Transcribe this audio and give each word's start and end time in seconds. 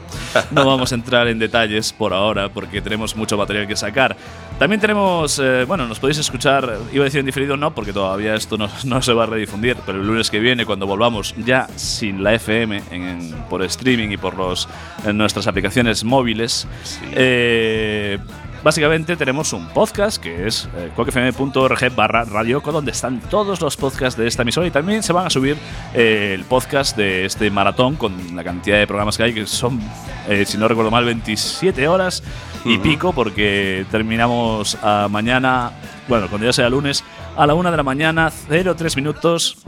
no 0.50 0.64
vamos 0.64 0.90
a 0.92 0.94
entrar 0.94 1.28
en 1.28 1.38
detalles 1.38 1.92
por 1.92 2.14
ahora 2.14 2.48
porque 2.48 2.80
tenemos 2.80 3.14
mucho 3.14 3.36
material 3.36 3.66
que 3.66 3.76
sacar. 3.76 4.16
También 4.58 4.80
tenemos, 4.80 5.38
eh, 5.38 5.64
bueno, 5.68 5.86
nos 5.86 5.98
podéis 5.98 6.16
escuchar, 6.16 6.78
iba 6.90 7.02
a 7.02 7.04
decir 7.04 7.20
en 7.20 7.26
diferido 7.26 7.58
no, 7.58 7.74
porque 7.74 7.92
todavía 7.92 8.34
esto 8.34 8.56
no, 8.56 8.70
no 8.84 9.02
se 9.02 9.12
va 9.12 9.24
a 9.24 9.26
redifundir, 9.26 9.76
pero 9.84 10.00
el 10.00 10.06
lunes 10.06 10.30
que 10.30 10.40
viene, 10.40 10.64
cuando 10.64 10.86
volvamos 10.86 11.34
ya 11.44 11.68
sin 11.76 12.22
la 12.24 12.32
FM, 12.32 12.82
en- 12.90 13.34
por 13.50 13.62
streaming 13.62 14.08
y 14.12 14.16
por 14.16 14.34
los, 14.38 14.66
en 15.04 15.18
nuestras 15.18 15.46
aplicaciones 15.46 16.04
móviles, 16.04 16.66
eh, 17.12 18.18
Básicamente 18.66 19.16
tenemos 19.16 19.52
un 19.52 19.68
podcast 19.68 20.20
que 20.20 20.48
es 20.48 20.68
eh, 20.76 20.90
cuacfm.org 20.96 21.94
barra 21.94 22.24
radioco 22.24 22.72
donde 22.72 22.90
están 22.90 23.20
todos 23.20 23.60
los 23.60 23.76
podcasts 23.76 24.18
de 24.18 24.26
esta 24.26 24.42
emisora 24.42 24.66
y 24.66 24.72
también 24.72 25.04
se 25.04 25.12
van 25.12 25.24
a 25.24 25.30
subir 25.30 25.56
eh, 25.94 26.32
el 26.34 26.42
podcast 26.42 26.96
de 26.96 27.26
este 27.26 27.48
maratón 27.48 27.94
con 27.94 28.34
la 28.34 28.42
cantidad 28.42 28.78
de 28.78 28.88
programas 28.88 29.16
que 29.16 29.22
hay 29.22 29.32
que 29.32 29.46
son, 29.46 29.80
eh, 30.28 30.44
si 30.44 30.58
no 30.58 30.66
recuerdo 30.66 30.90
mal, 30.90 31.04
27 31.04 31.86
horas 31.86 32.24
y 32.64 32.78
pico 32.78 33.12
porque 33.12 33.86
terminamos 33.92 34.76
a 34.82 35.06
mañana, 35.08 35.70
bueno, 36.08 36.26
cuando 36.28 36.48
ya 36.48 36.52
sea 36.52 36.68
lunes, 36.68 37.04
a 37.36 37.46
la 37.46 37.54
una 37.54 37.70
de 37.70 37.76
la 37.76 37.84
mañana, 37.84 38.32
03 38.48 38.96
minutos, 38.96 39.58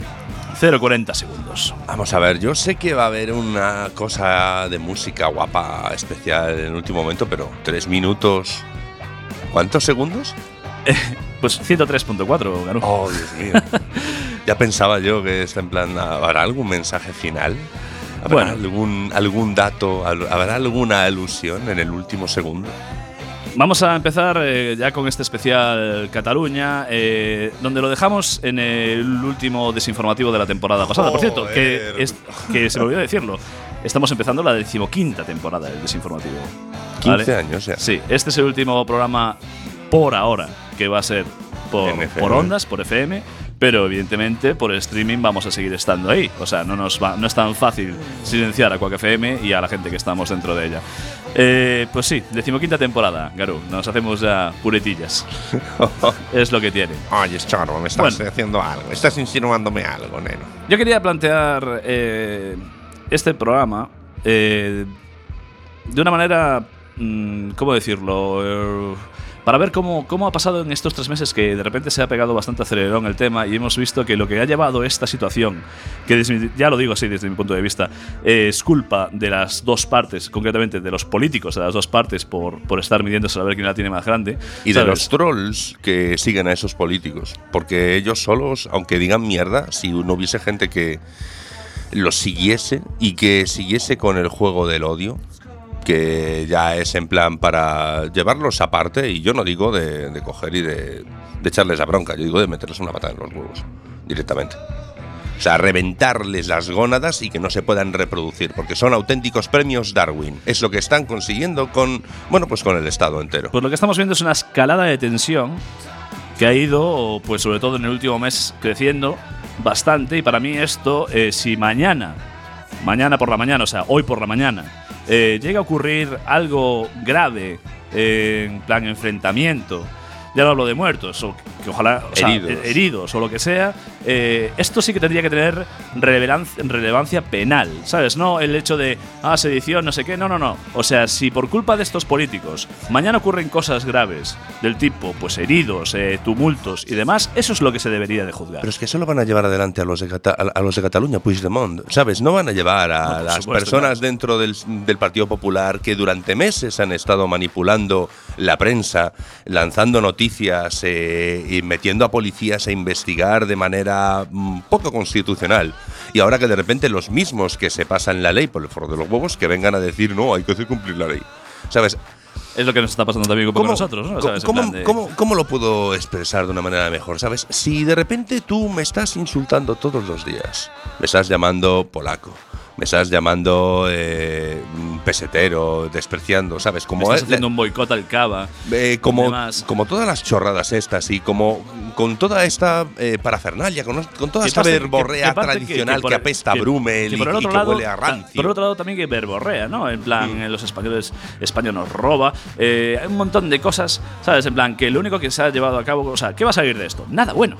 040 0.59 1.13
segundos. 1.13 1.73
Vamos 1.87 2.13
a 2.13 2.19
ver, 2.19 2.37
yo 2.37 2.53
sé 2.53 2.75
que 2.75 2.93
va 2.93 3.03
a 3.03 3.07
haber 3.07 3.31
una 3.31 3.91
cosa 3.95 4.67
de 4.67 4.77
música 4.77 5.27
guapa 5.27 5.89
especial 5.93 6.59
en 6.59 6.65
el 6.65 6.75
último 6.75 7.01
momento, 7.01 7.27
pero 7.29 7.49
tres 7.63 7.87
minutos. 7.87 8.65
¿Cuántos 9.51 9.83
segundos? 9.83 10.35
Pues 11.41 11.57
103.4, 11.61 12.65
Garú. 12.65 12.81
Oh, 12.83 13.09
Dios 13.09 13.33
mío. 13.39 13.53
ya 14.45 14.57
pensaba 14.57 14.99
yo 14.99 15.23
que 15.23 15.43
está 15.43 15.61
en 15.61 15.69
plan, 15.69 15.97
¿habrá 15.97 16.41
algún 16.41 16.67
mensaje 16.67 17.13
final? 17.13 17.55
¿Habrá 18.25 18.33
Bueno. 18.33 18.51
algún, 18.51 19.11
algún 19.15 19.55
dato? 19.55 20.05
¿Habrá 20.05 20.55
alguna 20.55 21.05
alusión 21.05 21.69
en 21.69 21.79
el 21.79 21.91
último 21.91 22.27
segundo? 22.27 22.67
Vamos 23.55 23.81
a 23.83 23.95
empezar 23.95 24.37
eh, 24.41 24.75
ya 24.77 24.91
con 24.91 25.07
este 25.07 25.21
especial 25.23 26.09
Cataluña, 26.11 26.87
eh, 26.89 27.53
donde 27.61 27.79
lo 27.81 27.89
dejamos 27.89 28.41
en 28.43 28.59
el 28.59 29.23
último 29.23 29.71
desinformativo 29.71 30.33
de 30.33 30.39
la 30.39 30.45
temporada 30.45 30.85
pasada. 30.85 31.09
Por 31.09 31.21
cierto, 31.21 31.47
que, 31.47 31.93
es, 31.97 32.13
que 32.51 32.69
se 32.69 32.79
me 32.79 32.85
olvidó 32.85 32.99
decirlo, 32.99 33.37
estamos 33.81 34.11
empezando 34.11 34.43
la 34.43 34.53
decimoquinta 34.53 35.23
temporada 35.23 35.69
del 35.69 35.81
desinformativo. 35.81 36.35
15 36.99 37.35
años 37.35 37.65
ya. 37.65 37.77
Sí, 37.77 38.01
este 38.09 38.29
es 38.29 38.37
el 38.37 38.45
último 38.45 38.85
programa 38.85 39.37
por 39.89 40.15
ahora, 40.15 40.47
que 40.77 40.87
va 40.87 40.99
a 40.99 41.03
ser 41.03 41.25
por, 41.71 42.31
ondas, 42.31 42.65
por 42.65 42.81
FM, 42.81 43.21
pero 43.59 43.85
evidentemente 43.85 44.55
por 44.55 44.73
streaming 44.73 45.21
vamos 45.21 45.45
a 45.45 45.51
seguir 45.51 45.73
estando 45.73 46.09
ahí. 46.09 46.29
O 46.39 46.45
sea, 46.45 46.63
no, 46.63 46.75
nos 46.75 47.01
va, 47.01 47.15
no 47.17 47.27
es 47.27 47.35
tan 47.35 47.53
fácil 47.55 47.95
silenciar 48.23 48.73
a 48.73 48.77
Quack 48.79 48.93
FM 48.93 49.39
y 49.43 49.53
a 49.53 49.61
la 49.61 49.67
gente 49.67 49.89
que 49.89 49.95
estamos 49.97 50.29
dentro 50.29 50.55
de 50.55 50.67
ella. 50.67 50.81
Eh, 51.35 51.85
pues 51.93 52.07
sí, 52.07 52.23
decimoquinta 52.31 52.77
temporada, 52.77 53.31
Garú. 53.35 53.59
Nos 53.69 53.87
hacemos 53.87 54.19
ya 54.21 54.51
puretillas. 54.63 55.25
es 56.33 56.51
lo 56.51 56.59
que 56.59 56.71
tiene. 56.71 56.93
Oye, 57.11 57.37
Chorro, 57.37 57.79
me 57.79 57.87
estás 57.87 58.17
Bueno. 58.17 58.31
haciendo 58.31 58.61
algo. 58.61 58.91
Estás 58.91 59.15
insinuándome 59.17 59.83
algo, 59.83 60.19
neno. 60.19 60.41
Yo 60.67 60.77
quería 60.77 60.99
plantear 61.01 61.81
eh, 61.83 62.57
este 63.11 63.33
programa 63.35 63.89
eh, 64.23 64.85
de 65.85 66.01
una 66.01 66.11
manera, 66.11 66.63
¿cómo 67.55 67.73
decirlo? 67.73 68.93
Eh, 68.93 68.95
para 69.43 69.57
ver 69.57 69.71
cómo, 69.71 70.05
cómo 70.05 70.27
ha 70.27 70.31
pasado 70.31 70.61
en 70.61 70.71
estos 70.71 70.93
tres 70.93 71.09
meses 71.09 71.33
que 71.33 71.55
de 71.55 71.63
repente 71.63 71.89
se 71.89 72.03
ha 72.03 72.07
pegado 72.07 72.33
bastante 72.33 72.61
acelerón 72.61 73.05
el 73.07 73.15
tema 73.15 73.47
y 73.47 73.55
hemos 73.55 73.77
visto 73.77 74.05
que 74.05 74.15
lo 74.15 74.27
que 74.27 74.39
ha 74.39 74.45
llevado 74.45 74.83
esta 74.83 75.07
situación, 75.07 75.63
que 76.05 76.17
desde 76.17 76.51
ya 76.55 76.69
lo 76.69 76.77
digo 76.77 76.93
así 76.93 77.07
desde 77.07 77.29
mi 77.29 77.35
punto 77.35 77.55
de 77.55 77.61
vista, 77.61 77.89
eh, 78.23 78.49
es 78.49 78.63
culpa 78.63 79.09
de 79.11 79.29
las 79.29 79.65
dos 79.65 79.85
partes, 79.87 80.29
concretamente 80.29 80.81
de 80.81 80.91
los 80.91 81.05
políticos 81.05 81.55
de 81.55 81.61
las 81.61 81.73
dos 81.73 81.87
partes 81.87 82.25
por, 82.25 82.61
por 82.67 82.79
estar 82.79 83.01
midiéndose 83.01 83.39
a 83.39 83.43
ver 83.43 83.55
quién 83.55 83.65
la 83.65 83.73
tiene 83.73 83.89
más 83.89 84.05
grande. 84.05 84.37
Y 84.65 84.73
de 84.73 84.85
los 84.85 85.09
trolls 85.09 85.77
que 85.81 86.17
siguen 86.17 86.47
a 86.47 86.51
esos 86.51 86.75
políticos. 86.75 87.33
Porque 87.51 87.95
ellos 87.95 88.21
solos, 88.21 88.69
aunque 88.71 88.99
digan 88.99 89.21
mierda, 89.21 89.71
si 89.71 89.89
no 89.89 90.13
hubiese 90.13 90.37
gente 90.39 90.69
que 90.69 90.99
los 91.91 92.15
siguiese 92.15 92.81
y 92.99 93.13
que 93.13 93.47
siguiese 93.47 93.97
con 93.97 94.17
el 94.17 94.27
juego 94.27 94.67
del 94.67 94.83
odio, 94.83 95.17
que 95.83 96.45
ya 96.47 96.75
es 96.75 96.95
en 96.95 97.07
plan 97.07 97.37
para 97.37 98.11
llevarlos 98.11 98.61
aparte, 98.61 99.09
y 99.09 99.21
yo 99.21 99.33
no 99.33 99.43
digo 99.43 99.71
de, 99.71 100.21
coger 100.23 100.55
y 100.55 100.61
de, 100.61 101.03
de 101.41 101.49
echarles 101.49 101.79
la 101.79 101.85
bronca, 101.85 102.15
yo 102.15 102.23
digo 102.23 102.39
de 102.39 102.47
meterles 102.47 102.79
una 102.79 102.91
patada 102.91 103.13
en 103.13 103.19
los 103.19 103.31
huevos, 103.33 103.63
directamente. 104.07 104.55
O 105.39 105.41
sea, 105.41 105.57
reventarles 105.57 106.49
las 106.49 106.69
gónadas 106.69 107.21
y 107.21 107.29
que 107.29 107.39
no 107.39 107.49
se 107.49 107.61
puedan 107.61 107.93
reproducir, 107.93 108.51
porque 108.53 108.75
son 108.75 108.93
auténticos 108.93 109.47
premios 109.47 109.93
Darwin. 109.93 110.37
Es 110.45 110.61
lo 110.61 110.69
que 110.69 110.79
están 110.79 111.05
consiguiendo 111.05 111.71
con, 111.71 112.03
bueno, 112.29 112.45
pues 112.45 112.61
con 112.61 112.75
el 112.75 112.85
Estado 112.85 113.21
entero. 113.21 113.49
Pues 113.49 113.63
lo 113.63 113.69
que 113.69 113.75
estamos 113.75 113.95
viendo 113.95 114.11
es 114.11 114.19
una 114.19 114.33
escalada 114.33 114.83
de 114.83 114.97
tensión 114.97 115.55
que 116.37 116.45
ha 116.45 116.53
ido, 116.53 117.21
pues 117.25 117.41
sobre 117.41 117.61
todo 117.61 117.77
en 117.77 117.85
el 117.85 117.91
último 117.91 118.19
mes, 118.19 118.53
creciendo 118.59 119.17
bastante. 119.63 120.17
Y 120.17 120.21
para 120.21 120.41
mí 120.41 120.57
esto, 120.57 121.07
eh, 121.07 121.31
si 121.31 121.55
mañana, 121.55 122.15
mañana 122.83 123.17
por 123.17 123.29
la 123.29 123.37
mañana, 123.37 123.63
o 123.63 123.67
sea, 123.67 123.85
hoy 123.87 124.03
por 124.03 124.19
la 124.19 124.27
mañana, 124.27 124.78
eh, 125.09 125.39
llega 125.41 125.59
a 125.59 125.61
ocurrir 125.63 126.17
algo 126.25 126.87
grave, 127.03 127.59
en 127.93 128.61
plan 128.61 128.85
enfrentamiento, 128.85 129.85
ya 130.35 130.43
no 130.43 130.49
hablo 130.51 130.65
de 130.65 130.73
muertos, 130.73 131.23
o 131.23 131.35
que 131.63 131.69
ojalá 131.69 132.03
o 132.11 132.15
sea, 132.15 132.29
Heridos. 132.29 132.51
eh, 132.51 132.59
heridos 132.65 133.15
o 133.15 133.19
lo 133.19 133.29
que 133.29 133.39
sea, 133.39 133.73
eh, 134.05 134.51
esto 134.57 134.81
sí 134.81 134.93
que 134.93 134.99
tendría 134.99 135.21
que 135.21 135.29
tener 135.29 135.65
relevancia, 135.95 136.63
relevancia 136.65 137.21
penal, 137.21 137.69
¿sabes? 137.85 138.15
No 138.17 138.39
el 138.39 138.55
hecho 138.55 138.77
de, 138.77 138.97
ah, 139.23 139.35
sedición, 139.37 139.83
no 139.85 139.91
sé 139.91 140.03
qué, 140.05 140.17
no, 140.17 140.27
no, 140.29 140.37
no. 140.39 140.57
O 140.73 140.83
sea, 140.83 141.07
si 141.07 141.31
por 141.31 141.49
culpa 141.49 141.75
de 141.77 141.83
estos 141.83 142.05
políticos 142.05 142.67
mañana 142.89 143.17
ocurren 143.17 143.49
cosas 143.49 143.85
graves 143.85 144.37
del 144.61 144.77
tipo, 144.77 145.13
pues 145.19 145.37
heridos, 145.37 145.93
eh, 145.95 146.19
tumultos 146.23 146.85
y 146.87 146.95
demás, 146.95 147.29
eso 147.35 147.53
es 147.53 147.61
lo 147.61 147.71
que 147.71 147.79
se 147.79 147.89
debería 147.89 148.25
de 148.25 148.31
juzgar. 148.31 148.61
Pero 148.61 148.69
es 148.69 148.79
que 148.79 148.87
solo 148.87 149.05
van 149.05 149.19
a 149.19 149.23
llevar 149.23 149.45
adelante 149.45 149.81
a 149.81 149.85
los 149.85 149.99
de, 149.99 150.07
Cata- 150.07 150.31
a 150.53 150.61
los 150.61 150.75
de 150.75 150.81
Cataluña, 150.81 151.19
Puigdemont, 151.19 151.81
¿sabes? 151.89 152.21
No 152.21 152.33
van 152.33 152.47
a 152.49 152.51
llevar 152.51 152.91
a 152.91 153.17
No, 153.17 153.23
las 153.23 153.35
supuesto, 153.35 153.51
personas 153.71 153.99
dentro 153.99 154.37
del, 154.37 154.55
del 154.85 154.97
Partido 154.97 155.27
Popular 155.27 155.79
que 155.81 155.95
durante 155.95 156.35
meses 156.35 156.79
han 156.79 156.91
estado 156.91 157.27
manipulando 157.27 158.09
la 158.39 158.57
prensa, 158.57 159.13
lanzando 159.45 160.01
noticias 160.01 160.79
eh, 160.83 161.45
y 161.49 161.61
metiendo 161.61 162.05
a 162.05 162.11
policías 162.11 162.67
a 162.67 162.71
investigar 162.71 163.45
de 163.45 163.55
manera 163.55 164.25
mm, 164.29 164.61
poco 164.69 164.91
constitucional. 164.91 165.73
Y 166.13 166.19
ahora 166.19 166.39
que 166.39 166.47
de 166.47 166.55
repente 166.55 166.89
los 166.89 167.09
mismos 167.09 167.57
que 167.57 167.69
se 167.69 167.85
pasan 167.85 168.23
la 168.23 168.33
ley 168.33 168.47
por 168.47 168.61
el 168.63 168.69
foro 168.69 168.87
de 168.87 168.97
los 168.97 169.09
huevos, 169.09 169.37
que 169.37 169.47
vengan 169.47 169.75
a 169.75 169.79
decir, 169.79 170.15
no, 170.15 170.33
hay 170.33 170.43
que 170.43 170.53
hacer 170.53 170.67
cumplir 170.67 170.97
la 170.97 171.07
ley. 171.07 171.21
¿Sabes? 171.69 171.97
Es 172.55 172.65
lo 172.65 172.73
que 172.73 172.81
nos 172.81 172.91
está 172.91 173.05
pasando 173.05 173.27
también 173.27 173.47
un 173.47 173.53
poco 173.53 173.67
nosotros, 173.67 174.07
cómo- 174.07 174.21
¿Sabes? 174.21 174.43
En 174.43 174.47
cómo- 174.47 174.61
plan 174.61 174.71
de- 174.71 174.83
cómo- 174.83 175.09
cómo 175.15 175.35
lo 175.35 175.45
puedo 175.45 175.93
expresar 175.93 176.45
de 176.45 176.51
una 176.51 176.61
manera 176.61 176.89
mejor? 176.89 177.19
¿Sabes? 177.19 177.45
Si 177.49 177.83
de 177.83 177.95
repente 177.95 178.41
tú 178.41 178.69
me 178.69 178.81
estás 178.81 179.15
insultando 179.15 179.75
todos 179.75 180.03
los 180.05 180.25
días, 180.25 180.71
me 180.99 181.05
estás 181.05 181.27
llamando 181.27 181.87
polaco, 181.91 182.33
me 182.79 182.85
estás 182.85 183.09
llamando 183.09 183.87
eh, 183.89 184.61
pesetero, 185.03 185.89
despreciando, 185.91 186.59
¿sabes? 186.59 186.85
Como 186.85 187.03
estás 187.03 187.17
es- 187.17 187.23
haciendo 187.23 187.47
un 187.47 187.55
boicot 187.57 187.91
al 187.91 188.07
cava. 188.07 188.47
eh, 188.71 188.97
como, 189.01 189.31
como 189.65 189.85
todas 189.85 190.07
las 190.07 190.23
chorradas 190.23 190.71
estas 190.71 191.09
y 191.11 191.19
como 191.19 191.63
con 191.95 192.15
toda 192.17 192.45
esta 192.45 192.85
eh, 192.97 193.17
parafernalia, 193.21 193.83
con, 193.83 194.01
con 194.17 194.29
toda 194.31 194.47
esta 194.47 194.63
verborrea 194.63 195.29
que 195.29 195.33
parte 195.35 195.51
que- 195.59 195.65
tradicional 195.65 195.95
que, 195.97 196.01
por 196.01 196.13
apesta 196.13 196.51
a 196.53 196.55
Brumel 196.55 197.13
y, 197.13 197.17
que 197.17 197.23
huele 197.47 197.85
a 197.85 197.95
rancio. 197.97 198.41
Por 198.41 198.47
otro 198.51 198.63
lado 198.63 198.75
también 198.77 198.97
que 198.97 199.05
verborrea, 199.07 199.67
¿no? 199.67 199.89
En 199.89 199.99
plan, 199.99 200.41
en 200.41 200.51
los 200.51 200.63
españoles, 200.63 201.11
España 201.41 201.71
nos 201.73 201.89
roba. 201.91 202.31
hay 202.57 202.97
un 203.07 203.17
montón 203.17 203.49
de 203.49 203.59
cosas, 203.59 203.99
¿sabes? 204.21 204.45
En 204.45 204.53
plan, 204.55 204.77
que 204.77 204.89
lo 204.89 205.01
único 205.01 205.19
que 205.19 205.29
se 205.31 205.43
ha 205.43 205.49
llevado 205.49 205.77
a 205.77 205.83
cabo, 205.83 206.09
o 206.09 206.17
sea, 206.17 206.33
¿qué 206.35 206.45
va 206.45 206.51
a 206.51 206.53
salir 206.53 206.77
de 206.77 206.85
esto? 206.85 207.05
Nada 207.09 207.33
bueno. 207.33 207.57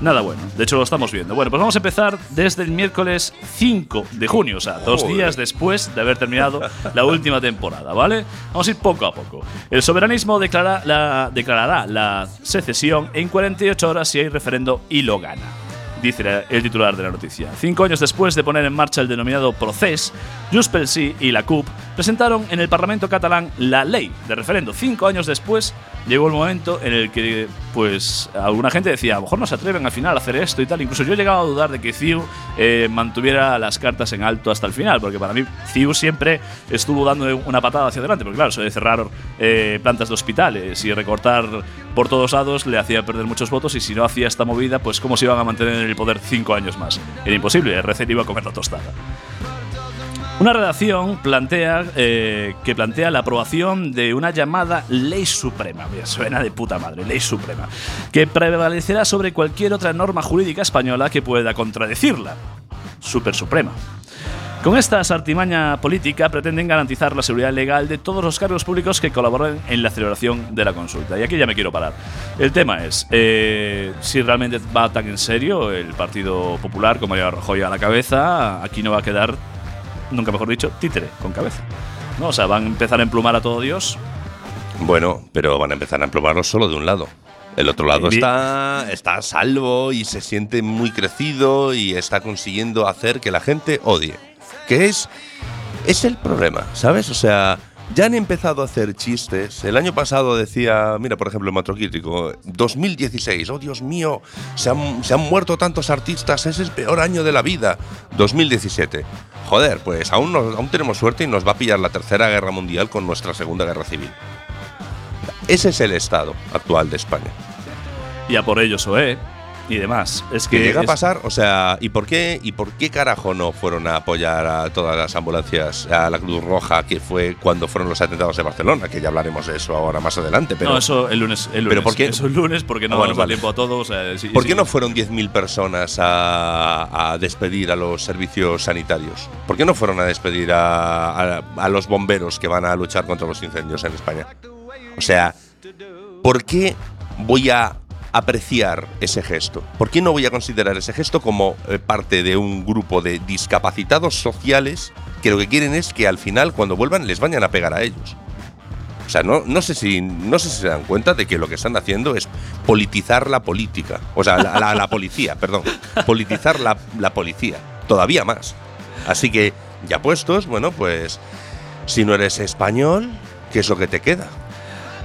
Nada 0.00 0.20
bueno. 0.22 0.40
De 0.56 0.64
hecho, 0.64 0.76
lo 0.76 0.82
estamos 0.82 1.12
viendo. 1.12 1.34
Bueno, 1.34 1.50
pues 1.50 1.60
vamos 1.60 1.74
a 1.76 1.78
empezar 1.78 2.18
desde 2.30 2.62
el 2.62 2.70
miércoles 2.70 3.34
5 3.56 4.06
de 4.12 4.26
junio, 4.26 4.56
o 4.56 4.60
sea, 4.60 4.78
dos 4.78 5.02
Joder. 5.02 5.16
días 5.16 5.36
después 5.36 5.94
de 5.94 6.00
haber 6.00 6.16
terminado 6.16 6.60
la 6.94 7.04
última 7.04 7.40
temporada, 7.40 7.92
¿vale? 7.92 8.24
Vamos 8.52 8.66
a 8.66 8.70
ir 8.70 8.76
poco 8.76 9.06
a 9.06 9.12
poco. 9.14 9.40
El 9.70 9.82
soberanismo 9.82 10.38
declara 10.38 10.82
la- 10.84 11.30
declarará 11.32 11.86
la 11.86 12.28
secesión 12.42 13.10
en 13.12 13.28
48 13.28 13.88
horas 13.88 14.08
si 14.08 14.20
hay 14.20 14.28
referendo 14.28 14.80
y 14.88 15.02
lo 15.02 15.18
gana. 15.20 15.42
Dice 16.02 16.44
el 16.48 16.62
titular 16.62 16.96
de 16.96 17.02
la 17.02 17.10
noticia. 17.10 17.48
Cinco 17.58 17.84
años 17.84 18.00
después 18.00 18.34
de 18.34 18.42
poner 18.42 18.64
en 18.64 18.72
marcha 18.72 19.02
el 19.02 19.08
denominado 19.08 19.52
Procés, 19.52 20.14
Junts 20.50 20.70
Sí 20.90 21.14
y 21.20 21.30
la 21.30 21.42
CUP 21.42 21.66
presentaron 21.94 22.46
en 22.50 22.58
el 22.58 22.70
Parlamento 22.70 23.06
catalán 23.10 23.50
la 23.58 23.84
ley 23.84 24.10
de 24.26 24.34
referendo. 24.34 24.72
Cinco 24.72 25.06
años 25.06 25.26
después 25.26 25.74
llegó 26.06 26.26
el 26.26 26.32
momento 26.32 26.80
en 26.82 26.92
el 26.92 27.10
que, 27.10 27.48
pues, 27.72 28.30
alguna 28.34 28.70
gente 28.70 28.90
decía, 28.90 29.14
a 29.14 29.16
lo 29.16 29.22
mejor 29.22 29.38
no 29.38 29.46
se 29.46 29.54
atreven 29.54 29.84
al 29.84 29.92
final 29.92 30.16
a 30.16 30.20
hacer 30.20 30.36
esto 30.36 30.62
y 30.62 30.66
tal. 30.66 30.80
Incluso 30.82 31.02
yo 31.04 31.12
he 31.12 31.16
llegado 31.16 31.40
a 31.40 31.44
dudar 31.44 31.70
de 31.70 31.80
que 31.80 31.92
CIU 31.92 32.22
eh, 32.58 32.88
mantuviera 32.90 33.58
las 33.58 33.78
cartas 33.78 34.12
en 34.12 34.22
alto 34.22 34.50
hasta 34.50 34.66
el 34.66 34.72
final, 34.72 35.00
porque 35.00 35.18
para 35.18 35.32
mí 35.32 35.44
CIU 35.72 35.94
siempre 35.94 36.40
estuvo 36.70 37.04
dando 37.04 37.36
una 37.46 37.60
patada 37.60 37.88
hacia 37.88 38.00
adelante, 38.00 38.24
porque 38.24 38.36
claro, 38.36 38.50
eso 38.50 38.62
de 38.62 38.70
cerrar 38.70 39.06
eh, 39.38 39.78
plantas 39.82 40.08
de 40.08 40.14
hospitales 40.14 40.84
y 40.84 40.92
recortar 40.92 41.46
por 41.94 42.08
todos 42.08 42.32
lados 42.32 42.66
le 42.66 42.78
hacía 42.78 43.04
perder 43.04 43.26
muchos 43.26 43.50
votos 43.50 43.74
y 43.74 43.80
si 43.80 43.94
no 43.94 44.04
hacía 44.04 44.28
esta 44.28 44.44
movida, 44.44 44.78
pues 44.78 45.00
cómo 45.00 45.16
se 45.16 45.24
iban 45.24 45.38
a 45.38 45.44
mantener 45.44 45.74
en 45.74 45.88
el 45.88 45.96
poder 45.96 46.18
cinco 46.18 46.54
años 46.54 46.78
más. 46.78 47.00
Era 47.24 47.34
imposible, 47.34 47.74
RC 47.74 48.06
iba 48.08 48.22
a 48.22 48.26
comer 48.26 48.44
la 48.44 48.52
tostada. 48.52 48.82
Una 50.40 50.54
redacción 50.54 51.18
plantea, 51.18 51.84
eh, 51.96 52.54
que 52.64 52.74
plantea 52.74 53.10
la 53.10 53.18
aprobación 53.18 53.92
de 53.92 54.14
una 54.14 54.30
llamada 54.30 54.84
ley 54.88 55.26
suprema. 55.26 55.86
Mira, 55.92 56.06
suena 56.06 56.42
de 56.42 56.50
puta 56.50 56.78
madre, 56.78 57.04
ley 57.04 57.20
suprema. 57.20 57.68
Que 58.10 58.26
prevalecerá 58.26 59.04
sobre 59.04 59.34
cualquier 59.34 59.74
otra 59.74 59.92
norma 59.92 60.22
jurídica 60.22 60.62
española 60.62 61.10
que 61.10 61.20
pueda 61.20 61.52
contradecirla. 61.52 62.36
Super 63.00 63.34
suprema. 63.34 63.72
Con 64.64 64.78
esta 64.78 65.00
artimaña 65.00 65.78
política 65.78 66.30
pretenden 66.30 66.68
garantizar 66.68 67.14
la 67.14 67.22
seguridad 67.22 67.52
legal 67.52 67.86
de 67.86 67.98
todos 67.98 68.24
los 68.24 68.38
cargos 68.38 68.64
públicos 68.64 68.98
que 68.98 69.10
colaboran 69.10 69.58
en 69.68 69.82
la 69.82 69.90
celebración 69.90 70.54
de 70.54 70.64
la 70.64 70.72
consulta. 70.72 71.18
Y 71.18 71.22
aquí 71.22 71.36
ya 71.36 71.46
me 71.46 71.54
quiero 71.54 71.70
parar. 71.70 71.92
El 72.38 72.50
tema 72.50 72.84
es 72.84 73.06
eh, 73.10 73.92
si 74.00 74.22
realmente 74.22 74.58
va 74.74 74.90
tan 74.90 75.06
en 75.06 75.16
serio 75.18 75.70
el 75.70 75.94
Partido 75.94 76.56
Popular 76.62 76.98
como 76.98 77.14
lleva 77.14 77.30
Rajoy 77.30 77.60
a 77.60 77.68
la 77.68 77.78
cabeza. 77.78 78.62
Aquí 78.62 78.82
no 78.82 78.90
va 78.90 78.98
a 78.98 79.02
quedar, 79.02 79.34
nunca 80.10 80.32
mejor 80.32 80.48
dicho, 80.48 80.70
títere 80.80 81.08
con 81.20 81.32
cabeza. 81.32 81.62
¿No? 82.18 82.28
O 82.28 82.32
sea, 82.32 82.46
van 82.46 82.64
a 82.64 82.66
empezar 82.66 83.00
a 83.00 83.02
emplumar 83.02 83.36
a 83.36 83.40
todo 83.40 83.60
Dios. 83.60 83.98
Bueno, 84.80 85.28
pero 85.32 85.58
van 85.58 85.70
a 85.70 85.74
empezar 85.74 86.00
a 86.00 86.04
emplomarlo 86.04 86.42
solo 86.42 86.68
de 86.68 86.76
un 86.76 86.86
lado. 86.86 87.08
El 87.56 87.68
otro 87.68 87.86
lado 87.86 88.08
está, 88.08 88.86
está 88.90 89.16
a 89.16 89.22
salvo 89.22 89.92
y 89.92 90.04
se 90.04 90.20
siente 90.20 90.62
muy 90.62 90.92
crecido 90.92 91.74
y 91.74 91.94
está 91.94 92.20
consiguiendo 92.20 92.86
hacer 92.86 93.20
que 93.20 93.30
la 93.30 93.40
gente 93.40 93.80
odie. 93.84 94.14
Que 94.68 94.86
es, 94.86 95.08
es 95.86 96.04
el 96.04 96.16
problema, 96.16 96.64
¿sabes? 96.74 97.10
O 97.10 97.14
sea, 97.14 97.58
ya 97.94 98.06
han 98.06 98.14
empezado 98.14 98.62
a 98.62 98.66
hacer 98.66 98.94
chistes. 98.94 99.64
El 99.64 99.76
año 99.76 99.94
pasado 99.94 100.36
decía, 100.36 100.96
mira, 101.00 101.16
por 101.16 101.28
ejemplo, 101.28 101.48
el 101.48 101.54
Matrocrítico, 101.54 102.32
2016, 102.44 103.50
oh 103.50 103.58
Dios 103.58 103.82
mío, 103.82 104.22
se 104.54 104.70
han, 104.70 105.02
se 105.02 105.14
han 105.14 105.20
muerto 105.20 105.56
tantos 105.58 105.90
artistas, 105.90 106.46
es 106.46 106.58
el 106.60 106.70
peor 106.70 107.00
año 107.00 107.24
de 107.24 107.32
la 107.32 107.42
vida. 107.42 107.78
2017. 108.16 109.04
Joder, 109.48 109.78
pues 109.78 110.12
aún, 110.12 110.32
nos- 110.32 110.54
aún 110.56 110.68
tenemos 110.68 110.98
suerte 110.98 111.24
y 111.24 111.26
nos 111.26 111.46
va 111.46 111.52
a 111.52 111.58
pillar 111.58 111.80
la 111.80 111.88
Tercera 111.90 112.28
Guerra 112.28 112.50
Mundial 112.52 112.88
con 112.88 113.06
nuestra 113.06 113.34
Segunda 113.34 113.64
Guerra 113.64 113.84
Civil. 113.84 114.10
Ese 115.48 115.70
es 115.70 115.80
el 115.80 115.92
estado 115.92 116.34
actual 116.52 116.90
de 116.90 116.96
España. 116.96 117.30
Y 118.28 118.36
a 118.36 118.44
por 118.44 118.60
ellos 118.60 118.86
OE 118.86 119.18
y 119.70 119.76
demás. 119.78 120.22
Es 120.32 120.48
Que 120.48 120.58
que 120.58 120.64
llega 120.64 120.80
a 120.80 120.84
pasar, 120.84 121.20
o 121.22 121.30
sea, 121.30 121.78
¿y 121.80 121.88
por 121.88 122.04
qué 122.06 122.38
y 122.42 122.52
por 122.52 122.72
qué 122.72 122.90
carajo 122.90 123.32
no 123.32 123.52
fueron 123.52 123.86
a 123.86 123.96
apoyar 123.96 124.46
a 124.46 124.68
todas 124.70 124.96
las 124.96 125.14
ambulancias, 125.16 125.86
a 125.86 126.10
la 126.10 126.18
Cruz 126.18 126.44
Roja, 126.44 126.82
que 126.84 127.00
fue 127.00 127.36
cuando 127.40 127.68
fueron 127.68 127.88
los 127.88 128.00
atentados 128.02 128.36
de 128.36 128.42
Barcelona? 128.42 128.88
Que 128.88 129.00
ya 129.00 129.08
hablaremos 129.08 129.46
de 129.46 129.56
eso 129.56 129.76
ahora 129.76 130.00
más 130.00 130.18
adelante. 130.18 130.56
Pero 130.58 130.72
no, 130.72 130.78
eso 130.78 131.08
el 131.08 131.20
lunes. 131.20 131.48
El 131.54 131.64
lunes. 131.64 131.68
¿Pero 131.70 131.82
por 131.82 131.94
qué? 131.94 132.06
Eso 132.06 132.26
el 132.26 132.34
lunes 132.34 132.64
porque 132.64 132.88
no 132.88 132.96
Ah, 132.96 132.98
bueno, 132.98 133.10
nos 133.12 133.16
da 133.18 133.22
vale. 133.22 133.34
tiempo 133.34 133.48
a 133.48 133.54
todos. 133.54 133.88
sí- 134.20 134.28
¿Por 134.28 134.42
sí- 134.42 134.48
qué 134.50 134.54
no 134.54 134.64
fueron 134.66 134.92
10.000 134.92 135.30
personas 135.30 135.98
a, 136.00 137.12
a 137.12 137.18
despedir 137.18 137.70
a 137.70 137.76
los 137.76 138.02
servicios 138.02 138.64
sanitarios? 138.64 139.28
¿Por 139.46 139.56
qué 139.56 139.64
no 139.64 139.74
fueron 139.74 140.00
a 140.00 140.04
despedir 140.04 140.52
a, 140.52 141.36
a- 141.38 141.42
a 141.56 141.68
los 141.68 141.86
bomberos 141.86 142.38
que 142.38 142.48
van 142.48 142.64
a 142.64 142.74
luchar 142.74 143.06
contra 143.06 143.26
los 143.26 143.40
incendios 143.42 143.84
en 143.84 143.92
España? 143.94 144.26
O 144.96 145.00
sea, 145.00 145.34
¿por 146.22 146.44
qué 146.44 146.74
voy 147.18 147.50
a 147.50 147.76
apreciar 148.12 148.86
ese 149.00 149.22
gesto? 149.22 149.62
¿Por 149.78 149.90
qué 149.90 150.00
no 150.02 150.12
voy 150.12 150.26
a 150.26 150.30
considerar 150.30 150.76
ese 150.76 150.92
gesto 150.92 151.20
como 151.20 151.56
eh, 151.68 151.78
parte 151.78 152.22
de 152.22 152.36
un 152.36 152.64
grupo 152.64 153.02
de 153.02 153.18
discapacitados 153.20 154.14
sociales 154.14 154.92
que 155.22 155.30
lo 155.30 155.38
que 155.38 155.48
quieren 155.48 155.74
es 155.74 155.92
que 155.92 156.08
al 156.08 156.18
final, 156.18 156.52
cuando 156.52 156.76
vuelvan, 156.76 157.06
les 157.06 157.20
vayan 157.20 157.44
a 157.44 157.50
pegar 157.50 157.74
a 157.74 157.82
ellos? 157.82 158.16
O 159.06 159.10
sea, 159.10 159.24
no, 159.24 159.42
no, 159.44 159.60
sé 159.60 159.74
si, 159.74 160.00
no 160.00 160.38
sé 160.38 160.48
si 160.48 160.60
se 160.60 160.68
dan 160.68 160.84
cuenta 160.84 161.14
de 161.14 161.26
que 161.26 161.36
lo 161.36 161.48
que 161.48 161.56
están 161.56 161.76
haciendo 161.76 162.14
es 162.14 162.28
politizar 162.64 163.28
la 163.28 163.40
política. 163.42 164.00
O 164.14 164.22
sea, 164.22 164.38
la, 164.38 164.86
policía, 164.86 165.34
perdón. 165.34 165.62
Politizar 166.06 166.60
la, 166.60 166.76
la 166.96 167.12
policía. 167.12 167.56
Todavía 167.88 168.24
más. 168.24 168.54
Así 169.08 169.30
que, 169.30 169.52
ya 169.88 170.00
puestos, 170.00 170.46
bueno, 170.46 170.70
pues, 170.70 171.18
si 171.86 172.04
no 172.04 172.14
eres 172.14 172.38
español, 172.38 173.10
¿qué 173.52 173.58
es 173.58 173.68
lo 173.68 173.76
que 173.76 173.88
te 173.88 173.98
queda? 173.98 174.28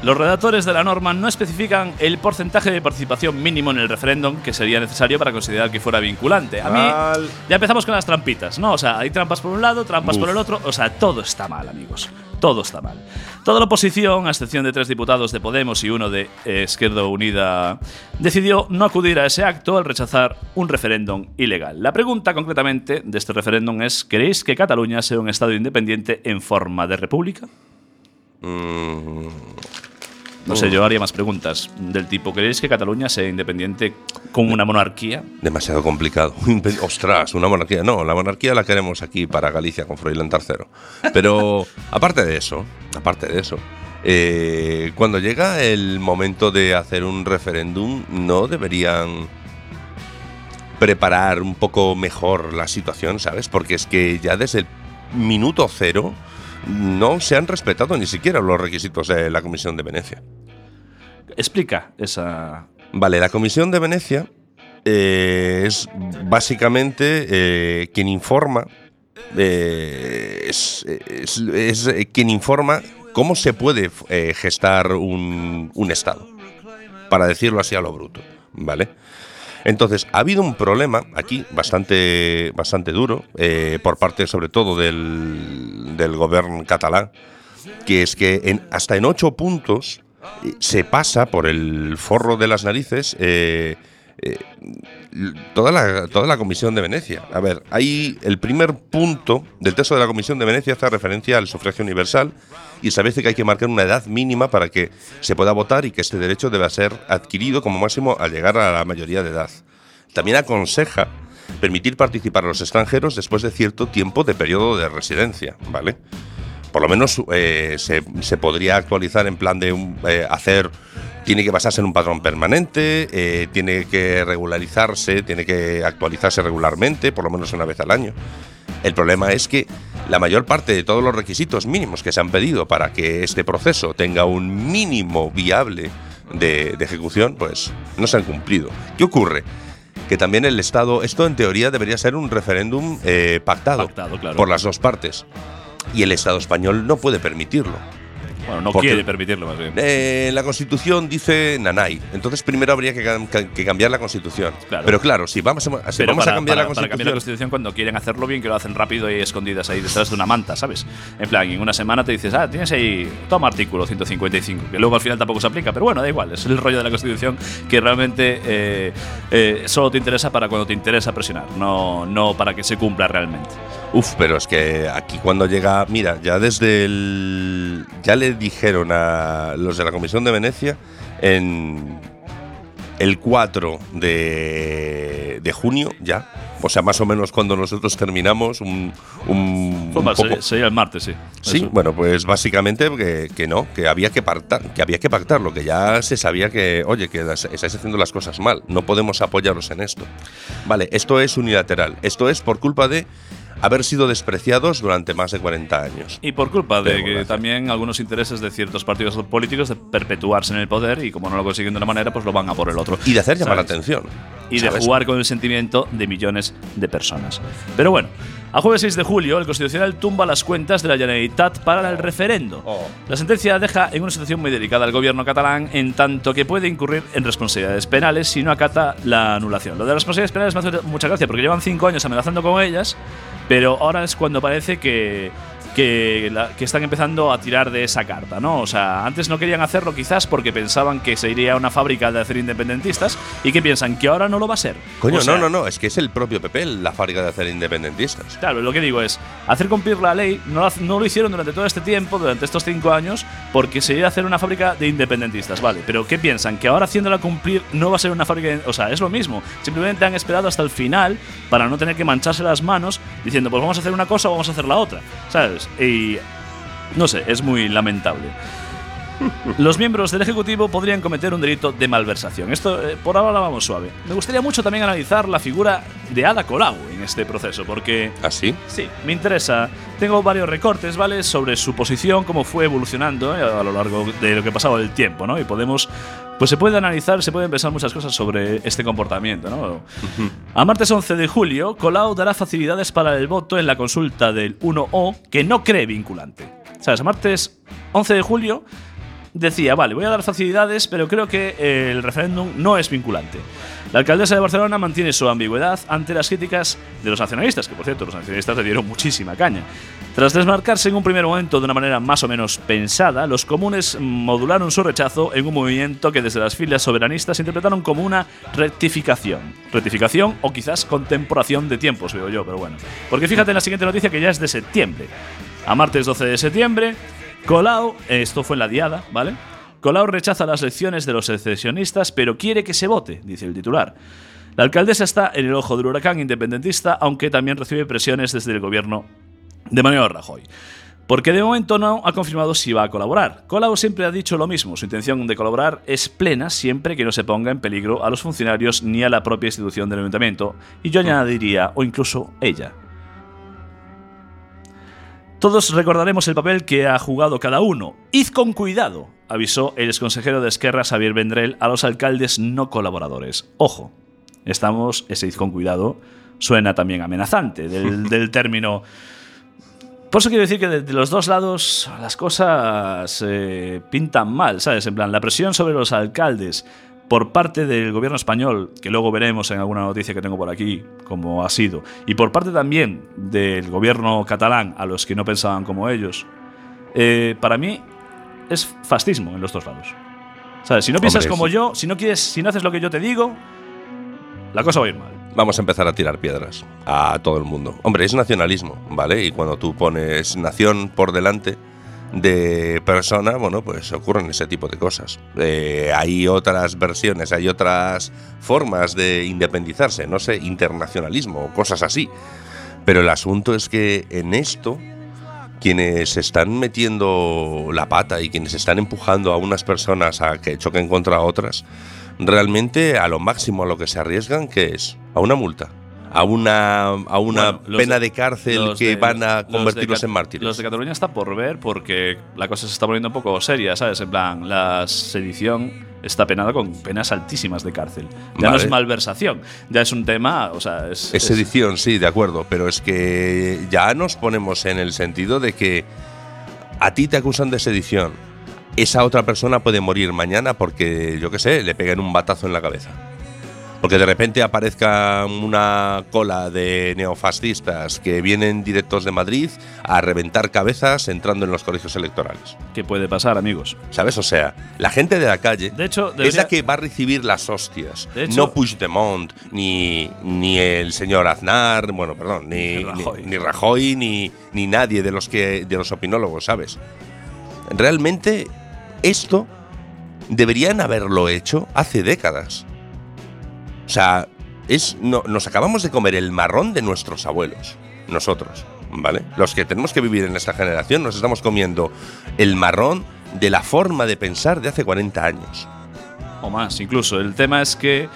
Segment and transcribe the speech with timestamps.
[0.03, 4.37] Los redactores de la norma no especifican el porcentaje de participación mínimo en el referéndum
[4.37, 6.61] que sería necesario para considerar que fuera vinculante.
[6.61, 7.21] A Mal.
[7.21, 8.73] mí ya empezamos con las trampitas, ¿no?
[8.73, 10.31] O sea, hay trampas por un lado, trampas por Uf.
[10.31, 12.09] el otro, o sea, todo está mal, amigos.
[12.39, 12.97] Todo está mal.
[13.43, 17.03] Toda la oposición, a excepción de tres diputados de Podemos y uno de eh, Izquierda
[17.05, 17.79] Unida,
[18.19, 21.81] decidió no acudir a ese acto al rechazar un referéndum ilegal.
[21.81, 26.41] La pregunta concretamente de este referéndum es, ¿queréis que Cataluña sea un Estado independiente en
[26.41, 27.47] forma de república?
[28.41, 29.27] Mm,
[30.45, 33.95] No sé, yo haría más preguntas del tipo, ¿queréis que Cataluña sea independiente
[34.31, 35.23] con una monarquía?
[35.41, 36.35] demasiado complicado.
[36.83, 37.81] Ostras, una monarquía.
[37.81, 40.65] No, la monarquía la queremos aquí para Galicia con Froilán III.
[41.13, 42.63] Pero aparte de eso,
[42.95, 43.57] aparte de eso,
[44.03, 49.27] eh, cuando llega el momento de hacer un referéndum, no deberían
[50.77, 53.49] preparar un poco mejor la situación, ¿sabes?
[53.49, 54.67] Porque es que ya desde el
[55.15, 56.13] minuto cero
[56.67, 60.23] no se han respetado ni siquiera los requisitos de la Comisión de Venecia.
[61.37, 62.67] Explica esa...
[62.93, 64.27] Vale, la Comisión de Venecia
[64.85, 65.89] eh, es
[66.23, 68.65] básicamente eh, quien informa,
[69.37, 72.81] eh, es, es- es, quien informa
[73.13, 73.89] cómo se puede
[74.33, 76.27] gestar un, un Estado,
[77.09, 78.21] para decirlo así a lo bruto,
[78.53, 78.89] ¿vale?
[79.65, 85.97] Entonces, ha habido un problema aquí bastante, bastante duro, eh, por parte sobre todo del,
[85.97, 87.11] del gobierno catalán,
[87.85, 90.01] que es que en- hasta en ocho puntos
[90.43, 93.75] eh, se pasa por el forro de las narices eh,
[94.21, 94.37] eh,
[95.53, 97.23] toda, la, toda la Comisión de Venecia.
[97.33, 101.37] A ver, hay el primer punto del texto de la Comisión de Venecia hace referencia
[101.37, 102.33] al sufragio universal
[102.81, 105.91] y establece que hay que marcar una edad mínima para que se pueda votar y
[105.91, 109.49] que este derecho debe ser adquirido como máximo al llegar a la mayoría de edad.
[110.13, 111.07] También aconseja
[111.59, 115.97] permitir participar a los extranjeros después de cierto tiempo de periodo de residencia, ¿vale?
[116.75, 119.69] por lo menos eh, se, se podría actualizar en plan de
[120.09, 120.69] eh, hacer
[121.25, 127.11] tiene que basarse en un patrón permanente, eh, tiene que regularizarse, tiene que actualizarse regularmente,
[127.11, 128.13] por lo menos una vez al año.
[128.83, 129.67] El problema es que
[130.07, 133.43] la mayor parte de todos los requisitos mínimos que se han pedido para que este
[133.43, 135.89] proceso tenga un mínimo viable
[136.31, 138.69] de, de ejecución, pues no se han cumplido.
[138.97, 139.43] ¿Qué ocurre?
[140.07, 144.37] Que también el Estado, esto en teoría debería ser un referéndum eh, pactado, Pactado, claro.
[144.37, 145.25] por las dos partes.
[145.95, 147.73] Y el Estado español no puede permitirlo.
[148.47, 149.73] Bueno, no Porque- quiere permitirlo más bien.
[149.75, 151.99] Eh, la Constitución dice Nanay.
[152.13, 154.53] Entonces primero habría que, cam- ca- que cambiar la Constitución.
[154.69, 154.85] Claro.
[154.85, 156.89] Pero claro, si vamos a, si Pero vamos para, a cambiar para- la para Constitución.
[156.89, 160.09] cambiar la Constitución cuando quieren hacerlo bien, que lo hacen rápido y escondidas ahí detrás
[160.09, 160.85] de una manta, ¿sabes?
[161.19, 164.95] En plan, en una semana te dices, ah, tienes ahí, toma artículo 155, que luego
[164.95, 167.37] al final tampoco se aplica, pero bueno, da igual, es el rollo de la Constitución
[167.69, 168.93] que realmente eh,
[169.31, 173.07] eh, solo te interesa para cuando te interesa presionar, no, no para que se cumpla
[173.07, 173.49] realmente.
[173.95, 179.53] Uf, pero es que aquí cuando llega, mira, ya desde el, ya le dijeron a
[179.57, 180.77] los de la Comisión de Venecia
[181.21, 181.97] en
[182.99, 186.29] el 4 de, de junio ya,
[186.61, 188.91] o sea, más o menos cuando nosotros terminamos un,
[189.27, 191.13] un, poco- sería, el martes, sí.
[191.41, 191.69] Sí, Eso.
[191.71, 195.63] bueno, pues básicamente que, que no, que había que pactar, que había que pactarlo, que
[195.63, 199.79] ya se sabía que, oye, que estáis haciendo las cosas mal, no podemos apoyaros en
[199.81, 200.03] esto.
[200.65, 203.05] Vale, esto es unilateral, esto es por culpa de
[203.65, 206.19] haber sido despreciados durante más de 40 años.
[206.21, 210.59] Y por culpa de que también algunos intereses de ciertos partidos políticos de perpetuarse en
[210.59, 212.69] el poder y como no lo consiguen de una manera, pues lo van a por
[212.69, 212.97] el otro.
[213.05, 214.03] Y de hacer llamar la atención.
[214.49, 214.85] y de ¿sabes?
[214.85, 217.41] jugar con el sentimiento de millones de personas.
[217.75, 218.09] Pero bueno,
[218.55, 221.97] a jueves 6 de julio, el Constitucional tumba las cuentas de la Generalitat para el
[221.97, 222.61] referendo.
[222.65, 222.87] Oh.
[223.09, 226.69] La sentencia deja en una situación muy delicada al gobierno catalán, en tanto que puede
[226.69, 229.77] incurrir en responsabilidades penales si no acata la anulación.
[229.77, 232.61] Lo de las responsabilidades penales me hace mucha gracia porque llevan cinco años amenazando con
[232.61, 232.95] ellas,
[233.47, 235.31] pero ahora es cuando parece que.
[235.75, 238.61] Que, la- que están empezando a tirar de esa carta, ¿no?
[238.61, 242.13] O sea, antes no querían hacerlo quizás porque pensaban que se iría a una fábrica
[242.13, 244.77] de hacer independentistas y que piensan que ahora no lo va a ser.
[244.99, 247.27] Coño, O sea, no, no, no, es que es el propio PP la fábrica de
[247.27, 248.37] hacer independentistas.
[248.37, 251.29] Claro, lo que digo es, hacer cumplir la ley no lo, hace- no lo hicieron
[251.31, 254.75] durante todo este tiempo, durante estos cinco años, porque se iba a hacer una fábrica
[254.75, 255.81] de independentistas, ¿vale?
[255.85, 256.57] Pero ¿qué piensan?
[256.57, 259.09] Que ahora haciéndola cumplir no va a ser una fábrica de- O sea, es lo
[259.09, 259.43] mismo.
[259.61, 261.17] Simplemente han esperado hasta el final
[261.49, 264.31] para no tener que mancharse las manos diciendo, pues vamos a hacer una cosa o
[264.31, 265.64] vamos a hacer la otra, ¿sabes?
[265.79, 266.17] Y...
[266.95, 268.29] No sé, es muy lamentable.
[269.57, 272.51] Los miembros del Ejecutivo podrían cometer un delito de malversación.
[272.51, 273.89] Esto eh, por ahora vamos suave.
[274.07, 278.53] Me gustaría mucho también analizar la figura de Ada Colau en este proceso, porque ¿Así?
[278.67, 279.69] Sí, me interesa.
[279.99, 281.23] Tengo varios recortes, ¿vale?
[281.23, 283.41] Sobre su posición, cómo fue evolucionando ¿eh?
[283.41, 285.39] a lo largo de lo que ha pasado el tiempo, ¿no?
[285.39, 285.89] Y podemos.
[286.37, 289.81] Pues se puede analizar, se pueden pensar muchas cosas sobre este comportamiento, ¿no?
[290.53, 294.59] A martes 11 de julio, Colau dará facilidades para el voto en la consulta del
[294.59, 296.51] 1O que no cree vinculante.
[296.81, 296.99] ¿Sabes?
[296.99, 297.59] A martes
[297.93, 298.63] 11 de julio
[299.33, 303.39] decía, vale, voy a dar facilidades, pero creo que el referéndum no es vinculante.
[303.93, 307.85] La alcaldesa de Barcelona mantiene su ambigüedad ante las críticas de los nacionalistas, que por
[307.85, 309.61] cierto, los nacionalistas le dieron muchísima caña.
[310.15, 313.97] Tras desmarcarse en un primer momento de una manera más o menos pensada, los comunes
[313.99, 319.39] modularon su rechazo en un movimiento que desde las filas soberanistas interpretaron como una rectificación.
[319.71, 322.77] Rectificación o quizás contemporación de tiempos, veo yo, pero bueno.
[323.09, 325.07] Porque fíjate en la siguiente noticia que ya es de septiembre.
[325.65, 326.95] A martes 12 de septiembre,
[327.45, 329.35] Colau, esto fue en la diada, ¿vale?
[329.85, 333.93] Colau rechaza las lecciones de los secesionistas, pero quiere que se vote, dice el titular.
[334.55, 338.61] La alcaldesa está en el ojo del huracán independentista, aunque también recibe presiones desde el
[338.61, 339.05] gobierno
[339.69, 340.41] de Mariano Rajoy.
[341.05, 343.43] Porque de momento no ha confirmado si va a colaborar.
[343.45, 347.11] Colau siempre ha dicho lo mismo, su intención de colaborar es plena siempre que no
[347.11, 350.89] se ponga en peligro a los funcionarios ni a la propia institución del ayuntamiento, y
[350.89, 352.73] yo añadiría, o incluso ella.
[355.39, 357.95] Todos recordaremos el papel que ha jugado cada uno.
[358.11, 363.49] Id con cuidado, avisó el exconsejero de Esquerra Xavier Vendrell a los alcaldes no colaboradores.
[363.57, 363.91] Ojo,
[364.45, 365.97] estamos, ese con cuidado
[366.39, 368.83] suena también amenazante del, del término.
[370.11, 374.61] Por eso quiero decir que de, de los dos lados las cosas eh, pintan mal,
[374.61, 374.85] ¿sabes?
[374.87, 376.65] En plan, la presión sobre los alcaldes
[377.07, 380.83] por parte del gobierno español, que luego veremos en alguna noticia que tengo por aquí,
[381.03, 385.63] como ha sido, y por parte también del gobierno catalán, a los que no pensaban
[385.63, 386.25] como ellos,
[386.95, 387.81] eh, para mí
[388.49, 389.93] es fascismo en los dos lados.
[390.63, 390.85] ¿Sabes?
[390.85, 392.89] Si no piensas Hombre, como yo, si no, quieres, si no haces lo que yo
[392.89, 393.35] te digo,
[394.53, 395.11] la cosa va a ir mal.
[395.35, 397.77] Vamos a empezar a tirar piedras a todo el mundo.
[397.83, 399.25] Hombre, es nacionalismo, ¿vale?
[399.25, 401.57] Y cuando tú pones nación por delante
[402.13, 405.19] de persona, bueno, pues ocurren ese tipo de cosas.
[405.37, 412.09] Eh, hay otras versiones, hay otras formas de independizarse, no sé, internacionalismo o cosas así.
[412.85, 414.79] Pero el asunto es que en esto,
[415.69, 420.87] quienes están metiendo la pata y quienes están empujando a unas personas a que choquen
[420.87, 421.65] contra otras,
[422.19, 424.95] realmente a lo máximo a lo que se arriesgan, que es?
[425.15, 425.69] A una multa.
[426.11, 430.11] A una, a una Bueno, pena de- de cárcel que de- van a convertirlos en
[430.11, 430.43] mártires.
[430.45, 433.75] Los de Cataluña está por ver porque la cosa se está poniendo un poco seria,
[433.75, 433.99] ¿sabes?
[434.01, 435.73] En plan, la sedición
[436.05, 438.07] está penada con penas altísimas de cárcel.
[438.39, 441.13] Ya no es malversación, ya es un tema, o sea, es...
[441.13, 445.53] Es edición, sí, de acuerdo, pero es que ya nos ponemos en el sentido de
[445.53, 445.83] que
[446.79, 448.13] a ti te acusan de sedición.
[448.75, 452.53] Esa otra persona puede morir mañana porque, yo qué sé, le peguen un batazo en
[452.53, 452.91] la cabeza.
[453.85, 459.51] Porque de repente aparezca una cola de neofascistas que vienen directos de Madrid
[459.83, 462.57] a reventar cabezas entrando en los colegios electorales.
[462.73, 463.77] ¿Qué puede pasar, amigos?
[463.91, 464.17] ¿Sabes?
[464.17, 467.23] O sea, la gente de la calle De hecho, es la que va a recibir
[467.23, 468.09] las hostias.
[468.15, 473.21] De hecho- no Puigdemont, ni, ni el señor Aznar, bueno, perdón, ni, Ni Rajoy.
[473.21, 476.79] ni, ni Rajoy, ni, ni nadie de los, que, de los opinólogos, ¿sabes?
[477.69, 478.47] Realmente,
[479.03, 479.45] esto
[480.27, 482.65] deberían haberlo hecho hace décadas.
[483.85, 484.27] O sea,
[484.67, 489.21] es, no, nos acabamos de comer el marrón de nuestros abuelos, nosotros, ¿vale?
[489.37, 491.91] Los que tenemos que vivir en esta generación nos estamos comiendo
[492.37, 493.05] el marrón
[493.39, 495.67] de la forma de pensar de hace 40 años.
[496.41, 497.19] o más incluso.
[497.19, 498.09] El tema es que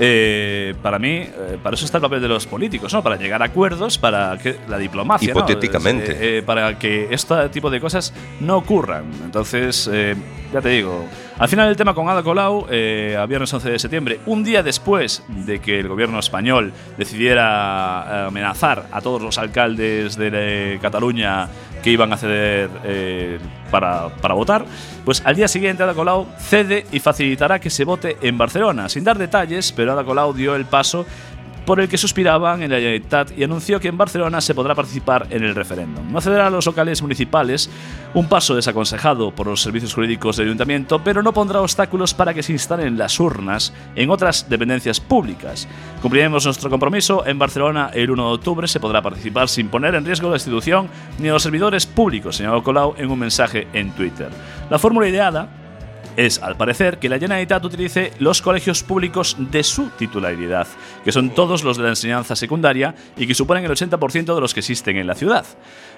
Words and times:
eh, 0.00 0.74
para 0.80 1.00
mí, 1.00 1.08
eh, 1.10 1.58
para 1.60 1.74
eso 1.74 1.84
está 1.84 1.98
el 1.98 2.02
papel 2.02 2.22
de 2.22 2.28
los 2.28 2.46
políticos, 2.46 2.92
¿no? 2.94 3.02
Para 3.02 3.16
llegar 3.16 3.42
a 3.42 3.46
acuerdos, 3.46 3.98
para 3.98 4.38
que 4.38 4.56
la 4.68 4.78
diplomacia. 4.78 5.30
Hipotéticamente. 5.30 6.12
Eh, 6.12 6.38
eh, 6.38 6.42
para 6.42 6.78
que 6.78 7.08
este 7.10 7.48
tipo 7.48 7.68
de 7.68 7.80
cosas 7.80 8.14
no 8.38 8.58
ocurran. 8.58 9.10
Entonces, 9.24 9.90
ya 10.52 10.60
te 10.60 10.68
digo, 10.68 11.04
al 11.38 11.48
final 11.48 11.68
el 11.68 11.76
tema 11.76 11.94
con 11.94 12.08
Ada 12.08 12.22
Colau, 12.22 12.66
eh, 12.68 13.16
a 13.18 13.24
viernes 13.26 13.52
11 13.52 13.70
de 13.70 13.78
septiembre, 13.78 14.20
un 14.26 14.42
día 14.42 14.62
después 14.62 15.22
de 15.28 15.60
que 15.60 15.78
el 15.78 15.86
gobierno 15.86 16.18
español 16.18 16.72
decidiera 16.96 18.04
eh, 18.06 18.24
amenazar 18.26 18.86
a 18.90 19.00
todos 19.00 19.22
los 19.22 19.38
alcaldes 19.38 20.16
de 20.16 20.30
eh, 20.32 20.78
Cataluña 20.82 21.48
que 21.82 21.90
iban 21.90 22.12
a 22.12 22.16
ceder 22.16 22.68
eh, 22.84 23.38
para, 23.70 24.08
para 24.08 24.34
votar, 24.34 24.64
pues 25.04 25.22
al 25.24 25.36
día 25.36 25.46
siguiente 25.46 25.84
Ada 25.84 25.94
Colau 25.94 26.26
cede 26.38 26.86
y 26.90 26.98
facilitará 26.98 27.60
que 27.60 27.70
se 27.70 27.84
vote 27.84 28.16
en 28.20 28.36
Barcelona, 28.36 28.88
sin 28.88 29.04
dar 29.04 29.16
detalles, 29.16 29.70
pero 29.72 29.92
Ada 29.92 30.02
Colau 30.02 30.32
dio 30.32 30.56
el 30.56 30.64
paso 30.64 31.06
por 31.68 31.80
el 31.80 31.88
que 31.90 31.98
suspiraban 31.98 32.62
en 32.62 32.70
la 32.70 32.78
Generalitat 32.78 33.36
y 33.36 33.44
anunció 33.44 33.78
que 33.78 33.88
en 33.88 33.98
Barcelona 33.98 34.40
se 34.40 34.54
podrá 34.54 34.74
participar 34.74 35.26
en 35.28 35.44
el 35.44 35.54
referéndum. 35.54 36.10
No 36.10 36.22
cederá 36.22 36.46
a 36.46 36.50
los 36.50 36.64
locales 36.64 37.02
municipales, 37.02 37.68
un 38.14 38.26
paso 38.26 38.56
desaconsejado 38.56 39.32
por 39.32 39.48
los 39.48 39.60
servicios 39.60 39.92
jurídicos 39.92 40.38
del 40.38 40.46
ayuntamiento, 40.46 41.04
pero 41.04 41.22
no 41.22 41.34
pondrá 41.34 41.60
obstáculos 41.60 42.14
para 42.14 42.32
que 42.32 42.42
se 42.42 42.52
instalen 42.52 42.96
las 42.96 43.20
urnas 43.20 43.74
en 43.96 44.08
otras 44.08 44.48
dependencias 44.48 44.98
públicas. 44.98 45.68
Cumpliremos 46.00 46.46
nuestro 46.46 46.70
compromiso. 46.70 47.26
En 47.26 47.38
Barcelona, 47.38 47.90
el 47.92 48.10
1 48.10 48.28
de 48.28 48.34
octubre, 48.34 48.66
se 48.66 48.80
podrá 48.80 49.02
participar 49.02 49.50
sin 49.50 49.68
poner 49.68 49.94
en 49.94 50.06
riesgo 50.06 50.30
la 50.30 50.36
institución 50.36 50.88
ni 51.18 51.28
a 51.28 51.34
los 51.34 51.42
servidores 51.42 51.84
públicos, 51.84 52.36
señaló 52.36 52.62
Colau 52.62 52.94
en 52.96 53.10
un 53.10 53.18
mensaje 53.18 53.68
en 53.74 53.90
Twitter. 53.90 54.30
La 54.70 54.78
fórmula 54.78 55.06
ideada 55.06 55.50
es, 56.18 56.42
al 56.42 56.56
parecer, 56.56 56.98
que 56.98 57.08
la 57.08 57.20
Generalitat 57.20 57.64
utilice 57.64 58.12
los 58.18 58.42
colegios 58.42 58.82
públicos 58.82 59.36
de 59.38 59.62
su 59.62 59.88
titularidad, 59.90 60.66
que 61.04 61.12
son 61.12 61.30
todos 61.30 61.62
los 61.62 61.76
de 61.76 61.84
la 61.84 61.90
enseñanza 61.90 62.34
secundaria 62.34 62.92
y 63.16 63.28
que 63.28 63.36
suponen 63.36 63.64
el 63.64 63.70
80% 63.70 64.34
de 64.34 64.40
los 64.40 64.52
que 64.52 64.60
existen 64.60 64.96
en 64.96 65.06
la 65.06 65.14
ciudad. 65.14 65.46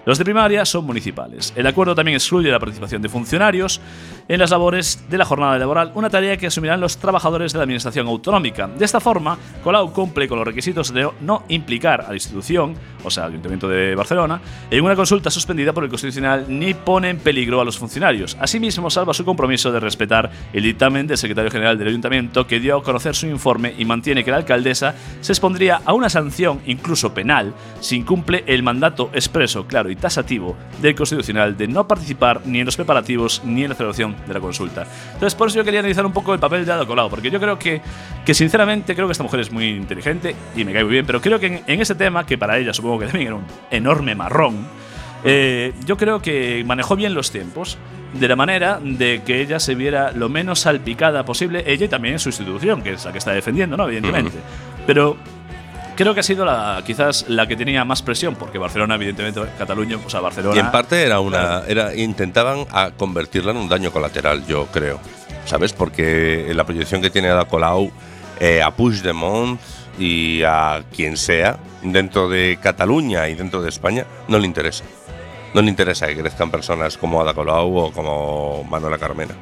Los 0.07 0.17
de 0.17 0.25
primaria 0.25 0.65
son 0.65 0.87
municipales. 0.87 1.53
El 1.57 1.67
acuerdo 1.67 1.95
también 1.95 2.17
excluye 2.17 2.51
la 2.51 2.59
participación 2.59 3.03
de 3.03 3.09
funcionarios 3.11 3.81
en 4.29 4.39
las 4.39 4.51
labores 4.51 5.05
de 5.11 5.19
la 5.19 5.25
jornada 5.25 5.59
laboral, 5.59 5.93
una 5.95 6.09
tarea 6.09 6.37
que 6.37 6.47
asumirán 6.47 6.81
los 6.81 6.97
trabajadores 6.97 7.53
de 7.53 7.59
la 7.59 7.65
administración 7.65 8.07
autonómica. 8.07 8.67
De 8.69 8.85
esta 8.85 9.01
forma, 9.01 9.37
Colau 9.63 9.93
cumple 9.93 10.27
con 10.29 10.39
los 10.39 10.47
requisitos 10.47 10.95
de 10.95 11.11
no 11.21 11.43
implicar 11.49 12.03
a 12.03 12.09
la 12.09 12.15
institución, 12.15 12.75
o 13.05 13.11
sea, 13.11 13.25
al 13.25 13.31
Ayuntamiento 13.33 13.69
de 13.69 13.95
Barcelona, 13.95 14.41
en 14.71 14.85
una 14.85 14.97
consulta 14.97 15.31
suspendida 15.31 15.73
por 15.73 15.85
el 15.85 15.91
Constitucional 15.91 16.47
ni 16.49 16.73
pone 16.73 17.11
en 17.11 17.19
peligro 17.19 17.61
a 17.61 17.65
los 17.65 17.79
funcionarios. 17.79 18.37
Asimismo, 18.41 18.89
salva 18.89 19.13
su 19.13 19.25
compromiso 19.25 19.71
de 19.71 19.81
respetar 19.81 20.31
el 20.53 20.63
dictamen 20.63 21.07
del 21.07 21.19
secretario 21.19 21.51
general 21.51 21.77
del 21.77 21.89
Ayuntamiento 21.89 22.47
que 22.47 22.61
dio 22.61 22.79
a 22.79 22.83
conocer 22.83 23.15
su 23.15 23.27
informe 23.27 23.75
y 23.77 23.85
mantiene 23.85 24.25
que 24.25 24.31
la 24.31 24.39
alcaldesa 24.39 24.95
se 25.21 25.33
expondría 25.33 25.83
a 25.85 25.93
una 25.93 26.09
sanción, 26.09 26.61
incluso 26.67 27.13
penal, 27.13 27.53
si 27.81 27.97
incumple 27.97 28.45
el 28.47 28.63
mandato 28.63 29.11
expreso, 29.13 29.67
claro 29.67 29.90
y 29.91 29.97
tasativo 29.97 30.57
del 30.81 30.95
Constitucional 30.95 31.57
de 31.57 31.69
no 31.69 31.87
participar 31.87 32.43
ni 32.45 32.61
en 32.61 32.67
los 32.67 32.77
preparativos 32.77 33.43
ni 33.45 33.63
en 33.63 33.71
la 33.71 33.75
celebración 33.75 34.17
de 34.27 34.35
la 34.35 34.41
consulta. 34.41 34.87
Entonces, 35.13 35.35
por 35.35 35.49
eso 35.49 35.59
yo 35.59 35.65
quería 35.65 35.81
analizar 35.81 36.07
un 36.07 36.13
poco 36.13 36.33
el 36.35 36.41
papel 36.41 36.65
de 36.65 36.73
Ada 36.73 36.87
Colau, 36.87 37.11
porque 37.11 37.31
yo 37.31 37.41
creo 37.41 37.59
que, 37.59 37.81
que 38.25 38.35
sinceramente, 38.35 38.95
creo 38.95 39.07
que 39.07 39.13
esta 39.13 39.25
mujer 39.25 39.41
es 39.41 39.53
muy 39.53 39.69
inteligente 39.69 40.35
y 40.57 40.65
me 40.65 40.73
cae 40.73 40.85
muy 40.85 40.93
bien, 40.93 41.07
pero 41.07 41.21
creo 41.21 41.39
que 41.39 41.47
en, 41.47 41.61
en 41.67 41.81
ese 41.81 41.95
tema, 41.95 42.25
que 42.25 42.39
para 42.39 42.59
ella 42.59 42.73
supongo 42.73 43.01
que 43.01 43.07
también 43.07 43.29
era 43.29 43.37
un 43.37 43.45
enorme 43.71 44.15
marrón, 44.15 44.67
eh, 45.25 45.75
yo 45.85 45.97
creo 45.97 46.23
que 46.23 46.63
manejó 46.67 46.97
bien 46.97 47.15
los 47.15 47.31
tiempos, 47.31 47.79
de 48.15 48.27
la 48.27 48.37
manera 48.37 48.81
de 48.83 49.23
que 49.25 49.41
ella 49.41 49.61
se 49.61 49.75
viera 49.75 50.13
lo 50.13 50.29
menos 50.29 50.61
salpicada 50.61 51.25
posible, 51.25 51.63
ella 51.67 51.87
y 51.87 51.89
también 51.89 52.19
su 52.19 52.31
institución, 52.31 52.83
que 52.83 52.95
es 52.95 53.05
la 53.05 53.13
que 53.13 53.19
está 53.19 53.33
defendiendo, 53.33 53.77
¿no? 53.77 53.87
Evidentemente. 53.87 54.39
Pero 54.87 55.17
creo 56.01 56.15
que 56.15 56.21
ha 56.21 56.23
sido 56.23 56.47
la, 56.47 56.83
quizás 56.87 57.27
la 57.29 57.47
que 57.47 57.57
tenía 57.57 57.85
más 57.85 58.01
presión, 58.01 58.35
porque 58.35 58.57
Barcelona, 58.57 58.95
evidentemente, 58.95 59.43
Cataluña, 59.59 59.99
o 60.03 60.09
sea, 60.09 60.21
Barcelona. 60.21 60.57
Y 60.57 60.59
en 60.59 60.71
parte 60.71 61.03
era 61.03 61.21
una. 61.21 61.63
Era, 61.69 61.95
intentaban 61.95 62.67
a 62.71 62.93
convertirla 62.93 63.51
en 63.51 63.59
un 63.59 63.69
daño 63.69 63.93
colateral, 63.93 64.47
yo 64.47 64.67
creo. 64.73 64.99
¿Sabes? 65.45 65.75
Porque 65.75 66.53
la 66.55 66.65
proyección 66.65 67.03
que 67.03 67.11
tiene 67.11 67.29
Ada 67.29 67.45
Colau 67.45 67.91
eh, 68.39 68.63
a 68.63 68.71
Puigdemont 68.71 69.61
y 69.99 70.43
a 70.43 70.83
quien 70.95 71.19
sea 71.19 71.59
dentro 71.83 72.31
de 72.31 72.59
Cataluña 72.63 73.29
y 73.29 73.35
dentro 73.35 73.61
de 73.61 73.69
España 73.69 74.07
no 74.27 74.39
le 74.39 74.47
interesa. 74.47 74.85
No 75.53 75.61
le 75.61 75.69
interesa 75.69 76.07
que 76.07 76.17
crezcan 76.17 76.51
personas 76.51 76.97
como 76.97 77.21
Ada 77.21 77.35
Colau 77.35 77.77
o 77.77 77.93
como 77.93 78.65
Manuela 78.65 78.97
Carmena. 78.97 79.35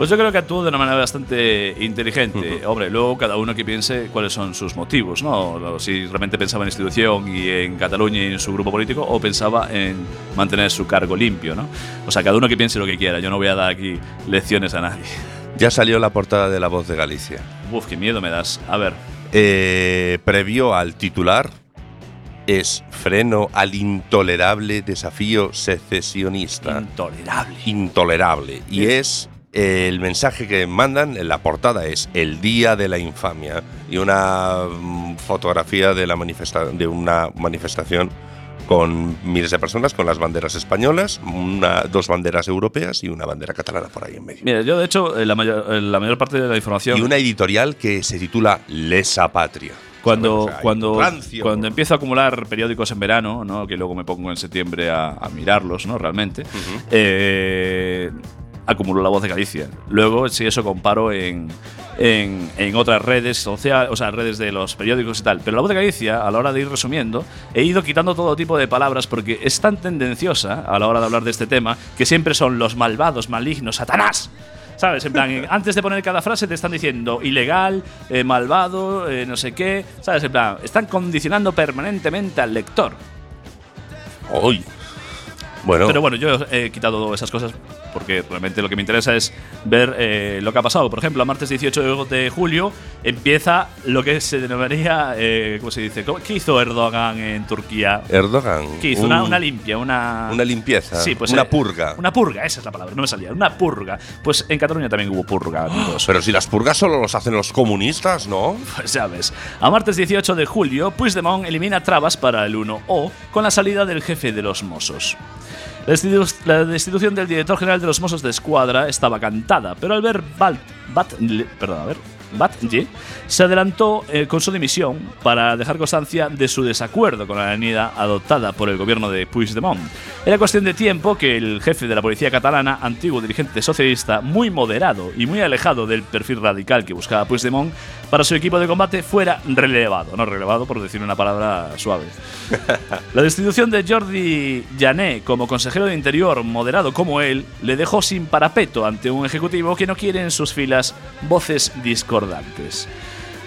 Pues 0.00 0.08
yo 0.08 0.16
creo 0.16 0.32
que 0.32 0.38
actuó 0.38 0.62
de 0.62 0.70
una 0.70 0.78
manera 0.78 0.96
bastante 0.96 1.76
inteligente. 1.78 2.64
Hombre, 2.64 2.88
luego 2.88 3.18
cada 3.18 3.36
uno 3.36 3.54
que 3.54 3.66
piense 3.66 4.08
cuáles 4.10 4.32
son 4.32 4.54
sus 4.54 4.74
motivos, 4.74 5.22
¿no? 5.22 5.78
Si 5.78 6.06
realmente 6.06 6.38
pensaba 6.38 6.64
en 6.64 6.68
la 6.68 6.70
institución 6.70 7.28
y 7.28 7.46
en 7.46 7.76
Cataluña 7.76 8.22
y 8.22 8.32
en 8.32 8.38
su 8.38 8.50
grupo 8.54 8.70
político 8.70 9.02
o 9.02 9.20
pensaba 9.20 9.68
en 9.70 9.96
mantener 10.36 10.70
su 10.70 10.86
cargo 10.86 11.14
limpio, 11.14 11.54
¿no? 11.54 11.68
O 12.06 12.10
sea, 12.10 12.22
cada 12.22 12.38
uno 12.38 12.48
que 12.48 12.56
piense 12.56 12.78
lo 12.78 12.86
que 12.86 12.96
quiera. 12.96 13.20
Yo 13.20 13.28
no 13.28 13.36
voy 13.36 13.48
a 13.48 13.54
dar 13.54 13.72
aquí 13.72 13.98
lecciones 14.26 14.72
a 14.72 14.80
nadie. 14.80 15.02
Ya 15.58 15.70
salió 15.70 15.98
la 15.98 16.08
portada 16.08 16.48
de 16.48 16.58
La 16.60 16.68
Voz 16.68 16.88
de 16.88 16.96
Galicia. 16.96 17.42
Uf, 17.70 17.84
qué 17.84 17.98
miedo 17.98 18.22
me 18.22 18.30
das. 18.30 18.58
A 18.70 18.78
ver. 18.78 18.94
Eh, 19.34 20.18
previo 20.24 20.74
al 20.74 20.94
titular 20.94 21.50
es 22.46 22.82
freno 22.90 23.48
al 23.52 23.74
intolerable 23.74 24.80
desafío 24.80 25.52
secesionista. 25.52 26.80
Intolerable. 26.80 27.56
Intolerable. 27.66 28.62
Y 28.70 28.86
es 28.86 29.29
el 29.52 29.98
mensaje 29.98 30.46
que 30.46 30.66
mandan 30.66 31.16
en 31.16 31.28
la 31.28 31.38
portada 31.38 31.86
es 31.86 32.08
el 32.14 32.40
día 32.40 32.76
de 32.76 32.88
la 32.88 32.98
infamia 32.98 33.62
y 33.90 33.96
una 33.96 34.66
mm, 34.70 35.16
fotografía 35.16 35.92
de 35.92 36.06
la 36.06 36.16
manifesta 36.16 36.66
de 36.66 36.86
una 36.86 37.30
manifestación 37.34 38.10
con 38.66 39.16
miles 39.24 39.50
de 39.50 39.58
personas 39.58 39.94
con 39.94 40.06
las 40.06 40.18
banderas 40.18 40.54
españolas, 40.54 41.20
una, 41.24 41.82
dos 41.90 42.06
banderas 42.06 42.46
europeas 42.46 43.02
y 43.02 43.08
una 43.08 43.26
bandera 43.26 43.52
catalana 43.52 43.88
por 43.88 44.04
ahí 44.04 44.14
en 44.14 44.24
medio. 44.24 44.42
Mira, 44.44 44.62
yo 44.62 44.78
de 44.78 44.84
hecho, 44.84 45.12
la 45.24 45.34
mayor, 45.34 45.68
la 45.82 45.98
mayor 45.98 46.16
parte 46.16 46.40
de 46.40 46.46
la 46.46 46.54
información. 46.54 46.96
Y 46.96 47.00
una 47.00 47.16
editorial 47.16 47.74
que 47.74 48.04
se 48.04 48.20
titula 48.20 48.60
Lesa 48.68 49.26
Patria. 49.32 49.72
Cuando, 50.02 50.44
¿sabes? 50.44 50.44
O 50.44 50.52
sea, 50.52 50.62
cuando, 50.62 51.02
cuando 51.42 51.66
empiezo 51.66 51.94
a 51.94 51.96
acumular 51.96 52.46
periódicos 52.46 52.92
en 52.92 53.00
verano, 53.00 53.44
¿no? 53.44 53.66
que 53.66 53.76
luego 53.76 53.96
me 53.96 54.04
pongo 54.04 54.30
en 54.30 54.36
septiembre 54.36 54.88
a, 54.88 55.14
a 55.14 55.28
mirarlos, 55.30 55.86
¿no? 55.86 55.98
Realmente, 55.98 56.44
eh, 56.92 58.12
acumulo 58.70 59.02
la 59.02 59.08
voz 59.08 59.22
de 59.22 59.28
Galicia. 59.28 59.68
Luego, 59.88 60.28
si 60.28 60.46
eso 60.46 60.62
comparo 60.62 61.12
en, 61.12 61.48
en, 61.98 62.50
en 62.56 62.76
otras 62.76 63.02
redes 63.02 63.38
sociales, 63.38 63.90
o 63.92 63.96
sea, 63.96 64.10
redes 64.10 64.38
de 64.38 64.52
los 64.52 64.76
periódicos 64.76 65.20
y 65.20 65.22
tal. 65.22 65.40
Pero 65.44 65.56
la 65.56 65.62
voz 65.62 65.68
de 65.68 65.74
Galicia, 65.74 66.26
a 66.26 66.30
la 66.30 66.38
hora 66.38 66.52
de 66.52 66.60
ir 66.60 66.68
resumiendo, 66.68 67.24
he 67.52 67.62
ido 67.62 67.82
quitando 67.82 68.14
todo 68.14 68.36
tipo 68.36 68.56
de 68.56 68.68
palabras 68.68 69.06
porque 69.06 69.40
es 69.42 69.60
tan 69.60 69.76
tendenciosa 69.76 70.64
a 70.66 70.78
la 70.78 70.86
hora 70.86 71.00
de 71.00 71.06
hablar 71.06 71.24
de 71.24 71.30
este 71.30 71.46
tema 71.46 71.76
que 71.98 72.06
siempre 72.06 72.34
son 72.34 72.58
los 72.58 72.76
malvados, 72.76 73.28
malignos, 73.28 73.76
Satanás. 73.76 74.30
¿Sabes? 74.76 75.04
En 75.04 75.12
plan, 75.12 75.46
antes 75.50 75.74
de 75.74 75.82
poner 75.82 76.02
cada 76.02 76.22
frase 76.22 76.46
te 76.46 76.54
están 76.54 76.72
diciendo 76.72 77.20
ilegal, 77.22 77.82
eh, 78.08 78.24
malvado, 78.24 79.10
eh, 79.10 79.26
no 79.26 79.36
sé 79.36 79.52
qué. 79.52 79.84
¿Sabes? 80.00 80.24
En 80.24 80.32
plan, 80.32 80.58
están 80.62 80.86
condicionando 80.86 81.52
permanentemente 81.52 82.40
al 82.40 82.54
lector. 82.54 82.92
Uy. 84.42 84.64
Bueno, 85.64 85.86
Pero 85.86 86.00
bueno, 86.00 86.16
yo 86.16 86.38
he 86.50 86.70
quitado 86.70 87.12
esas 87.14 87.30
cosas 87.30 87.52
porque 87.92 88.22
realmente 88.28 88.62
lo 88.62 88.68
que 88.68 88.76
me 88.76 88.82
interesa 88.82 89.14
es 89.14 89.32
ver 89.64 89.94
eh, 89.98 90.38
lo 90.42 90.52
que 90.52 90.58
ha 90.58 90.62
pasado. 90.62 90.88
Por 90.88 90.98
ejemplo, 91.00 91.22
a 91.22 91.24
martes 91.26 91.48
18 91.48 92.04
de 92.06 92.30
julio 92.30 92.72
empieza 93.04 93.68
lo 93.84 94.02
que 94.02 94.20
se 94.20 94.40
denominaría, 94.40 95.14
eh, 95.16 95.56
¿cómo 95.60 95.70
se 95.70 95.80
dice? 95.82 96.04
¿Cómo- 96.04 96.18
¿Qué 96.20 96.34
hizo 96.34 96.60
Erdogan 96.60 97.18
en 97.18 97.46
Turquía? 97.46 98.02
Erdogan. 98.08 98.78
¿Qué 98.80 98.90
hizo? 98.90 99.02
un- 99.02 99.06
Una, 99.10 99.22
una 99.24 99.38
limpia, 99.38 99.76
una... 99.76 100.30
una 100.32 100.44
limpieza. 100.44 100.96
Sí, 101.00 101.14
pues 101.14 101.32
una 101.32 101.42
eh, 101.42 101.46
purga. 101.46 101.94
Una 101.98 102.12
purga, 102.12 102.44
esa 102.44 102.60
es 102.60 102.64
la 102.64 102.70
palabra, 102.72 102.94
no 102.94 103.02
me 103.02 103.08
salía. 103.08 103.32
Una 103.32 103.56
purga. 103.58 103.98
Pues 104.22 104.46
en 104.48 104.58
Cataluña 104.58 104.88
también 104.88 105.10
hubo 105.10 105.24
purga, 105.24 105.64
amigos. 105.64 106.04
Pero 106.06 106.22
si 106.22 106.30
las 106.32 106.46
purgas 106.46 106.76
solo 106.76 107.00
los 107.00 107.14
hacen 107.14 107.34
los 107.34 107.52
comunistas, 107.52 108.26
¿no? 108.28 108.56
Pues 108.76 108.92
ya 108.92 109.06
ves. 109.08 109.32
A 109.60 109.68
martes 109.70 109.96
18 109.96 110.34
de 110.36 110.46
julio, 110.46 110.90
Puigdemont 110.92 111.44
elimina 111.44 111.82
trabas 111.82 112.16
para 112.16 112.46
el 112.46 112.54
1O 112.54 113.10
con 113.32 113.42
la 113.44 113.50
salida 113.50 113.84
del 113.84 114.02
jefe 114.02 114.32
de 114.32 114.42
los 114.42 114.62
Mossos. 114.62 115.16
La, 115.86 115.94
destitu- 115.94 116.34
la 116.44 116.64
destitución 116.64 117.14
del 117.14 117.26
director 117.26 117.56
general 117.58 117.80
de 117.80 117.86
los 117.86 118.00
Mossos 118.00 118.22
de 118.22 118.30
Escuadra 118.30 118.88
estaba 118.88 119.18
cantada, 119.18 119.74
pero 119.74 119.94
al 119.94 120.02
ver 120.02 120.22
Bat, 120.38 121.14
perdón, 121.58 121.96
Batlle 122.32 122.86
se 123.26 123.42
adelantó 123.42 124.04
eh, 124.08 124.26
con 124.28 124.40
su 124.40 124.52
dimisión 124.52 124.98
para 125.22 125.56
dejar 125.56 125.78
constancia 125.78 126.28
de 126.28 126.46
su 126.46 126.62
desacuerdo 126.62 127.26
con 127.26 127.36
la 127.38 127.48
avenida 127.48 127.92
adoptada 127.96 128.52
por 128.52 128.68
el 128.68 128.76
gobierno 128.76 129.10
de 129.10 129.26
Puigdemont. 129.26 129.80
Era 130.24 130.38
cuestión 130.38 130.62
de 130.64 130.74
tiempo 130.74 131.16
que 131.18 131.36
el 131.36 131.60
jefe 131.60 131.88
de 131.88 131.94
la 131.94 132.02
policía 132.02 132.30
catalana, 132.30 132.78
antiguo 132.82 133.20
dirigente 133.20 133.62
socialista, 133.62 134.20
muy 134.20 134.48
moderado 134.50 135.10
y 135.16 135.26
muy 135.26 135.40
alejado 135.40 135.86
del 135.88 136.04
perfil 136.04 136.40
radical 136.40 136.84
que 136.84 136.92
buscaba 136.94 137.24
Puigdemont, 137.24 137.72
para 138.10 138.24
su 138.24 138.34
equipo 138.34 138.58
de 138.58 138.66
combate 138.66 139.02
fuera 139.02 139.40
relevado. 139.46 140.16
No 140.16 140.26
relevado 140.26 140.66
por 140.66 140.82
decir 140.82 141.02
una 141.02 141.16
palabra 141.16 141.70
suave. 141.76 142.04
La 143.14 143.22
destitución 143.22 143.70
de 143.70 143.84
Jordi 143.86 144.64
Jané 144.78 145.22
como 145.24 145.46
consejero 145.46 145.86
de 145.86 145.94
Interior, 145.94 146.42
moderado 146.42 146.92
como 146.92 147.20
él, 147.20 147.46
le 147.62 147.76
dejó 147.76 148.02
sin 148.02 148.26
parapeto 148.26 148.84
ante 148.84 149.10
un 149.10 149.24
ejecutivo 149.24 149.76
que 149.76 149.86
no 149.86 149.96
quiere 149.96 150.20
en 150.20 150.30
sus 150.30 150.52
filas 150.52 150.94
voces 151.22 151.72
discordantes. 151.82 152.88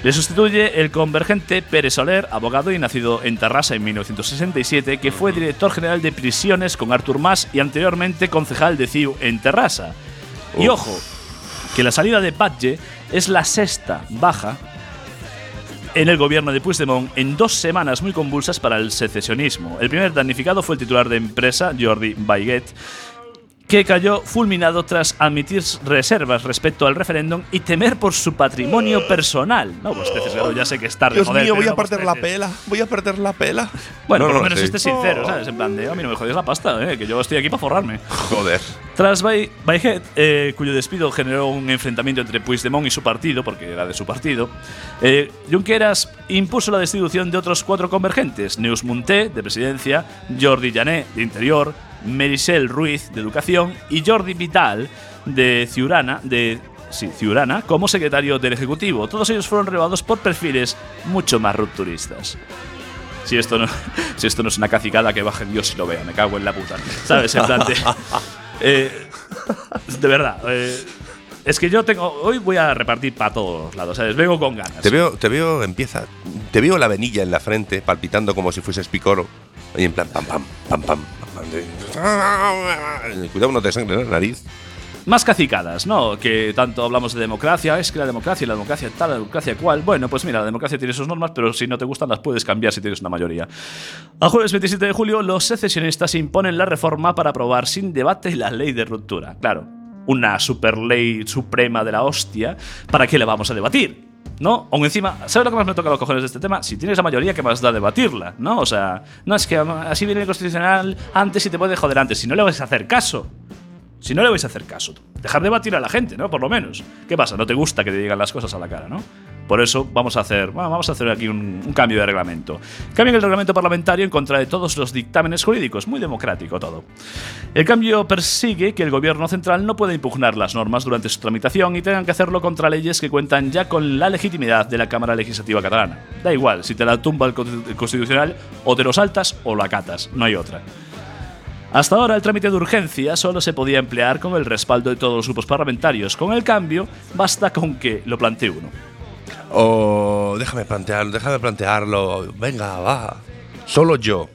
Le 0.04 0.12
sustituye 0.12 0.82
el 0.82 0.92
convergente 0.92 1.62
Pérez 1.62 1.94
Soler, 1.94 2.28
abogado 2.30 2.72
y 2.74 2.80
nacido 2.80 3.22
en 3.24 3.38
Tarrasa 3.38 3.76
en 3.76 3.86
1967, 3.86 4.98
que 4.98 5.14
fue 5.14 5.32
director 5.32 5.72
general 5.72 6.02
de 6.02 6.12
prisiones 6.12 6.76
con 6.76 6.92
Artur 6.92 7.20
Mas 7.20 7.48
y 7.54 7.62
anteriormente 7.62 8.28
concejal 8.28 8.76
de 8.76 8.88
CIU 8.88 9.16
en 9.22 9.42
Terrassa. 9.42 9.94
Y 10.60 10.68
ojo, 10.68 10.92
que 11.76 11.84
la 11.84 11.92
salida 11.92 12.22
de 12.22 12.32
Patge 12.32 12.78
es 13.14 13.30
la 13.30 13.46
sexta 13.46 14.06
baja 14.10 14.58
en 15.94 16.10
el 16.10 16.18
gobierno 16.18 16.52
de 16.52 16.60
Puigdemont 16.60 17.12
en 17.16 17.38
dos 17.38 17.54
semanas 17.54 18.02
muy 18.02 18.12
convulsas 18.12 18.60
para 18.60 18.78
el 18.78 18.92
secesionismo. 18.92 19.78
El 19.80 19.90
primer 19.90 20.14
damnificado 20.14 20.64
fue 20.64 20.76
el 20.76 20.80
titular 20.80 21.08
de 21.08 21.18
empresa, 21.18 21.74
Jordi 21.80 22.16
Baiguet, 22.18 22.64
que 23.74 23.86
cayó 23.86 24.22
fulminado 24.22 24.86
tras 24.86 25.16
admitir 25.18 25.64
reservas 25.84 26.44
respecto 26.44 26.86
al 26.86 26.94
referéndum 26.94 27.42
y 27.52 27.62
temer 27.62 27.96
por 27.96 28.14
su 28.14 28.36
patrimonio 28.36 29.08
personal. 29.08 29.74
No, 29.82 29.94
pues 29.96 30.12
claro, 30.12 30.52
ya 30.52 30.64
sé 30.64 30.78
que 30.78 30.86
es 30.86 30.96
tarde. 30.96 31.16
Dios 31.16 31.28
joder, 31.28 31.44
mío, 31.44 31.56
voy 31.56 31.68
a 31.68 31.76
perder 31.76 32.02
la 32.04 32.12
bosteces. 32.12 32.34
pela. 32.34 32.52
Voy 32.68 32.82
a 32.82 32.86
perder 32.86 33.18
la 33.18 33.34
pela. 33.34 33.72
Bueno, 34.08 34.26
No, 34.26 34.28
por 34.28 34.34
lo 34.36 34.40
no, 34.42 34.44
menos 34.44 34.60
sí. 34.60 34.66
esté 34.66 34.78
sincero, 34.78 35.26
¿sabes? 35.26 35.48
En 35.48 35.56
plan 35.58 35.76
de, 35.76 35.90
a 35.90 35.96
mí 35.96 36.04
no 36.04 36.10
me 36.10 36.16
jodéis 36.16 36.36
la 36.36 36.44
pasta, 36.46 36.88
¿eh? 36.88 37.00
que 37.00 37.08
yo 37.08 37.20
estoy 37.20 37.40
aquí 37.40 37.50
para 37.50 37.60
forrarme. 37.62 38.00
Joder. 38.10 38.62
Tras 38.96 39.24
Bay- 39.24 39.50
Baiguet, 39.66 40.04
eh, 40.16 40.54
cuyo 40.56 40.72
despido 40.72 41.12
generó 41.12 41.48
un 41.48 41.68
enfrentamiento 41.72 42.22
entre 42.22 42.40
Puigdemont 42.42 42.86
y 42.86 42.92
su 42.92 43.02
partido, 43.02 43.44
porque 43.44 43.72
era 43.72 43.88
de 43.88 43.96
su 43.96 44.06
partido, 44.06 44.52
eh, 45.02 45.32
Junqueras 45.50 46.12
impuso 46.28 46.70
la 46.70 46.78
destitución 46.78 47.32
de 47.32 47.40
otros 47.40 47.64
cuatro 47.64 47.90
convergentes: 47.90 48.60
Neus 48.60 48.84
Munté, 48.84 49.30
de 49.30 49.42
Presidencia, 49.42 50.06
Jordi 50.40 50.72
Jané, 50.72 51.06
de 51.16 51.24
Interior, 51.24 51.74
Merisel 52.06 52.70
Ruiz, 52.70 53.12
de 53.14 53.22
Educación, 53.22 53.74
y 53.90 54.04
Jordi 54.06 54.34
Vital, 54.34 54.90
de 55.26 55.68
Ciurana, 55.72 56.20
de 56.24 56.60
sí, 56.90 57.10
Ciurana, 57.16 57.62
como 57.62 57.88
secretario 57.88 58.40
del 58.40 58.54
Ejecutivo. 58.54 59.08
Todos 59.08 59.30
ellos 59.30 59.48
fueron 59.48 59.68
relevados 59.68 60.04
por 60.04 60.20
perfiles 60.20 60.78
mucho 61.06 61.40
más 61.40 61.56
rupturistas. 61.56 62.38
Si 63.26 63.38
esto 63.38 63.58
no, 63.58 63.68
si 64.18 64.28
esto 64.28 64.44
no 64.44 64.50
es 64.50 64.58
una 64.58 64.68
cacicada, 64.68 65.14
que 65.14 65.22
baje 65.22 65.46
Dios 65.46 65.74
y 65.74 65.78
lo 65.78 65.88
vea, 65.88 66.04
me 66.04 66.14
cago 66.14 66.38
en 66.38 66.46
la 66.46 66.54
puta. 66.54 66.76
¿Sabes? 67.06 67.34
En 67.36 67.46
plan 67.46 67.62
de. 67.66 67.76
eh, 68.62 69.08
de 70.00 70.08
verdad. 70.08 70.38
eh, 70.48 70.84
es 71.46 71.60
que 71.60 71.70
yo 71.70 71.84
tengo. 71.84 72.10
Hoy 72.22 72.38
voy 72.38 72.58
a 72.58 72.74
repartir 72.74 73.14
para 73.14 73.34
todos 73.34 73.76
lados, 73.76 73.98
¿sabes? 73.98 74.16
Vengo 74.16 74.40
con 74.40 74.56
ganas. 74.56 74.82
Te 74.82 74.90
veo, 74.90 75.12
te 75.12 75.28
veo, 75.28 75.64
empieza. 75.64 76.06
Te 76.52 76.62
veo 76.62 76.78
la 76.78 76.88
venilla 76.88 77.22
en 77.24 77.32
la 77.32 77.40
frente, 77.40 77.82
palpitando 77.82 78.34
como 78.34 78.52
si 78.52 78.62
fueses 78.62 78.88
picoro. 78.88 79.28
En 79.76 79.92
plan, 79.92 80.08
pam, 80.08 80.26
pam, 80.26 80.44
pam, 80.70 80.82
pam. 80.82 81.00
Cuidado, 83.32 83.52
no 83.52 83.62
te 83.62 83.72
sangre 83.72 84.04
la 84.04 84.10
nariz. 84.10 84.44
Más 85.06 85.26
cacicadas, 85.26 85.86
¿no? 85.86 86.18
Que 86.18 86.54
tanto 86.56 86.82
hablamos 86.84 87.14
de 87.14 87.20
democracia, 87.20 87.78
es 87.78 87.92
que 87.92 88.00
la 88.00 88.06
democracia, 88.06 88.48
la 88.48 88.54
democracia 88.54 88.90
tal, 88.98 89.10
la 89.10 89.16
democracia 89.16 89.56
cual. 89.56 89.82
Bueno, 89.82 90.08
pues 90.08 90.24
mira, 90.24 90.40
la 90.40 90.46
democracia 90.46 90.78
tiene 90.78 90.94
sus 90.94 91.10
normas, 91.10 91.32
pero 91.36 91.52
si 91.52 91.68
no 91.68 91.78
te 91.78 91.84
gustan 91.84 92.08
las 92.08 92.20
puedes 92.20 92.46
cambiar 92.46 92.72
si 92.72 92.80
tienes 92.80 93.02
una 93.02 93.10
mayoría. 93.10 93.46
A 94.22 94.30
jueves 94.30 94.54
27 94.54 94.86
de 94.86 94.94
julio, 94.94 95.22
los 95.22 95.44
secesionistas 95.44 96.16
imponen 96.16 96.58
la 96.58 96.66
reforma 96.66 97.16
para 97.16 97.32
aprobar 97.32 97.68
sin 97.68 97.92
debate 97.92 98.34
la 98.38 98.50
ley 98.50 98.72
de 98.72 98.86
ruptura. 98.86 99.36
Claro, 99.42 99.68
una 100.06 100.40
super 100.40 100.78
ley 100.78 101.28
suprema 101.28 101.84
de 101.84 101.92
la 101.92 102.04
hostia, 102.04 102.56
¿para 102.90 103.06
qué 103.06 103.18
la 103.18 103.26
vamos 103.26 103.52
a 103.52 103.54
debatir? 103.54 104.13
¿No? 104.40 104.68
Aún 104.72 104.84
encima, 104.84 105.18
¿sabes 105.28 105.46
lo 105.46 105.52
que 105.52 105.58
más 105.58 105.66
me 105.66 105.74
toca 105.74 105.90
los 105.90 106.00
cojones 106.00 106.24
de 106.24 106.28
este 106.28 106.40
tema? 106.40 106.64
Si 106.64 106.76
tienes 106.78 106.98
la 106.98 107.04
mayoría, 107.04 107.34
¿qué 107.34 107.42
más 107.42 107.62
da 107.62 107.72
debatirla? 107.72 108.34
¿No? 108.40 108.60
O 108.60 108.66
sea, 108.66 109.04
no 109.26 109.36
es 109.36 109.48
que 109.48 109.58
así 109.58 110.06
viene 110.06 110.22
el 110.22 110.28
constitucional 110.28 110.98
antes 111.14 111.46
y 111.46 111.50
te 111.50 111.58
puede 111.58 111.76
joder 111.76 112.00
antes. 112.00 112.20
Si 112.20 112.28
no 112.28 112.36
le 112.36 112.44
vais 112.44 112.60
a 112.60 112.64
hacer 112.66 112.88
caso. 112.88 113.28
Si 114.00 114.14
no 114.14 114.22
le 114.22 114.30
vais 114.30 114.44
a 114.44 114.48
hacer 114.48 114.66
caso, 114.66 114.94
dejar 115.22 115.42
de 115.42 115.50
batir 115.50 115.76
a 115.78 115.80
la 115.80 115.88
gente, 115.88 116.18
¿no? 116.18 116.30
Por 116.30 116.42
lo 116.42 116.50
menos. 116.50 116.84
¿Qué 117.08 117.16
pasa? 117.16 117.38
No 117.38 117.46
te 117.46 117.54
gusta 117.54 117.86
que 117.86 117.92
te 117.92 117.98
digan 117.98 118.20
las 118.20 118.34
cosas 118.34 118.54
a 118.54 118.60
la 118.60 118.68
cara, 118.68 118.90
¿no? 118.90 119.02
Por 119.48 119.62
eso 119.62 119.88
vamos 119.92 120.18
a 120.18 120.22
hacer, 120.22 120.52
vamos 120.52 120.88
a 120.90 120.92
hacer 120.94 121.10
aquí 121.10 121.28
un, 121.28 121.62
un 121.66 121.74
cambio 121.74 122.00
de 122.00 122.06
reglamento. 122.06 122.60
Cambien 122.94 123.16
el 123.16 123.22
reglamento 123.22 123.54
parlamentario 123.54 124.06
en 124.06 124.10
contra 124.10 124.40
de 124.40 124.46
todos 124.46 124.78
los 124.78 124.94
dictámenes 124.94 125.44
jurídicos, 125.44 125.88
muy 125.88 126.00
democrático 126.00 126.60
todo. 126.60 126.84
El 127.54 127.66
cambio 127.66 128.08
persigue 128.08 128.74
que 128.74 128.84
el 128.84 128.92
gobierno 128.92 129.28
central 129.28 129.66
no 129.66 129.76
pueda 129.76 129.94
impugnar 129.94 130.38
las 130.38 130.56
normas 130.56 130.86
durante 130.86 131.10
su 131.10 131.20
tramitación 131.20 131.76
y 131.76 131.82
tengan 131.82 132.06
que 132.06 132.12
hacerlo 132.12 132.42
contra 132.42 132.70
leyes 132.70 133.02
que 133.02 133.10
cuentan 133.10 133.52
ya 133.52 133.68
con 133.68 134.00
la 134.00 134.10
legitimidad 134.10 134.66
de 134.66 134.78
la 134.78 134.90
Cámara 134.90 135.16
Legislativa 135.16 135.62
catalana. 135.62 136.00
Da 136.24 136.34
igual, 136.34 136.64
si 136.64 136.76
te 136.76 136.86
la 136.86 137.02
tumba 137.02 137.28
el 137.28 137.34
Constitucional, 137.34 138.36
o 138.66 138.76
te 138.76 138.84
lo 138.84 138.94
saltas 138.94 139.36
o 139.44 139.56
lo 139.56 139.64
acatas, 139.64 140.10
no 140.14 140.26
hay 140.26 140.36
otra. 140.36 140.62
Hasta 141.74 141.96
ahora 141.96 142.16
el 142.16 142.22
trámite 142.22 142.52
de 142.52 142.56
urgencia 142.56 143.16
solo 143.16 143.42
se 143.42 143.52
podía 143.52 143.80
emplear 143.80 144.20
con 144.20 144.36
el 144.36 144.46
respaldo 144.46 144.92
de 144.92 144.96
todos 144.96 145.16
los 145.16 145.26
grupos 145.26 145.48
parlamentarios. 145.48 146.16
Con 146.16 146.32
el 146.32 146.44
cambio, 146.44 146.88
basta 147.16 147.52
con 147.52 147.76
que 147.76 148.04
lo 148.06 148.18
plantee 148.18 148.52
uno. 148.52 148.70
O 149.52 150.36
déjame 150.40 150.66
plantearlo, 150.66 151.12
déjame 151.12 151.40
plantearlo. 151.40 152.34
Venga, 152.38 152.80
va. 152.80 153.18
Solo 153.66 153.96
yo. 153.96 154.28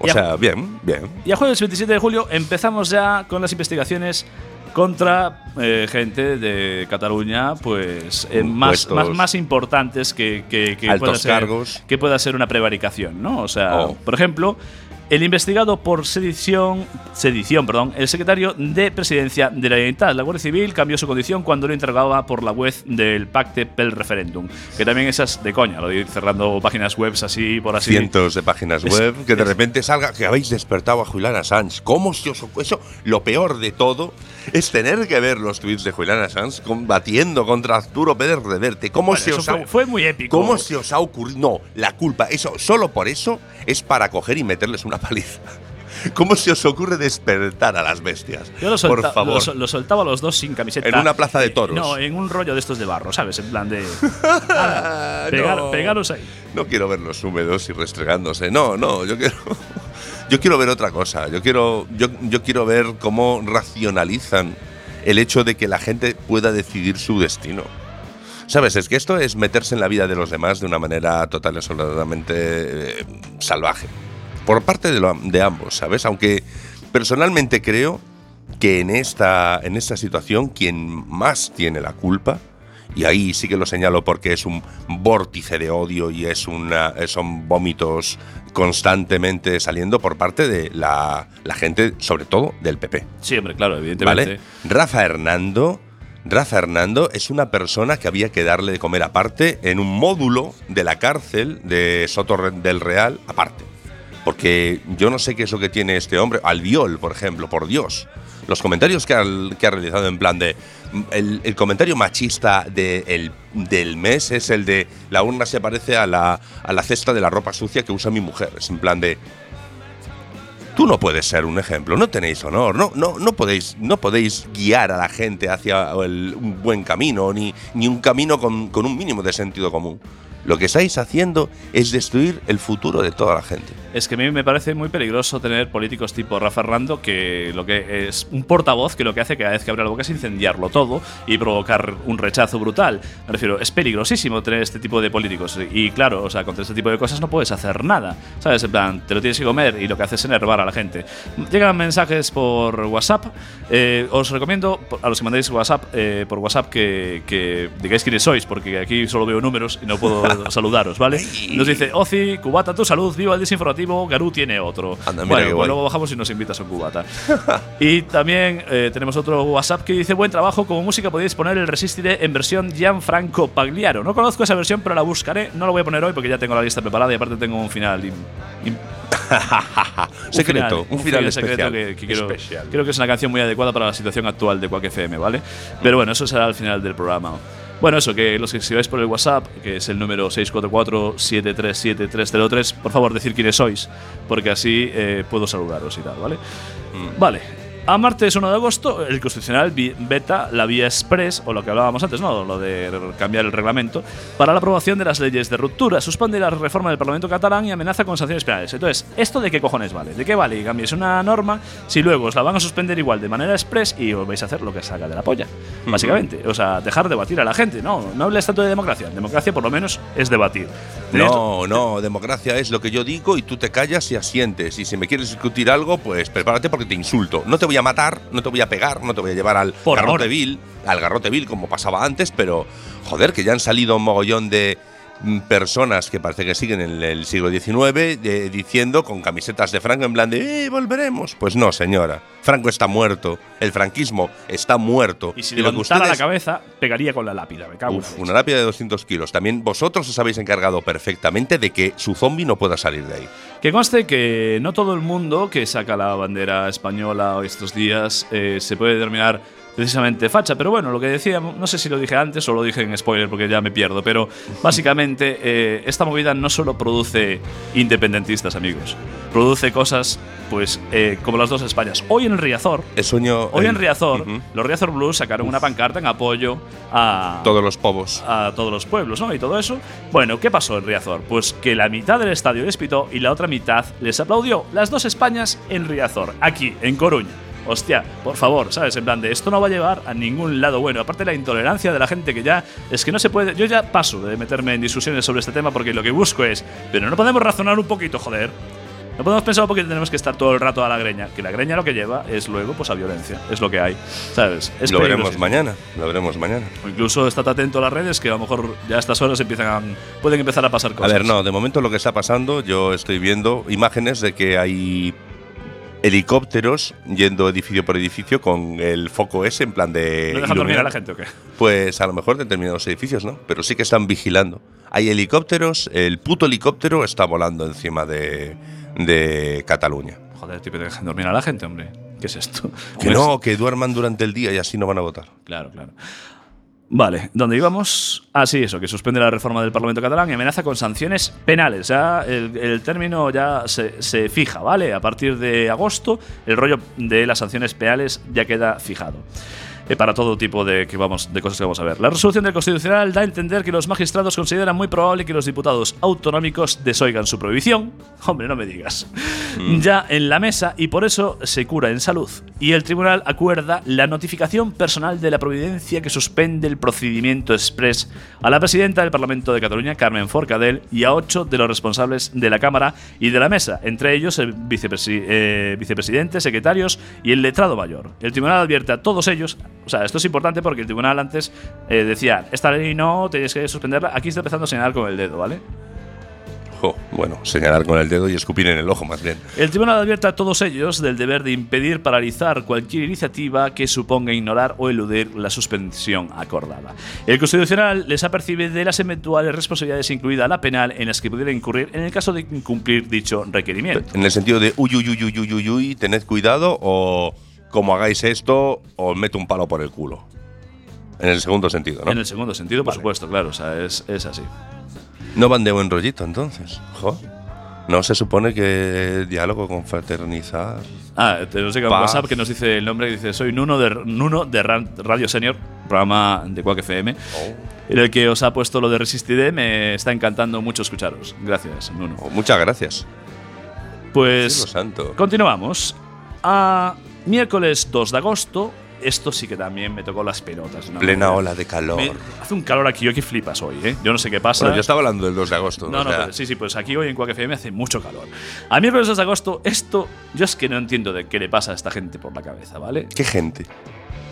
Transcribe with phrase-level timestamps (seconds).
[0.00, 1.08] O sea, bien, bien.
[1.24, 4.26] Y a jueves 27 de julio empezamos ya con las investigaciones
[4.72, 11.16] contra eh, gente de Cataluña, pues eh, más, más, más importantes que, que, que pueda
[11.16, 11.82] ser, cargos.
[11.88, 13.40] que pueda ser una prevaricación, ¿no?
[13.42, 13.94] O sea, Oh.
[13.96, 14.56] por ejemplo,
[15.10, 20.42] el investigado por sedición, sedición, perdón, el secretario de Presidencia de la Generalitat, la Guardia
[20.42, 24.84] Civil, cambió su condición cuando lo interrogaba por la web del Pacte pel Referéndum, que
[24.84, 27.90] también esas de coña, lo de ir cerrando páginas web así por así.
[27.92, 31.36] Cientos de páginas Es- web que de es- repente salga que habéis despertado a Julián
[31.36, 31.80] Assange.
[31.82, 34.12] ¿Cómo se os ocu- Eso, lo peor de todo
[34.52, 38.90] es tener que ver los tweets de Julián Assange combatiendo contra Arturo Pérez Reverte.
[38.90, 40.36] ¿Cómo Bueno, se os fue, ha fue muy épico.
[40.36, 41.38] ¿Cómo se os ha ocurrido?
[41.38, 45.40] No, la culpa, eso, solo por eso es para coger y meterles una paliza.
[46.14, 48.52] ¿Cómo se os ocurre despertar a las bestias?
[48.60, 49.44] Yo lo, Por solta- favor.
[49.48, 50.88] lo, lo soltaba a los dos sin camiseta.
[50.88, 51.74] En una plaza de toros.
[51.74, 53.36] No, en un rollo de estos de barro, ¿sabes?
[53.40, 53.82] En plan de.
[55.30, 55.70] Pegar- no.
[55.70, 56.22] Pegaros ahí.
[56.54, 58.50] No quiero verlos húmedos y restregándose.
[58.50, 59.34] No, no, yo quiero.
[60.30, 61.26] Yo quiero ver otra cosa.
[61.28, 64.54] Yo quiero, yo, yo quiero ver cómo racionalizan
[65.06, 67.62] el hecho de que la gente pueda decidir su destino.
[68.46, 68.76] ¿Sabes?
[68.76, 71.54] Es que esto es meterse en la vida de los demás de una manera total
[71.54, 72.34] y absolutamente
[73.00, 73.06] eh,
[73.38, 73.86] salvaje.
[74.48, 76.06] Por parte de, lo- de ambos, ¿sabes?
[76.06, 76.42] Aunque
[76.90, 78.00] personalmente creo
[78.58, 82.38] que en esta, en esta situación quien más tiene la culpa,
[82.96, 86.94] y ahí sí que lo señalo porque es un vórtice de odio y es una,
[87.06, 88.18] son vómitos
[88.54, 93.04] constantemente saliendo por parte de la, la gente, sobre todo del PP.
[93.20, 94.24] Sí, hombre, claro, evidentemente.
[94.36, 94.40] ¿Vale?
[94.64, 95.78] Rafa Hernando.
[96.24, 100.54] Rafa Hernando es una persona que había que darle de comer aparte en un módulo
[100.68, 103.64] de la cárcel de Soto del Real aparte.
[104.28, 106.38] Porque yo no sé qué es lo que tiene este hombre.
[106.42, 108.06] Albiol, por ejemplo, por Dios.
[108.46, 109.22] Los comentarios que ha,
[109.58, 110.54] que ha realizado en plan de.
[111.12, 115.96] El, el comentario machista de el- del mes es el de la urna se parece
[115.96, 118.50] a la, a la cesta de la ropa sucia que usa mi mujer.
[118.58, 119.16] Es en plan de.
[120.76, 124.46] Tú no puedes ser un ejemplo, no tenéis honor, no, no, no, podéis, no podéis
[124.52, 128.84] guiar a la gente hacia el- un buen camino, ni, ni un camino con, con
[128.84, 129.98] un mínimo de sentido común.
[130.48, 133.70] Lo que estáis haciendo es destruir el futuro de toda la gente.
[133.92, 137.66] Es que a mí me parece muy peligroso tener políticos tipo Rafa Hernando que lo
[137.66, 140.08] que es un portavoz que lo que hace cada vez que abre la boca es
[140.08, 143.02] incendiarlo todo y provocar un rechazo brutal.
[143.26, 146.72] Me refiero, es peligrosísimo tener este tipo de políticos y claro, o sea, contra este
[146.72, 148.16] tipo de cosas no puedes hacer nada.
[148.38, 148.64] ¿Sabes?
[148.64, 150.72] En plan, te lo tienes que comer y lo que haces es enervar a la
[150.72, 151.04] gente.
[151.50, 153.26] Llegan mensajes por WhatsApp.
[153.68, 158.22] eh, os recomiendo a los que mandéis WhatsApp eh, por WhatsApp que, que digáis quiénes
[158.22, 161.20] sois, porque aquí solo veo números y no puedo saludaros, ¿vale?
[161.52, 164.98] Nos dice Ozi, Cubata, tu salud, viva el desinformativo, Garú tiene otro.
[165.06, 167.04] Anda, mira bueno, pues luego bajamos y nos invitas a un cubata.
[167.80, 171.66] y también eh, tenemos otro WhatsApp que dice: Buen trabajo, como música podéis poner el
[171.66, 174.02] Resistiré en versión Gianfranco Pagliaro.
[174.04, 175.50] No conozco esa versión, pero la buscaré.
[175.54, 177.56] No la voy a poner hoy porque ya tengo la lista preparada y aparte tengo
[177.56, 178.02] un final.
[178.04, 178.76] im-
[180.30, 181.72] secreto, un final, secreto especial.
[181.72, 182.66] que, que quiero, Especial.
[182.70, 185.40] creo que es una canción muy adecuada para la situación actual de Quack FM, ¿vale?
[185.82, 187.32] Pero bueno, eso será al final del programa.
[187.80, 192.90] Bueno, eso, que los que escribáis por el WhatsApp, que es el número 644-737-303, por
[192.90, 193.88] favor, decir quiénes sois,
[194.26, 196.36] porque así eh, puedo saludaros y tal, ¿vale?
[197.18, 197.57] Vale.
[197.88, 202.02] A martes 1 de agosto, el Constitucional veta la vía express, o lo que hablábamos
[202.02, 202.44] antes, ¿no?
[202.44, 204.04] Lo de cambiar el reglamento,
[204.36, 205.98] para la aprobación de las leyes de ruptura.
[206.02, 208.74] Suspende la reforma del Parlamento catalán y amenaza con sanciones penales.
[208.74, 210.12] Entonces, ¿esto de qué cojones vale?
[210.12, 213.22] ¿De qué vale que cambies una norma si luego os la van a suspender igual
[213.22, 215.46] de manera express y os vais a hacer lo que salga de la polla?
[215.86, 216.42] Básicamente.
[216.46, 217.80] O sea, dejar debatir a la gente.
[217.80, 219.08] No, no hables tanto de democracia.
[219.08, 220.68] Democracia, por lo menos, es debatir.
[221.10, 224.78] De No, no, democracia es lo que yo digo y tú te callas y asientes.
[224.78, 227.44] Y si me quieres discutir algo, pues prepárate porque te insulto.
[227.46, 229.56] No te voy a matar, no te voy a pegar, no te voy a llevar
[229.56, 232.66] al Por garrote vil, al garrote vil como pasaba antes, pero
[233.04, 234.78] joder, que ya han salido un mogollón de
[235.48, 240.04] personas que parece que siguen en el siglo XIX eh, diciendo con camisetas de Franco
[240.04, 241.36] en plan de ¡eh, volveremos!
[241.38, 242.22] Pues no, señora.
[242.42, 243.38] Franco está muerto.
[243.60, 245.34] El franquismo está muerto.
[245.36, 247.68] Y si lo que levantara la ustedes- cabeza, pegaría con la lápida.
[247.68, 249.32] Me cago Uf, una lápida de 200 kilos.
[249.32, 253.28] También vosotros os habéis encargado perfectamente de que su zombie no pueda salir de ahí.
[253.60, 258.58] Que conste que no todo el mundo que saca la bandera española estos días eh,
[258.60, 259.40] se puede denominar
[259.78, 262.64] precisamente facha, pero bueno, lo que decía, no sé si lo dije antes o lo
[262.64, 264.28] dije en spoiler porque ya me pierdo, pero
[264.60, 267.40] básicamente eh, esta movida no solo produce
[267.76, 268.96] independentistas, amigos,
[269.32, 270.18] produce cosas
[270.50, 272.02] pues eh, como las dos Españas.
[272.08, 273.50] Hoy en Riazor, El sueño.
[273.52, 276.58] hoy el- en Riazor, los Riazor Blues sacaron una pancarta en apoyo
[276.90, 278.24] a Todos los povos.
[278.26, 279.32] a todos los pueblos, ¿no?
[279.32, 279.78] Y todo eso.
[280.10, 281.20] Bueno, ¿qué pasó en Riazor?
[281.28, 284.64] Pues que la mitad del estadio les pitó y la otra mitad les aplaudió.
[284.72, 287.28] Las dos Españas en Riazor, aquí, en Coruña.
[287.68, 288.96] Hostia, por favor, ¿sabes?
[288.96, 291.00] En plan de esto no va a llevar a ningún lado bueno.
[291.00, 293.54] Aparte la intolerancia de la gente que ya es que no se puede.
[293.54, 296.64] Yo ya paso de meterme en discusiones sobre este tema porque lo que busco es.
[296.90, 298.50] Pero no podemos razonar un poquito, joder.
[299.18, 301.26] No podemos pensar un poquito, tenemos que estar todo el rato a la greña.
[301.34, 303.40] Que la greña lo que lleva es luego pues a violencia.
[303.50, 303.96] Es lo que hay.
[304.32, 304.72] ¿Sabes?
[304.80, 305.74] Es lo veremos mañana.
[305.98, 306.64] Lo veremos mañana.
[306.84, 309.40] O incluso estate atento a las redes que a lo mejor ya a estas horas
[309.40, 309.82] empiezan a-
[310.22, 311.12] pueden empezar a pasar A cosas.
[311.12, 315.12] ver, no, de momento lo que está pasando, yo estoy viendo imágenes de que hay
[316.02, 320.32] helicópteros yendo edificio por edificio con el foco ese en plan de.
[320.34, 321.24] ¿No dejan dormir a la gente o qué?
[321.58, 323.38] Pues a lo mejor determinados edificios, ¿no?
[323.46, 324.60] Pero sí que están vigilando.
[324.90, 328.56] Hay helicópteros, el puto helicóptero está volando encima de,
[328.96, 330.18] de Cataluña.
[330.36, 331.90] Joder, tío, que dejan dormir a la gente, hombre.
[332.20, 332.70] ¿Qué es esto?
[333.00, 335.26] Que no, que duerman durante el día y así no van a votar.
[335.44, 335.92] Claro, claro.
[336.90, 338.26] Vale, ¿dónde íbamos?
[338.32, 341.88] Ah, sí, eso, que suspende la reforma del Parlamento catalán y amenaza con sanciones penales.
[341.88, 344.94] Ya el, el término ya se, se fija, ¿vale?
[344.94, 349.18] A partir de agosto, el rollo de las sanciones penales ya queda fijado.
[349.88, 352.00] Eh, para todo tipo de, que vamos, de cosas que vamos a ver.
[352.00, 355.46] La resolución del Constitucional da a entender que los magistrados consideran muy probable que los
[355.46, 357.92] diputados autonómicos desoigan su prohibición.
[358.26, 359.06] Hombre, no me digas.
[359.80, 362.28] Ya en la mesa y por eso se cura en salud.
[362.60, 368.10] Y el tribunal acuerda la notificación personal de la providencia que suspende el procedimiento express
[368.42, 372.30] a la presidenta del Parlamento de Cataluña, Carmen Forcadell, y a ocho de los responsables
[372.34, 377.32] de la Cámara y de la mesa, entre ellos el vicepresi- eh, vicepresidente, secretarios y
[377.32, 378.10] el letrado mayor.
[378.20, 379.56] El tribunal advierte a todos ellos,
[379.88, 381.50] o sea, esto es importante porque el tribunal antes
[381.88, 385.16] eh, decía, esta ley no, tenéis que suspenderla, aquí está empezando a señalar con el
[385.16, 385.60] dedo, ¿vale?
[386.82, 389.38] Jo, bueno, señalar con el dedo y escupir en el ojo, más bien.
[389.56, 394.34] El tribunal advierte a todos ellos del deber de impedir paralizar cualquier iniciativa que suponga
[394.34, 396.94] ignorar o eludir la suspensión acordada.
[397.26, 401.50] El Constitucional les apercibe de las eventuales responsabilidades, incluida la penal, en las que pudiera
[401.50, 404.14] incurrir en el caso de incumplir dicho requerimiento.
[404.14, 407.34] En el sentido de uy, uy, uy, uy, uy, uy, uy, tened cuidado o
[407.70, 410.24] como hagáis esto, os meto un palo por el culo.
[411.20, 412.12] En el segundo sentido, ¿no?
[412.12, 414.42] En el segundo sentido, por supuesto, claro, o sea, es, es así.
[415.34, 416.80] No van de buen rollito, entonces.
[417.00, 417.18] Jo.
[417.88, 420.76] No se supone que diálogo con fraternizar.
[421.16, 421.86] Ah, tenemos que.
[421.86, 425.26] WhatsApp que nos dice el nombre, que dice, soy Nuno de, Nuno de Ra- Radio
[425.26, 425.56] Senior,
[425.88, 427.54] programa de Quack FM, Oh.
[427.88, 431.34] en el que os ha puesto lo de Resistiré, me está encantando mucho escucharos.
[431.42, 432.14] Gracias, Nuno.
[432.20, 433.06] Oh, muchas gracias.
[434.12, 435.14] Pues santo.
[435.16, 435.96] continuamos.
[436.42, 436.94] A
[437.28, 440.90] miércoles 2 de agosto, esto sí que también me tocó las pelotas.
[440.90, 440.98] ¿no?
[440.98, 441.96] Plena ola de calor.
[441.98, 442.12] Me-
[442.42, 443.96] hace un calor aquí que flipas hoy, ¿eh?
[444.02, 444.64] Yo no sé qué pasa.
[444.64, 445.88] Bueno, yo estaba hablando del 2 de agosto.
[445.88, 448.26] No, no, pero sí, sí, pues aquí hoy en Quack FM hace mucho calor.
[448.68, 451.72] A miércoles 2 de agosto, esto yo es que no entiendo de qué le pasa
[451.72, 453.06] a esta gente por la cabeza, ¿vale?
[453.14, 453.66] ¿Qué gente?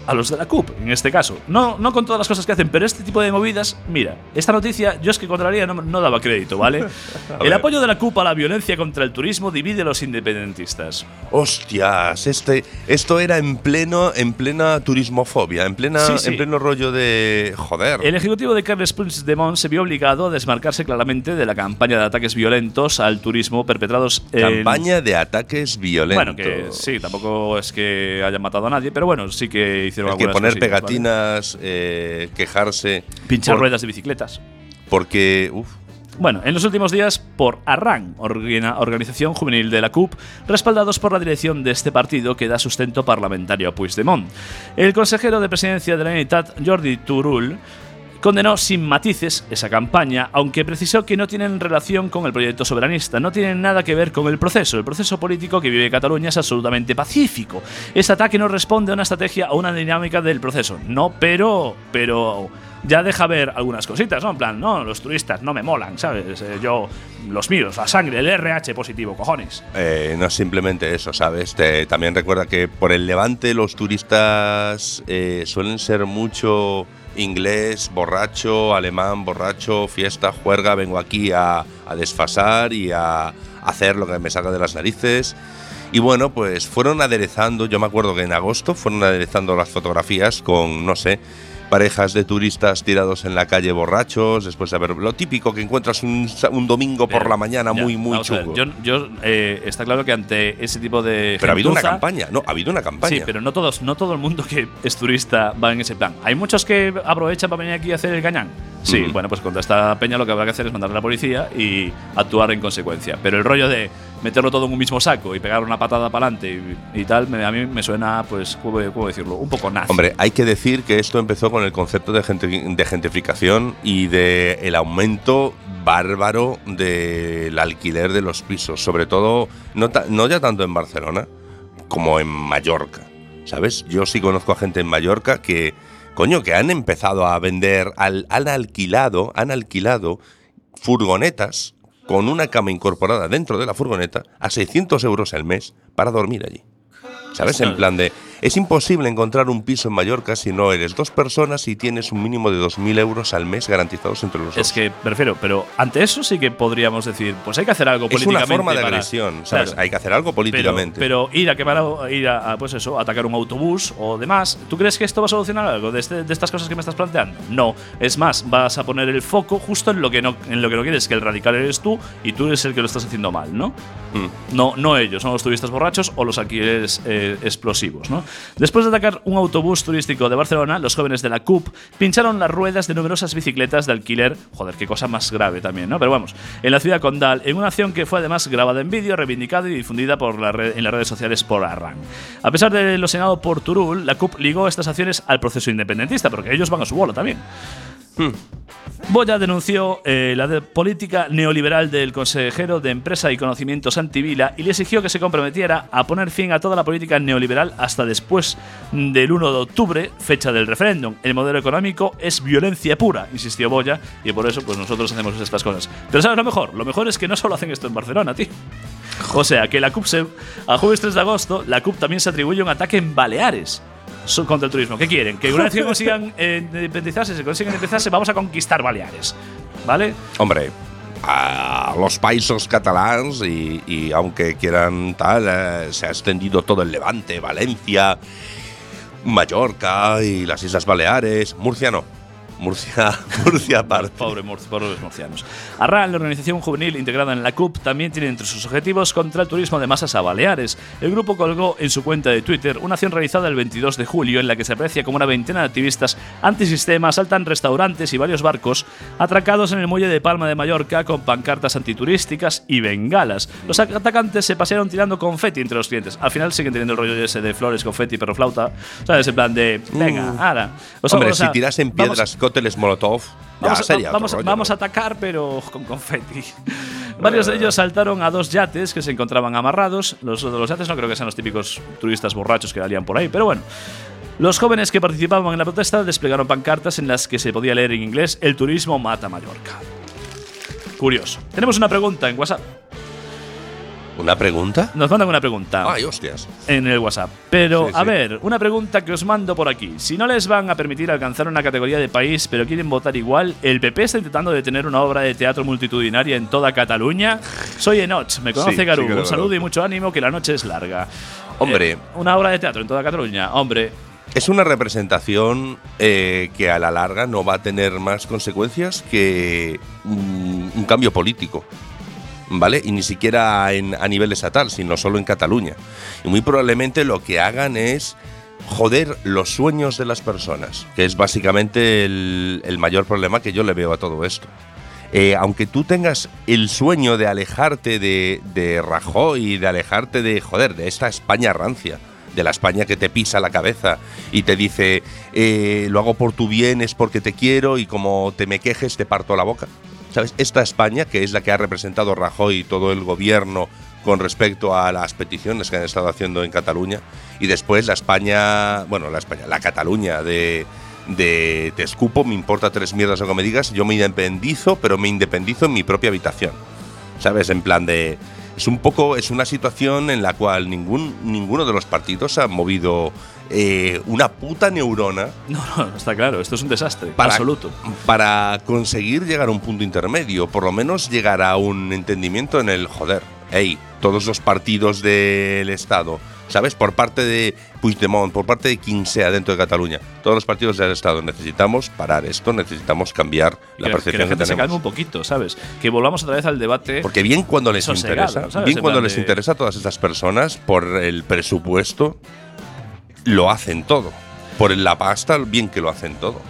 [0.07, 1.39] A los de la CUP, en este caso.
[1.49, 4.53] No, no con todas las cosas que hacen, pero este tipo de movidas, mira, esta
[4.53, 6.85] noticia yo es que contra la ley no, no daba crédito, ¿vale?
[7.41, 11.05] El apoyo de la CUP a la violencia contra el turismo divide a los independentistas.
[11.31, 16.29] Hostias, este, esto era en pleno, en plena turismofobia, en plena, Sí, sí.
[16.29, 18.01] en pleno rollo de joder.
[18.05, 22.05] El ejecutivo de Carles Puigdemont se vio obligado a desmarcarse claramente de la campaña de
[22.05, 26.25] ataques violentos al turismo perpetrados en- Campaña de ataques violentos.
[26.25, 30.13] Bueno, que sí, tampoco es que hayan matado a nadie, pero bueno, sí que hicieron
[30.13, 30.61] Es que poner cosillas, ¿vale?
[30.87, 33.05] pegatinas, eh, quejarse.
[33.27, 34.41] Pinchar por- ruedas de bicicletas.
[34.89, 35.69] Porque, uf,
[36.19, 40.15] Bueno, en los últimos días, por Arran, organización juvenil de la CUP,
[40.49, 44.27] respaldados por la dirección de este partido que da sustento parlamentario a Puigdemont.
[44.79, 47.59] El consejero de presidencia de la Unidad, Jordi Turul,
[48.27, 53.21] condenó sin matices esa campaña, aunque precisó que no tienen relación con el proyecto soberanista,
[53.21, 54.77] no tienen nada que ver con el proceso.
[54.79, 57.63] El proceso político que vive Cataluña es absolutamente pacífico.
[57.95, 60.77] Este ataque no responde a una estrategia o una dinámica del proceso.
[60.89, 62.51] No, pero, pero
[62.83, 64.33] ya deja ver algunas cositas, ¿no?
[64.33, 66.43] En plan, no, los turistas no me molan, ¿sabes?
[66.43, 66.89] Eh, yo,
[67.29, 69.63] los míos, la sangre, el RH positivo, cojones.
[69.77, 71.55] eh, no es simplemente eso, ¿sabes?
[71.87, 79.25] También recuerda que por el levante los turistas eh, suelen ser mucho inglés, borracho, alemán,
[79.25, 84.51] borracho, fiesta, juerga, vengo aquí a, a desfasar y a hacer lo que me salga
[84.51, 85.37] de las narices.
[85.93, 90.43] Y bueno, pues fueron aderezando, yo me acuerdo que en agosto fueron aderezando las fotografías
[90.43, 91.19] con, no sé,
[91.69, 96.03] parejas de turistas tirados en la calle borrachos, después de haber lo típico que encuentras
[96.03, 98.55] un, un domingo por la mañana ya, muy, muy ver, chungo.
[98.55, 101.37] yo, yo, eh, está claro que ante ese tipo de.
[101.41, 103.17] Pero ha habido una campaña, no, ha habido una campaña.
[103.17, 106.15] Sí, pero no todos, no todo el mundo que es turista va en ese plan.
[106.25, 108.49] Hay muchos que aprovechan para venir aquí a hacer el cañán.
[108.87, 111.03] Sí, bueno, pues contra esta peña lo que habrá que hacer es mandarle a la
[111.03, 113.19] policía y actuar en consecuencia.
[113.23, 113.91] Pero el rollo de
[114.23, 117.29] meterlo todo en un mismo saco y pegar una patada para adelante y, y tal,
[117.29, 119.35] me- a mí me suena, pues, ¿cómo, cómo decirlo?
[119.35, 119.91] Un poco nazi.
[119.91, 124.59] Hombre, hay que decir que esto empezó con el concepto de, de gentrificación y de
[124.63, 125.53] el aumento
[125.85, 131.29] bárbaro del alquiler de los pisos, sobre todo no, ta- no ya tanto en Barcelona
[131.89, 133.03] como en Mallorca,
[133.45, 133.85] ¿sabes?
[133.89, 135.75] Yo sí conozco a gente en Mallorca que
[136.17, 140.19] coño que han empezado a vender al, han alquilado, han alquilado
[140.75, 141.75] furgonetas
[142.07, 146.45] con una cama incorporada dentro de la furgoneta a 600 euros al mes para dormir
[146.47, 146.65] allí.
[147.35, 147.61] ¿Sabes?
[147.61, 148.13] En plan de,
[148.43, 152.23] es imposible encontrar un piso en Mallorca si no eres dos personas y tienes un
[152.23, 154.59] mínimo de 2.000 euros al mes garantizados entre los dos.
[154.67, 158.07] Es que prefiero, pero ante eso sí que podríamos decir, pues hay que hacer algo
[158.07, 158.57] Es una políticamente.
[158.57, 159.71] forma de para- agresión, ¿sabes?
[159.71, 159.83] Claro.
[159.83, 160.99] Hay que hacer algo políticamente.
[160.99, 161.83] Pero, pero ir a quemar,
[162.13, 165.29] ir a, pues eso, atacar un autobús o demás, ¿tú crees que esto va a
[165.29, 167.39] solucionar algo de, este- de estas cosas que me estás planteando?
[167.51, 167.75] No.
[168.01, 170.77] Es más, vas a poner el foco justo en lo que no, en lo que
[170.77, 173.33] no quieres, que el radical eres tú y tú eres el que lo estás haciendo
[173.33, 173.69] mal, ¿no?
[174.15, 174.55] Mm.
[174.57, 178.25] No, no ellos, son los turistas borrachos o los alquileres eh, explosivos, ¿no?
[178.57, 181.69] Después de atacar un autobús turístico de Barcelona, los jóvenes de la CUP
[181.99, 184.37] pincharon las ruedas de numerosas bicicletas de alquiler.
[184.55, 185.99] Joder, qué cosa más grave también, ¿no?
[185.99, 189.17] Pero vamos, en la ciudad condal, en una acción que fue además grabada en vídeo,
[189.17, 191.97] reivindicada y difundida por en las redes sociales por Arran.
[192.43, 196.31] A pesar de lo senado por Turul, la CUP ligó estas acciones al proceso independentista,
[196.31, 197.39] porque ellos van a su bola también.
[199.09, 204.71] Boya denunció eh, la política neoliberal del consejero de Empresa y Conocimientos Antivila y le
[204.71, 208.59] exigió que se comprometiera a poner fin a toda la política neoliberal hasta después
[208.91, 211.15] del 1 de octubre, fecha del referéndum.
[211.23, 215.63] El modelo económico es violencia pura, insistió Boya, y por eso pues nosotros hacemos estas
[215.63, 215.89] cosas.
[216.11, 216.75] Pero ¿sabes lo mejor?
[216.75, 218.49] Lo mejor es que no solo hacen esto en Barcelona, tío.
[219.35, 220.27] O sea, que la CUP se,
[220.67, 223.83] a jueves 3 de agosto, la CUP también se atribuye un ataque en Baleares
[224.47, 224.99] contra el turismo.
[224.99, 225.39] ¿Qué quieren?
[225.39, 229.35] Que una vez que consigan eh, independizarse, se consiguen independizarse, vamos a conquistar Baleares.
[229.87, 230.15] ¿Vale?
[230.39, 230.71] Hombre,
[231.23, 236.91] a los países catalanes y, y aunque quieran tal, eh, se ha extendido todo el
[236.91, 238.19] Levante, Valencia,
[239.25, 241.57] Mallorca y las Islas Baleares.
[241.57, 242.16] Murcia no.
[242.59, 243.13] Murcia,
[243.45, 244.11] Murcia aparte.
[244.17, 245.45] Pobre Murcia, pobres murcianos.
[245.79, 249.49] Arran, la organización juvenil integrada en la CUP, también tiene entre sus objetivos contra el
[249.49, 250.79] turismo de masas a Baleares.
[251.01, 254.41] El grupo colgó en su cuenta de Twitter una acción realizada el 22 de julio
[254.41, 258.43] en la que se aprecia como una veintena de activistas antisistema asaltan restaurantes y varios
[258.43, 258.87] barcos
[259.19, 263.49] atracados en el muelle de Palma de Mallorca con pancartas antiturísticas y bengalas.
[263.69, 266.19] Los atacantes se pasearon tirando confeti entre los clientes.
[266.21, 268.71] Al final siguen teniendo el rollo ese de flores, confeti, perro flauta.
[269.05, 269.27] ¿Sabes?
[269.29, 270.71] En plan de, venga, ahora.
[271.03, 273.23] O sea, Hombre, o sea, si tirasen vamos- piedras, cócteles Molotov,
[273.61, 274.73] Vamos, a- sería vamos, otro rollo, vamos ¿no?
[274.73, 276.45] a atacar, pero con confeti.
[277.21, 280.17] Varios de ellos saltaron a dos yates que se encontraban amarrados.
[280.23, 283.17] Los de los yates no creo que sean los típicos turistas borrachos que salían por
[283.19, 283.63] ahí, pero bueno.
[284.39, 287.93] Los jóvenes que participaban en la protesta desplegaron pancartas en las que se podía leer
[287.93, 289.73] en inglés El turismo mata Mallorca.
[290.99, 291.41] Curioso.
[291.55, 292.61] Tenemos una pregunta en WhatsApp.
[294.19, 294.91] ¿Una pregunta?
[294.95, 296.49] Nos mandan una pregunta Ay, hostias.
[296.67, 297.29] en el WhatsApp.
[297.51, 298.07] Pero, Sí, a sí.
[298.07, 299.95] ver, una pregunta que os mando por aquí.
[299.99, 303.55] Si no les van a permitir alcanzar una categoría de país, pero quieren votar igual,
[303.63, 307.41] ¿el PP está intentando detener una obra de teatro multitudinaria en toda Cataluña?
[307.79, 309.05] Soy Enoch, me conoce Sí, Garú.
[309.07, 311.07] Un saludo y mucho ánimo, que la noche es larga.
[311.59, 311.93] Hombre.
[311.93, 313.91] Eh, una obra de teatro en toda Cataluña, hombre.
[314.35, 319.79] Es una representación eh, que a la larga no va a tener más consecuencias que
[320.05, 321.65] un, un cambio político.
[322.49, 322.81] ¿Vale?
[322.85, 325.75] Y ni siquiera a nivel estatal, sino solo en Cataluña.
[326.25, 328.17] Y muy probablemente lo que hagan es
[328.69, 333.65] joder los sueños de las personas, que es básicamente el, el mayor problema que yo
[333.65, 334.47] le veo a todo esto.
[335.13, 340.75] Eh, aunque tú tengas el sueño de alejarte de, de Rajoy, de alejarte de, joder,
[340.75, 341.99] de esta España rancia,
[342.35, 343.99] de la España que te pisa la cabeza
[344.31, 348.35] y te dice, eh, lo hago por tu bien, es porque te quiero y como
[348.37, 349.69] te me quejes te parto la boca.
[350.17, 350.33] ¿Sabes?
[350.39, 353.69] Esta España, que es la que ha representado Rajoy y todo el gobierno
[354.03, 357.03] con respecto a las peticiones que han estado haciendo en Cataluña,
[357.39, 360.65] y después la España, bueno, la España, la Cataluña de,
[361.07, 364.97] de te escupo, me importa tres mierdas lo que me digas, yo me independizo, pero
[364.97, 366.53] me independizo en mi propia habitación.
[367.19, 367.51] ¿Sabes?
[367.51, 368.17] En plan de.
[368.57, 369.19] Es un poco.
[369.19, 373.13] Es una situación en la cual ningún, ninguno de los partidos ha movido
[373.51, 377.11] eh, una puta neurona No, no, está claro, esto es un desastre.
[377.11, 377.71] para, absoluto.
[378.05, 382.69] para conseguir llegar a un punto intermedio, por lo menos llegar a un entendimiento en
[382.69, 383.23] el joder.
[383.53, 386.19] Ey, todos los partidos del Estado,
[386.49, 386.75] ¿sabes?
[386.75, 390.77] Por parte de Puigdemont, por parte de quien sea dentro de Cataluña, todos los partidos
[390.79, 394.51] del Estado necesitamos parar esto, necesitamos cambiar la que, que percepción la que, gente se
[394.57, 394.77] calme tenemos.
[394.79, 395.57] un poquito, ¿sabes?
[395.81, 397.03] Que volvamos otra vez al debate.
[397.03, 400.57] Porque bien cuando les interesa, bien En cuando les de- interesa a todas estas personas,
[400.57, 402.19] por el presupuesto,
[403.27, 404.13] lo hacen todo.
[404.57, 406.41] Por la pasta, bien que lo hacen todo.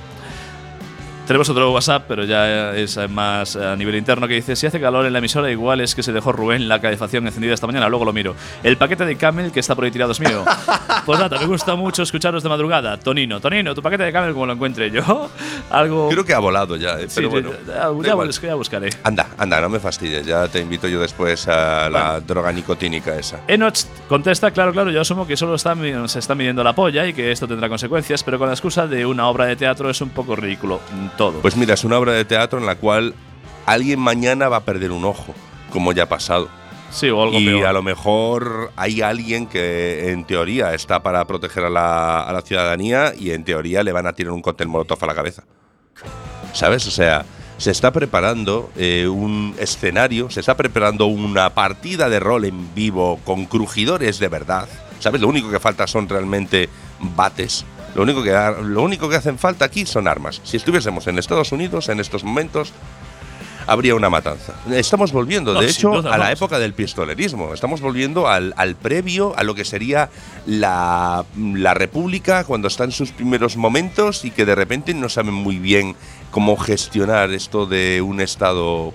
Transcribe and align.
Tenemos 1.26 1.48
otro 1.50 1.72
WhatsApp, 1.72 2.04
pero 2.06 2.22
ya 2.22 2.72
es 2.76 2.96
más 3.10 3.56
a 3.56 3.74
nivel 3.74 3.96
interno, 3.96 4.28
que 4.28 4.34
dice, 4.34 4.54
si 4.54 4.68
hace 4.68 4.80
calor 4.80 5.06
en 5.06 5.12
la 5.12 5.18
emisora, 5.18 5.50
igual 5.50 5.80
es 5.80 5.96
que 5.96 6.04
se 6.04 6.12
dejó 6.12 6.30
Rubén 6.30 6.68
la 6.68 6.80
calefacción 6.80 7.26
encendida 7.26 7.52
esta 7.52 7.66
mañana, 7.66 7.88
luego 7.88 8.04
lo 8.04 8.12
miro. 8.12 8.36
El 8.62 8.76
paquete 8.76 9.04
de 9.04 9.16
Camel 9.16 9.50
que 9.50 9.58
está 9.58 9.74
por 9.74 9.84
ahí 9.84 9.90
tirado 9.90 10.12
es 10.12 10.20
mío. 10.20 10.44
pues 11.04 11.18
nada, 11.18 11.36
me 11.40 11.46
gusta 11.46 11.74
mucho 11.74 12.04
escucharos 12.04 12.44
de 12.44 12.48
madrugada. 12.48 12.96
Tonino, 12.98 13.40
Tonino, 13.40 13.74
tu 13.74 13.82
paquete 13.82 14.04
de 14.04 14.12
Camel, 14.12 14.34
como 14.34 14.46
lo 14.46 14.52
encuentre 14.52 14.88
yo. 14.88 15.28
Algo... 15.70 16.08
Creo 16.10 16.24
que 16.24 16.32
ha 16.32 16.38
volado 16.38 16.76
ya, 16.76 16.92
eh, 17.00 17.08
pero 17.12 17.28
sí, 17.28 17.40
bueno. 17.40 17.50
ya, 17.66 18.14
ya 18.14 18.48
ya 18.48 18.54
buscaré. 18.54 18.90
Anda, 19.02 19.26
anda, 19.36 19.60
no 19.60 19.68
me 19.68 19.80
fastidies. 19.80 20.24
Ya 20.24 20.46
te 20.46 20.60
invito 20.60 20.86
yo 20.86 21.00
después 21.00 21.48
a 21.48 21.90
la 21.90 22.20
droga 22.20 22.52
nicotínica 22.52 23.16
esa. 23.16 23.40
Enoch 23.48 23.78
contesta, 24.08 24.52
claro, 24.52 24.72
claro, 24.72 24.92
yo 24.92 25.00
asumo 25.00 25.26
que 25.26 25.36
solo 25.36 25.56
está, 25.56 25.74
se 26.06 26.20
está 26.20 26.36
midiendo 26.36 26.62
la 26.62 26.72
polla 26.72 27.04
y 27.04 27.12
que 27.12 27.32
esto 27.32 27.48
tendrá 27.48 27.68
consecuencias, 27.68 28.22
pero 28.22 28.38
con 28.38 28.46
la 28.46 28.54
excusa 28.54 28.86
de 28.86 29.04
una 29.04 29.26
obra 29.26 29.46
de 29.46 29.56
teatro 29.56 29.90
es 29.90 30.00
un 30.00 30.10
poco 30.10 30.36
ridículo 30.36 30.80
todo. 31.16 31.40
Pues 31.40 31.56
mira, 31.56 31.74
es 31.74 31.84
una 31.84 31.98
obra 31.98 32.12
de 32.12 32.24
teatro 32.24 32.58
en 32.58 32.66
la 32.66 32.76
cual 32.76 33.14
alguien 33.66 33.98
mañana 34.00 34.48
va 34.48 34.58
a 34.58 34.64
perder 34.64 34.92
un 34.92 35.04
ojo, 35.04 35.34
como 35.70 35.92
ya 35.92 36.04
ha 36.04 36.08
pasado. 36.08 36.48
sí, 36.90 37.10
o 37.10 37.22
algo 37.22 37.38
y 37.38 37.46
peor. 37.46 37.66
a 37.66 37.72
lo 37.72 37.82
mejor 37.82 38.72
hay 38.76 39.02
alguien 39.02 39.46
que 39.46 40.12
en 40.12 40.24
teoría 40.24 40.74
está 40.74 41.02
para 41.02 41.24
proteger 41.26 41.64
a 41.64 41.70
la, 41.70 42.20
a 42.20 42.32
la 42.32 42.42
ciudadanía 42.42 43.12
y 43.18 43.30
en 43.30 43.44
teoría 43.44 43.82
le 43.82 43.92
van 43.92 44.06
a 44.06 44.12
tirar 44.12 44.32
un 44.32 44.42
cóctel 44.42 44.68
molotov 44.68 45.02
a 45.02 45.06
la 45.06 45.14
cabeza. 45.14 45.44
¿Sabes? 46.52 46.86
O 46.86 46.90
sea, 46.90 47.24
se 47.58 47.70
está 47.70 47.90
preparando 47.90 48.70
eh, 48.76 49.08
un 49.08 49.54
escenario, 49.58 50.30
se 50.30 50.40
está 50.40 50.56
preparando 50.56 51.06
una 51.06 51.50
partida 51.50 52.08
de 52.08 52.20
rol 52.20 52.44
en 52.44 52.74
vivo 52.74 53.18
con 53.24 53.46
crujidores 53.46 54.18
de 54.18 54.28
verdad. 54.28 54.68
¿Sabes? 55.00 55.20
Lo 55.20 55.28
único 55.28 55.50
que 55.50 55.60
falta 55.60 55.86
son 55.86 56.08
realmente 56.08 56.68
bates. 56.98 57.64
Lo 57.96 58.02
único 58.02 58.22
que, 58.22 58.30
lo 58.62 58.82
único 58.82 59.08
que 59.08 59.16
hacen 59.16 59.38
falta 59.38 59.64
aquí 59.64 59.86
son 59.86 60.06
armas. 60.06 60.42
Si 60.44 60.58
estuviésemos 60.58 61.06
en 61.06 61.18
Estados 61.18 61.50
Unidos 61.50 61.88
en 61.88 61.98
estos 61.98 62.24
momentos, 62.24 62.74
habría 63.66 63.94
una 63.94 64.10
matanza. 64.10 64.52
Estamos 64.70 65.12
volviendo, 65.12 65.54
No, 65.54 65.60
de 65.60 65.68
hecho, 65.68 65.90
duda, 65.90 66.14
a 66.14 66.18
la 66.18 66.30
época 66.30 66.58
del 66.58 66.74
pistolerismo. 66.74 67.54
Estamos 67.54 67.80
volviendo 67.80 68.28
al, 68.28 68.52
al 68.58 68.76
previo, 68.76 69.34
a 69.38 69.44
lo 69.44 69.54
que 69.54 69.64
sería 69.64 70.10
la, 70.44 71.24
la 71.38 71.72
República 71.72 72.44
cuando 72.44 72.68
está 72.68 72.84
en 72.84 72.92
sus 72.92 73.12
primeros 73.12 73.56
momentos 73.56 74.26
y 74.26 74.30
que 74.30 74.44
de 74.44 74.54
repente 74.54 74.92
no 74.92 75.08
saben 75.08 75.34
muy 75.34 75.58
bien 75.58 75.96
cómo 76.30 76.56
gestionar 76.58 77.30
esto 77.30 77.64
de 77.64 78.02
un 78.02 78.20
Estado 78.20 78.92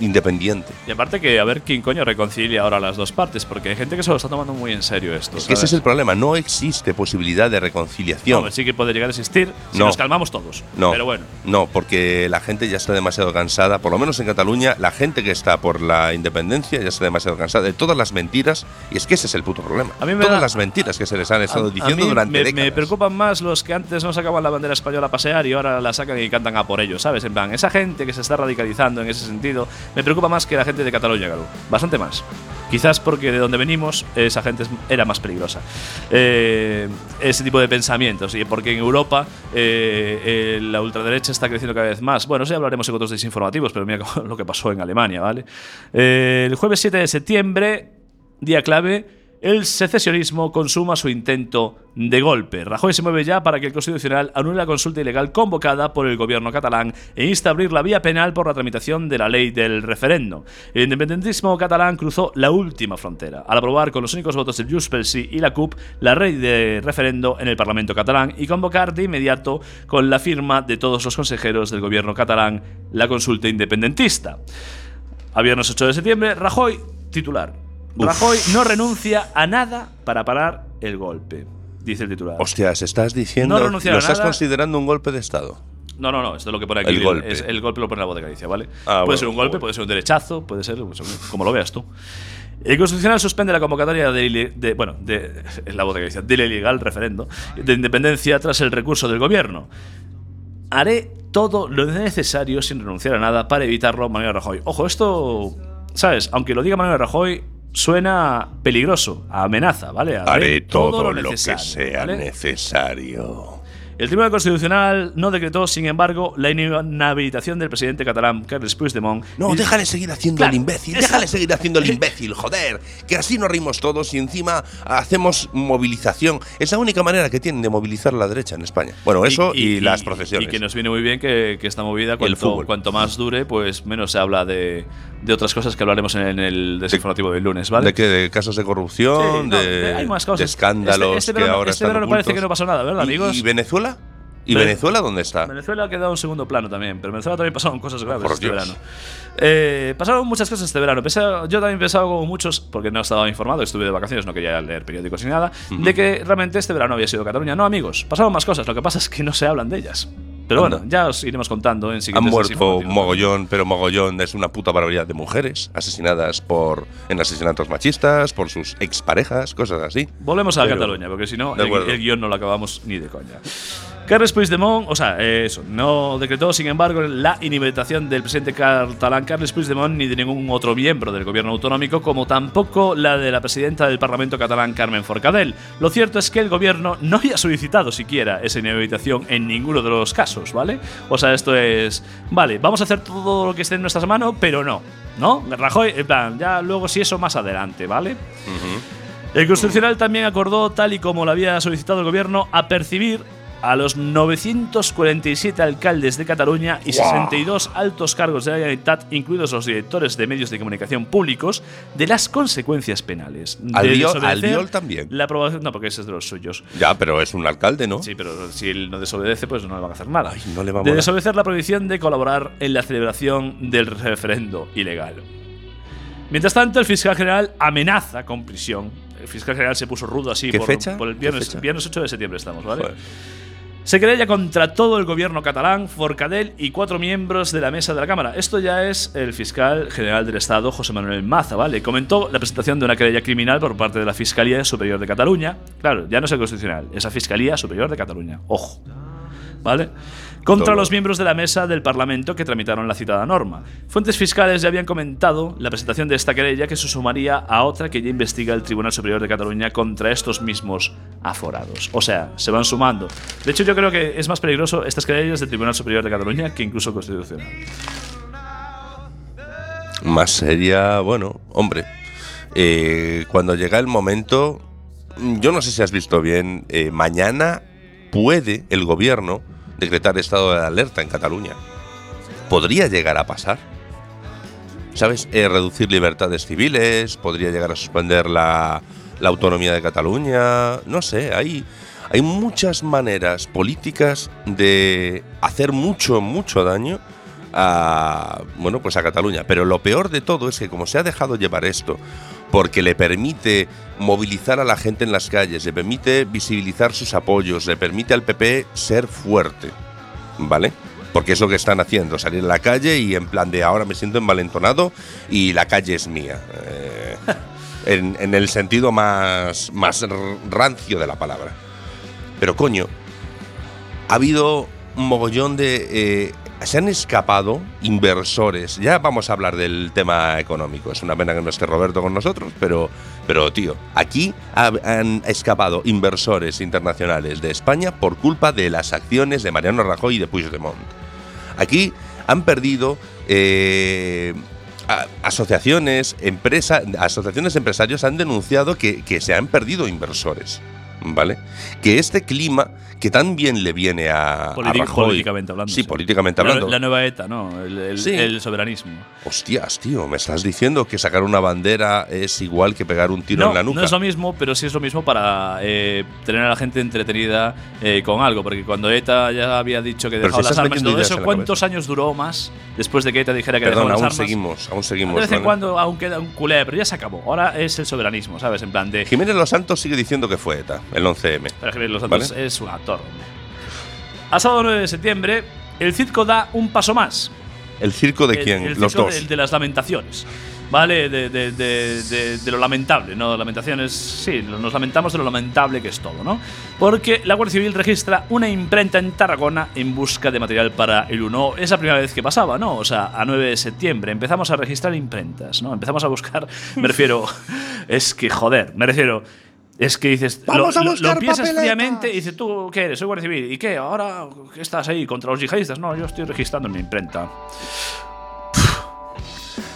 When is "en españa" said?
128.54-128.92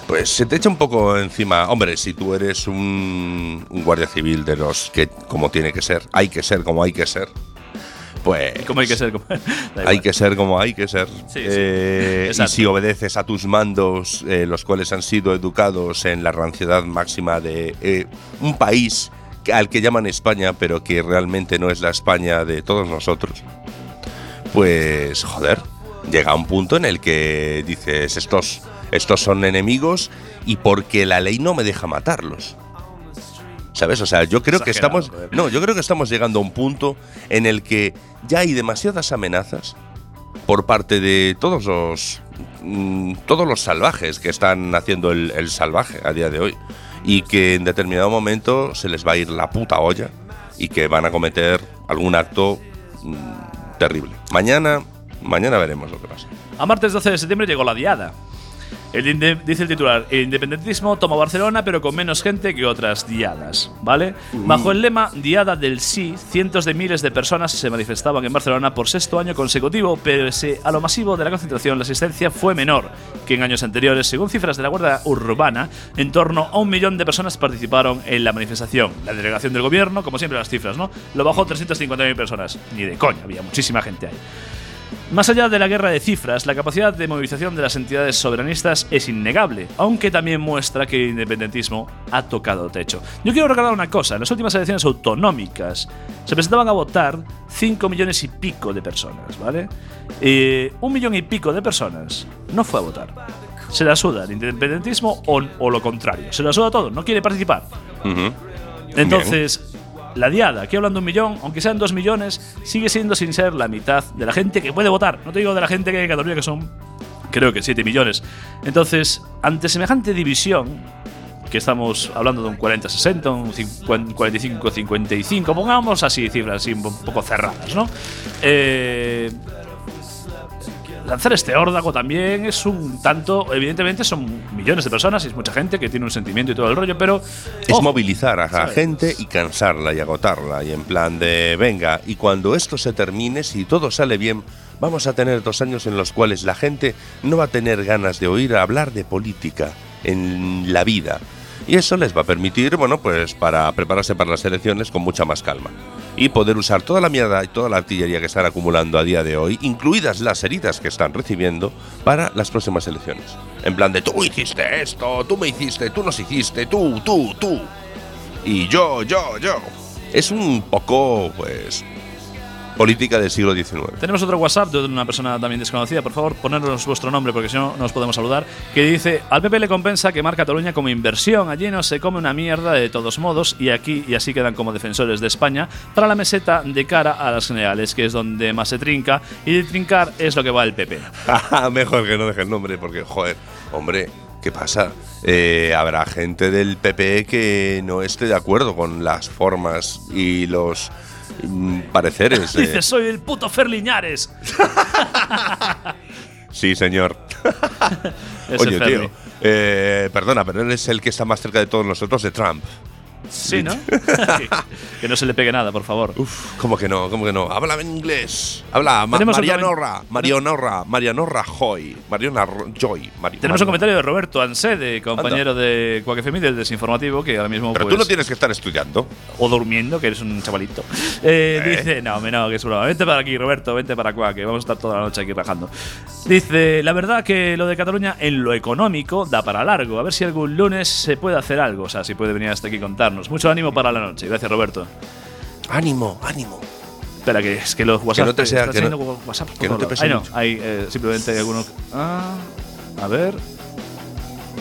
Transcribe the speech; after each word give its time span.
Pues 0.06 0.28
se 0.28 0.44
te 0.46 0.56
echa 0.56 0.68
un 0.68 0.76
poco 0.76 1.16
encima. 1.16 1.68
Hombre, 1.68 1.96
si 1.96 2.14
tú 2.14 2.34
eres 2.34 2.66
un, 2.66 3.64
un 3.70 3.84
guardia 3.84 4.08
civil 4.08 4.44
de 4.44 4.56
los 4.56 4.90
que, 4.90 5.06
como 5.08 5.50
tiene 5.50 5.72
que 5.72 5.82
ser, 5.82 6.02
hay 6.12 6.28
que 6.28 6.42
ser 6.42 6.64
como 6.64 6.82
hay 6.82 6.92
que 6.92 7.06
ser, 7.06 7.28
pues. 8.24 8.52
¿Cómo 8.66 8.80
hay 8.80 8.88
que 8.88 8.96
ser? 8.96 9.12
Como-. 9.12 9.24
Hay 9.86 10.00
que 10.00 10.12
ser 10.12 10.34
como 10.36 10.58
hay 10.60 10.74
que 10.74 10.88
ser. 10.88 11.06
Sí, 11.08 11.14
sí. 11.34 11.40
Eh, 11.46 12.32
y 12.34 12.48
si 12.48 12.66
obedeces 12.66 13.16
a 13.16 13.24
tus 13.24 13.46
mandos, 13.46 14.24
eh, 14.26 14.46
los 14.46 14.64
cuales 14.64 14.92
han 14.92 15.02
sido 15.02 15.32
educados 15.32 16.04
en 16.04 16.24
la 16.24 16.32
ranciedad 16.32 16.82
máxima 16.84 17.40
de 17.40 17.74
eh, 17.80 18.06
un 18.40 18.58
país 18.58 19.10
al 19.52 19.68
que 19.68 19.80
llaman 19.80 20.06
España, 20.06 20.52
pero 20.52 20.84
que 20.84 21.02
realmente 21.02 21.58
no 21.58 21.70
es 21.70 21.80
la 21.80 21.90
España 21.90 22.44
de 22.44 22.62
todos 22.62 22.88
nosotros, 22.88 23.42
pues 24.52 25.24
joder, 25.24 25.60
llega 26.10 26.34
un 26.34 26.46
punto 26.46 26.76
en 26.76 26.84
el 26.84 27.00
que 27.00 27.64
dices, 27.66 28.16
estos, 28.16 28.62
estos 28.90 29.20
son 29.20 29.44
enemigos 29.44 30.10
y 30.46 30.56
porque 30.56 31.06
la 31.06 31.20
ley 31.20 31.38
no 31.38 31.54
me 31.54 31.64
deja 31.64 31.86
matarlos. 31.86 32.56
¿Sabes? 33.72 34.00
O 34.00 34.06
sea, 34.06 34.24
yo 34.24 34.42
creo 34.42 34.60
que 34.60 34.70
estamos. 34.72 35.12
No, 35.30 35.48
yo 35.48 35.62
creo 35.62 35.74
que 35.74 35.80
estamos 35.80 36.10
llegando 36.10 36.40
a 36.40 36.42
un 36.42 36.50
punto 36.50 36.96
en 37.28 37.46
el 37.46 37.62
que 37.62 37.94
ya 38.26 38.40
hay 38.40 38.52
demasiadas 38.52 39.12
amenazas 39.12 39.76
por 40.44 40.66
parte 40.66 41.00
de 41.00 41.36
todos 41.38 41.64
los. 41.64 42.20
mm, 42.62 43.14
todos 43.26 43.46
los 43.46 43.60
salvajes 43.60 44.18
que 44.18 44.28
están 44.28 44.74
haciendo 44.74 45.12
el, 45.12 45.30
el 45.30 45.50
salvaje 45.50 46.00
a 46.04 46.12
día 46.12 46.30
de 46.30 46.40
hoy. 46.40 46.56
Y 47.04 47.22
que 47.22 47.54
en 47.54 47.64
determinado 47.64 48.10
momento 48.10 48.74
se 48.74 48.88
les 48.88 49.06
va 49.06 49.12
a 49.12 49.16
ir 49.16 49.30
la 49.30 49.50
puta 49.50 49.80
olla 49.80 50.10
y 50.58 50.68
que 50.68 50.86
van 50.86 51.06
a 51.06 51.10
cometer 51.10 51.60
algún 51.88 52.14
acto 52.14 52.58
mm, 53.02 53.78
terrible. 53.78 54.12
Mañana. 54.32 54.82
Mañana 55.22 55.58
veremos 55.58 55.90
lo 55.90 56.00
que 56.00 56.08
pasa. 56.08 56.26
A 56.58 56.64
martes 56.64 56.94
12 56.94 57.10
de 57.10 57.18
septiembre 57.18 57.46
llegó 57.46 57.62
la 57.62 57.74
diada. 57.74 58.12
El 58.92 59.44
dice 59.44 59.62
el 59.62 59.68
titular, 59.68 60.06
el 60.10 60.22
independentismo 60.22 60.96
toma 60.96 61.14
Barcelona 61.14 61.64
pero 61.64 61.80
con 61.80 61.94
menos 61.94 62.24
gente 62.24 62.54
que 62.56 62.66
otras 62.66 63.06
diadas, 63.06 63.70
¿vale? 63.82 64.14
Bajo 64.32 64.72
el 64.72 64.82
lema 64.82 65.10
Diada 65.14 65.54
del 65.54 65.78
Sí, 65.78 66.14
cientos 66.30 66.64
de 66.64 66.74
miles 66.74 67.00
de 67.00 67.12
personas 67.12 67.52
se 67.52 67.70
manifestaban 67.70 68.24
en 68.24 68.32
Barcelona 68.32 68.74
por 68.74 68.88
sexto 68.88 69.20
año 69.20 69.34
consecutivo, 69.34 69.96
pese 69.96 70.60
a 70.64 70.72
lo 70.72 70.80
masivo 70.80 71.16
de 71.16 71.24
la 71.24 71.30
concentración, 71.30 71.78
la 71.78 71.82
asistencia 71.82 72.32
fue 72.32 72.54
menor 72.54 72.90
que 73.26 73.34
en 73.34 73.44
años 73.44 73.62
anteriores. 73.62 74.08
Según 74.08 74.28
cifras 74.28 74.56
de 74.56 74.64
la 74.64 74.68
Guardia 74.68 75.00
Urbana, 75.04 75.68
en 75.96 76.10
torno 76.10 76.48
a 76.50 76.58
un 76.58 76.68
millón 76.68 76.98
de 76.98 77.04
personas 77.04 77.38
participaron 77.38 78.02
en 78.06 78.24
la 78.24 78.32
manifestación. 78.32 78.90
La 79.06 79.14
delegación 79.14 79.52
del 79.52 79.62
gobierno, 79.62 80.02
como 80.02 80.18
siempre 80.18 80.36
las 80.36 80.48
cifras, 80.48 80.76
¿no? 80.76 80.90
Lo 81.14 81.22
bajó 81.22 81.46
350.000 81.46 82.16
personas. 82.16 82.58
Ni 82.74 82.82
de 82.82 82.98
coña, 82.98 83.22
había 83.22 83.42
muchísima 83.42 83.82
gente 83.82 84.08
ahí. 84.08 84.14
Más 85.12 85.28
allá 85.28 85.48
de 85.48 85.58
la 85.58 85.66
guerra 85.66 85.90
de 85.90 85.98
cifras, 85.98 86.46
la 86.46 86.54
capacidad 86.54 86.94
de 86.94 87.08
movilización 87.08 87.56
de 87.56 87.62
las 87.62 87.74
entidades 87.74 88.14
soberanistas 88.14 88.86
es 88.92 89.08
innegable, 89.08 89.66
aunque 89.76 90.08
también 90.08 90.40
muestra 90.40 90.86
que 90.86 91.02
el 91.02 91.10
independentismo 91.10 91.88
ha 92.12 92.22
tocado 92.22 92.70
techo. 92.70 93.02
Yo 93.24 93.32
quiero 93.32 93.48
recordar 93.48 93.72
una 93.72 93.90
cosa, 93.90 94.14
en 94.14 94.20
las 94.20 94.30
últimas 94.30 94.54
elecciones 94.54 94.84
autonómicas 94.84 95.88
se 96.24 96.34
presentaban 96.36 96.68
a 96.68 96.72
votar 96.72 97.18
5 97.48 97.88
millones 97.88 98.22
y 98.22 98.28
pico 98.28 98.72
de 98.72 98.82
personas, 98.82 99.36
¿vale? 99.40 99.68
Eh, 100.20 100.72
un 100.80 100.92
millón 100.92 101.16
y 101.16 101.22
pico 101.22 101.52
de 101.52 101.60
personas 101.60 102.24
no 102.54 102.62
fue 102.62 102.78
a 102.78 102.82
votar. 102.84 103.12
Se 103.68 103.82
la 103.84 103.96
suda 103.96 104.24
el 104.24 104.30
independentismo 104.30 105.22
o, 105.26 105.42
o 105.58 105.70
lo 105.70 105.82
contrario, 105.82 106.32
se 106.32 106.44
la 106.44 106.52
suda 106.52 106.70
todo, 106.70 106.88
no 106.88 107.04
quiere 107.04 107.20
participar. 107.20 107.64
Entonces, 108.94 109.74
la 110.14 110.30
diada, 110.30 110.62
aquí 110.62 110.76
hablando 110.76 110.98
un 110.98 111.04
millón, 111.04 111.38
aunque 111.42 111.60
sean 111.60 111.78
dos 111.78 111.92
millones, 111.92 112.56
sigue 112.64 112.88
siendo 112.88 113.14
sin 113.14 113.32
ser 113.32 113.54
la 113.54 113.68
mitad 113.68 114.04
de 114.14 114.26
la 114.26 114.32
gente 114.32 114.62
que 114.62 114.72
puede 114.72 114.88
votar. 114.88 115.18
No 115.24 115.32
te 115.32 115.40
digo 115.40 115.54
de 115.54 115.60
la 115.60 115.68
gente 115.68 115.90
que 115.90 115.98
hay 115.98 116.04
en 116.04 116.10
Cataluña, 116.10 116.34
que 116.34 116.42
son, 116.42 116.70
creo 117.30 117.52
que 117.52 117.62
7 117.62 117.84
millones. 117.84 118.22
Entonces, 118.64 119.22
ante 119.42 119.68
semejante 119.68 120.14
división, 120.14 120.80
que 121.50 121.58
estamos 121.58 122.10
hablando 122.14 122.42
de 122.42 122.48
un 122.48 122.58
40-60, 122.58 123.26
un 123.32 123.52
45-55, 124.14 125.54
pongamos 125.54 126.02
así 126.02 126.28
cifras 126.28 126.62
así 126.62 126.72
un 126.72 126.82
poco 126.82 127.22
cerradas, 127.22 127.74
¿no? 127.74 127.88
Eh, 128.40 129.30
lanzar 131.10 131.32
este 131.32 131.56
órdago 131.56 131.92
también 131.92 132.46
es 132.46 132.64
un 132.64 133.02
tanto, 133.02 133.52
evidentemente 133.52 134.04
son 134.04 134.42
millones 134.54 134.84
de 134.84 134.90
personas 134.90 135.24
y 135.24 135.28
es 135.28 135.34
mucha 135.34 135.52
gente 135.52 135.80
que 135.80 135.88
tiene 135.88 136.04
un 136.04 136.10
sentimiento 136.12 136.52
y 136.52 136.54
todo 136.54 136.70
el 136.70 136.76
rollo, 136.76 136.96
pero 136.96 137.20
Es 137.66 137.82
movilizar 137.82 138.38
a 138.38 138.48
la 138.48 138.68
gente 138.68 139.16
y 139.18 139.26
cansarla 139.26 139.92
y 139.92 139.98
agotarla. 139.98 140.62
Y 140.62 140.70
en 140.70 140.84
plan 140.84 141.18
de, 141.18 141.56
venga, 141.58 142.00
y 142.06 142.14
cuando 142.14 142.54
esto 142.54 142.78
se 142.78 142.92
termine, 142.92 143.42
si 143.42 143.64
todo 143.64 143.90
sale 143.90 144.18
bien, 144.18 144.44
vamos 144.78 145.08
a 145.08 145.12
tener 145.12 145.42
dos 145.42 145.60
años 145.60 145.86
en 145.88 145.96
los 145.96 146.12
cuales 146.12 146.44
la 146.44 146.54
gente 146.54 146.94
no 147.24 147.36
va 147.36 147.44
a 147.44 147.48
tener 147.48 147.84
ganas 147.84 148.20
de 148.20 148.28
oír 148.28 148.54
hablar 148.54 148.92
de 148.92 149.04
política 149.04 149.72
en 150.04 150.72
la 150.72 150.84
vida. 150.84 151.18
Y 151.66 151.74
eso 151.76 151.96
les 151.96 152.16
va 152.16 152.20
a 152.20 152.24
permitir, 152.24 152.76
bueno, 152.76 152.98
pues 152.98 153.34
para 153.34 153.70
prepararse 153.72 154.14
para 154.14 154.30
las 154.30 154.44
elecciones 154.44 154.92
con 154.92 155.02
mucha 155.02 155.24
más 155.24 155.42
calma. 155.42 155.70
Y 156.16 156.28
poder 156.30 156.56
usar 156.56 156.82
toda 156.82 157.00
la 157.00 157.08
mierda 157.08 157.42
y 157.44 157.48
toda 157.48 157.68
la 157.68 157.78
artillería 157.78 158.20
que 158.20 158.26
están 158.26 158.46
acumulando 158.46 158.98
a 158.98 159.04
día 159.04 159.22
de 159.22 159.36
hoy, 159.36 159.58
incluidas 159.62 160.20
las 160.20 160.42
heridas 160.44 160.80
que 160.80 160.88
están 160.88 161.14
recibiendo, 161.14 161.72
para 162.04 162.32
las 162.34 162.50
próximas 162.50 162.86
elecciones. 162.86 163.36
En 163.62 163.76
plan 163.76 163.92
de 163.92 164.02
tú 164.02 164.24
hiciste 164.24 164.82
esto, 164.82 165.24
tú 165.24 165.36
me 165.36 165.48
hiciste, 165.48 165.90
tú 165.90 166.02
nos 166.02 166.18
hiciste, 166.18 166.66
tú, 166.66 167.00
tú, 167.04 167.34
tú. 167.38 167.60
Y 168.44 168.68
yo, 168.68 169.02
yo, 169.02 169.38
yo. 169.38 169.56
Es 170.12 170.30
un 170.30 170.62
poco, 170.62 171.30
pues, 171.36 171.84
política 172.80 173.20
del 173.20 173.30
siglo 173.30 173.52
XIX. 173.54 173.92
Tenemos 174.00 174.22
otro 174.22 174.38
WhatsApp 174.38 174.70
de 174.70 174.82
una 174.86 175.04
persona 175.04 175.38
también 175.38 175.58
desconocida. 175.58 176.00
Por 176.00 176.12
favor, 176.12 176.34
ponernos 176.36 176.86
vuestro 176.86 177.10
nombre 177.10 177.30
porque 177.30 177.50
si 177.50 177.56
no, 177.56 177.76
no 177.76 177.84
os 177.84 177.92
podemos 177.92 178.16
saludar. 178.16 178.46
Que 178.72 178.84
dice: 178.84 179.20
Al 179.28 179.42
PP 179.42 179.60
le 179.60 179.68
compensa 179.68 180.12
quemar 180.12 180.34
Cataluña 180.34 180.72
como 180.72 180.88
inversión. 180.88 181.50
Allí 181.50 181.70
no 181.70 181.82
se 181.82 182.00
come 182.00 182.16
una 182.16 182.32
mierda 182.32 182.72
de 182.72 182.88
todos 182.88 183.18
modos. 183.18 183.54
Y 183.58 183.68
aquí 183.68 184.02
y 184.08 184.14
así 184.14 184.32
quedan 184.32 184.54
como 184.54 184.72
defensores 184.72 185.20
de 185.20 185.26
España 185.26 185.68
para 185.94 186.06
la 186.06 186.14
meseta 186.14 186.62
de 186.62 186.86
cara 186.86 187.12
a 187.12 187.30
las 187.30 187.48
generales, 187.48 187.94
que 187.94 188.06
es 188.06 188.14
donde 188.14 188.54
más 188.54 188.70
se 188.70 188.78
trinca. 188.78 189.20
Y 189.44 189.58
de 189.58 189.64
trincar 189.64 190.14
es 190.18 190.34
lo 190.34 190.42
que 190.42 190.50
va 190.50 190.64
el 190.64 190.72
PP. 190.72 191.00
Mejor 191.72 192.06
que 192.06 192.16
no 192.16 192.28
deje 192.28 192.40
el 192.40 192.48
nombre 192.48 192.78
porque, 192.78 193.02
joder, 193.02 193.36
hombre. 193.72 194.08
¿Qué 194.40 194.52
pasa? 194.52 194.92
Eh, 195.22 195.74
habrá 195.76 196.06
gente 196.06 196.50
del 196.50 196.78
PP 196.78 197.26
que 197.26 197.82
no 197.84 198.00
esté 198.00 198.24
de 198.24 198.34
acuerdo 198.34 198.74
con 198.74 199.04
las 199.04 199.28
formas 199.28 200.00
y 200.14 200.46
los 200.46 200.90
mm, 201.42 201.80
pareceres. 201.92 202.54
eh. 202.56 202.60
Dice: 202.62 202.82
Soy 202.82 203.06
el 203.06 203.20
puto 203.20 203.48
Ferliñares. 203.48 204.30
Sí, 206.52 206.74
señor. 206.74 207.16
Oye, 208.58 208.78
Ferli. 208.78 208.98
tío. 208.98 209.10
eh, 209.40 210.10
perdona, 210.12 210.44
pero 210.44 210.62
él 210.62 210.72
es 210.72 210.88
el 210.88 211.00
que 211.00 211.10
está 211.10 211.24
más 211.24 211.40
cerca 211.40 211.60
de 211.60 211.66
todos 211.66 211.86
nosotros 211.86 212.22
de 212.24 212.32
Trump. 212.32 212.62
Sí, 213.28 213.62
¿no? 213.62 213.72
que 215.00 215.08
no 215.08 215.16
se 215.16 215.26
le 215.26 215.34
pegue 215.34 215.52
nada, 215.52 215.70
por 215.72 215.82
favor. 215.84 216.12
Uf, 216.16 216.56
¿cómo 216.58 216.76
que 216.76 216.88
no? 216.88 217.08
¿Cómo 217.10 217.24
que 217.24 217.32
no? 217.32 217.50
Habla 217.50 217.74
en 217.74 217.96
inglés. 217.96 218.64
Habla 218.72 219.06
Ma 219.06 219.18
Marianorra, 219.18 220.02
Marianorra, 220.10 220.84
Marianorra 220.84 221.44
Joy, 221.44 221.96
Mariana 222.10 222.46
Joy. 222.78 223.10
Mari- 223.20 223.38
Tenemos 223.38 223.60
un 223.60 223.66
comentario 223.66 223.94
de 223.96 224.02
Roberto 224.02 224.40
Ansede, 224.42 225.00
compañero 225.02 225.54
de 225.54 226.02
Quack 226.04 226.18
FM 226.18 226.38
y 226.38 226.40
del 226.40 226.56
Desinformativo, 226.56 227.22
que 227.22 227.36
ahora 227.36 227.48
mismo. 227.48 227.72
Pero 227.72 227.84
pues, 227.86 227.94
tú 227.94 227.98
no 227.98 228.06
tienes 228.06 228.26
que 228.26 228.34
estar 228.34 228.50
estudiando. 228.50 229.06
O 229.38 229.48
durmiendo, 229.48 230.00
que 230.00 230.08
eres 230.08 230.20
un 230.20 230.42
chavalito. 230.42 230.84
Eh, 231.22 231.62
¿Eh? 231.64 231.76
Dice, 231.76 232.02
no, 232.02 232.16
hombre, 232.16 232.32
no, 232.32 232.48
que 232.48 232.56
es 232.56 232.64
broma. 232.64 232.86
Vente 232.86 233.06
para 233.06 233.20
aquí, 233.20 233.36
Roberto, 233.38 233.74
vente 233.74 233.94
para 233.94 234.12
Quack, 234.12 234.34
que 234.34 234.44
vamos 234.44 234.60
a 234.60 234.64
estar 234.64 234.76
toda 234.76 234.96
la 234.98 235.02
noche 235.02 235.20
aquí 235.22 235.32
rajando. 235.32 235.70
Dice, 236.26 236.82
la 236.82 236.92
verdad 236.92 237.24
que 237.24 237.56
lo 237.56 237.66
de 237.66 237.76
Cataluña 237.76 238.16
en 238.18 238.42
lo 238.42 238.52
económico 238.54 239.24
da 239.26 239.42
para 239.42 239.64
largo. 239.64 239.98
A 239.98 240.02
ver 240.02 240.12
si 240.12 240.24
algún 240.24 240.56
lunes 240.56 240.88
se 240.88 241.16
puede 241.16 241.36
hacer 241.36 241.60
algo. 241.60 241.84
O 241.84 241.88
sea, 241.88 242.04
si 242.04 242.14
puede 242.14 242.32
venir 242.32 242.48
hasta 242.50 242.68
aquí 242.68 242.76
y 242.76 242.80
contarnos. 243.10 243.30
Mucho 243.30 243.50
ánimo 243.50 243.72
para 243.72 243.92
la 243.92 244.00
noche. 244.00 244.26
Gracias, 244.26 244.50
Roberto. 244.50 244.86
Ánimo, 245.68 246.20
ánimo. 246.22 246.60
Espera, 247.18 247.42
que 247.42 247.54
es 247.54 247.74
que 247.76 247.84
los 247.84 248.02
WhatsApp. 248.02 248.26
no 248.26 248.34
te 248.34 248.46
sea- 248.46 248.68
que 248.68 248.80
no- 248.82 248.96
WhatsApp 248.96 249.50
que 249.58 249.68
no 249.68 249.76
te 249.76 249.86
pese 249.86 250.04
Ay, 250.04 250.10
no, 250.10 250.20
mucho. 250.20 250.32
hay 250.34 250.58
eh, 250.60 250.86
simplemente 250.88 251.38
algunos. 251.38 251.70
Ah, 251.92 252.34
a 253.00 253.06
ver. 253.08 253.34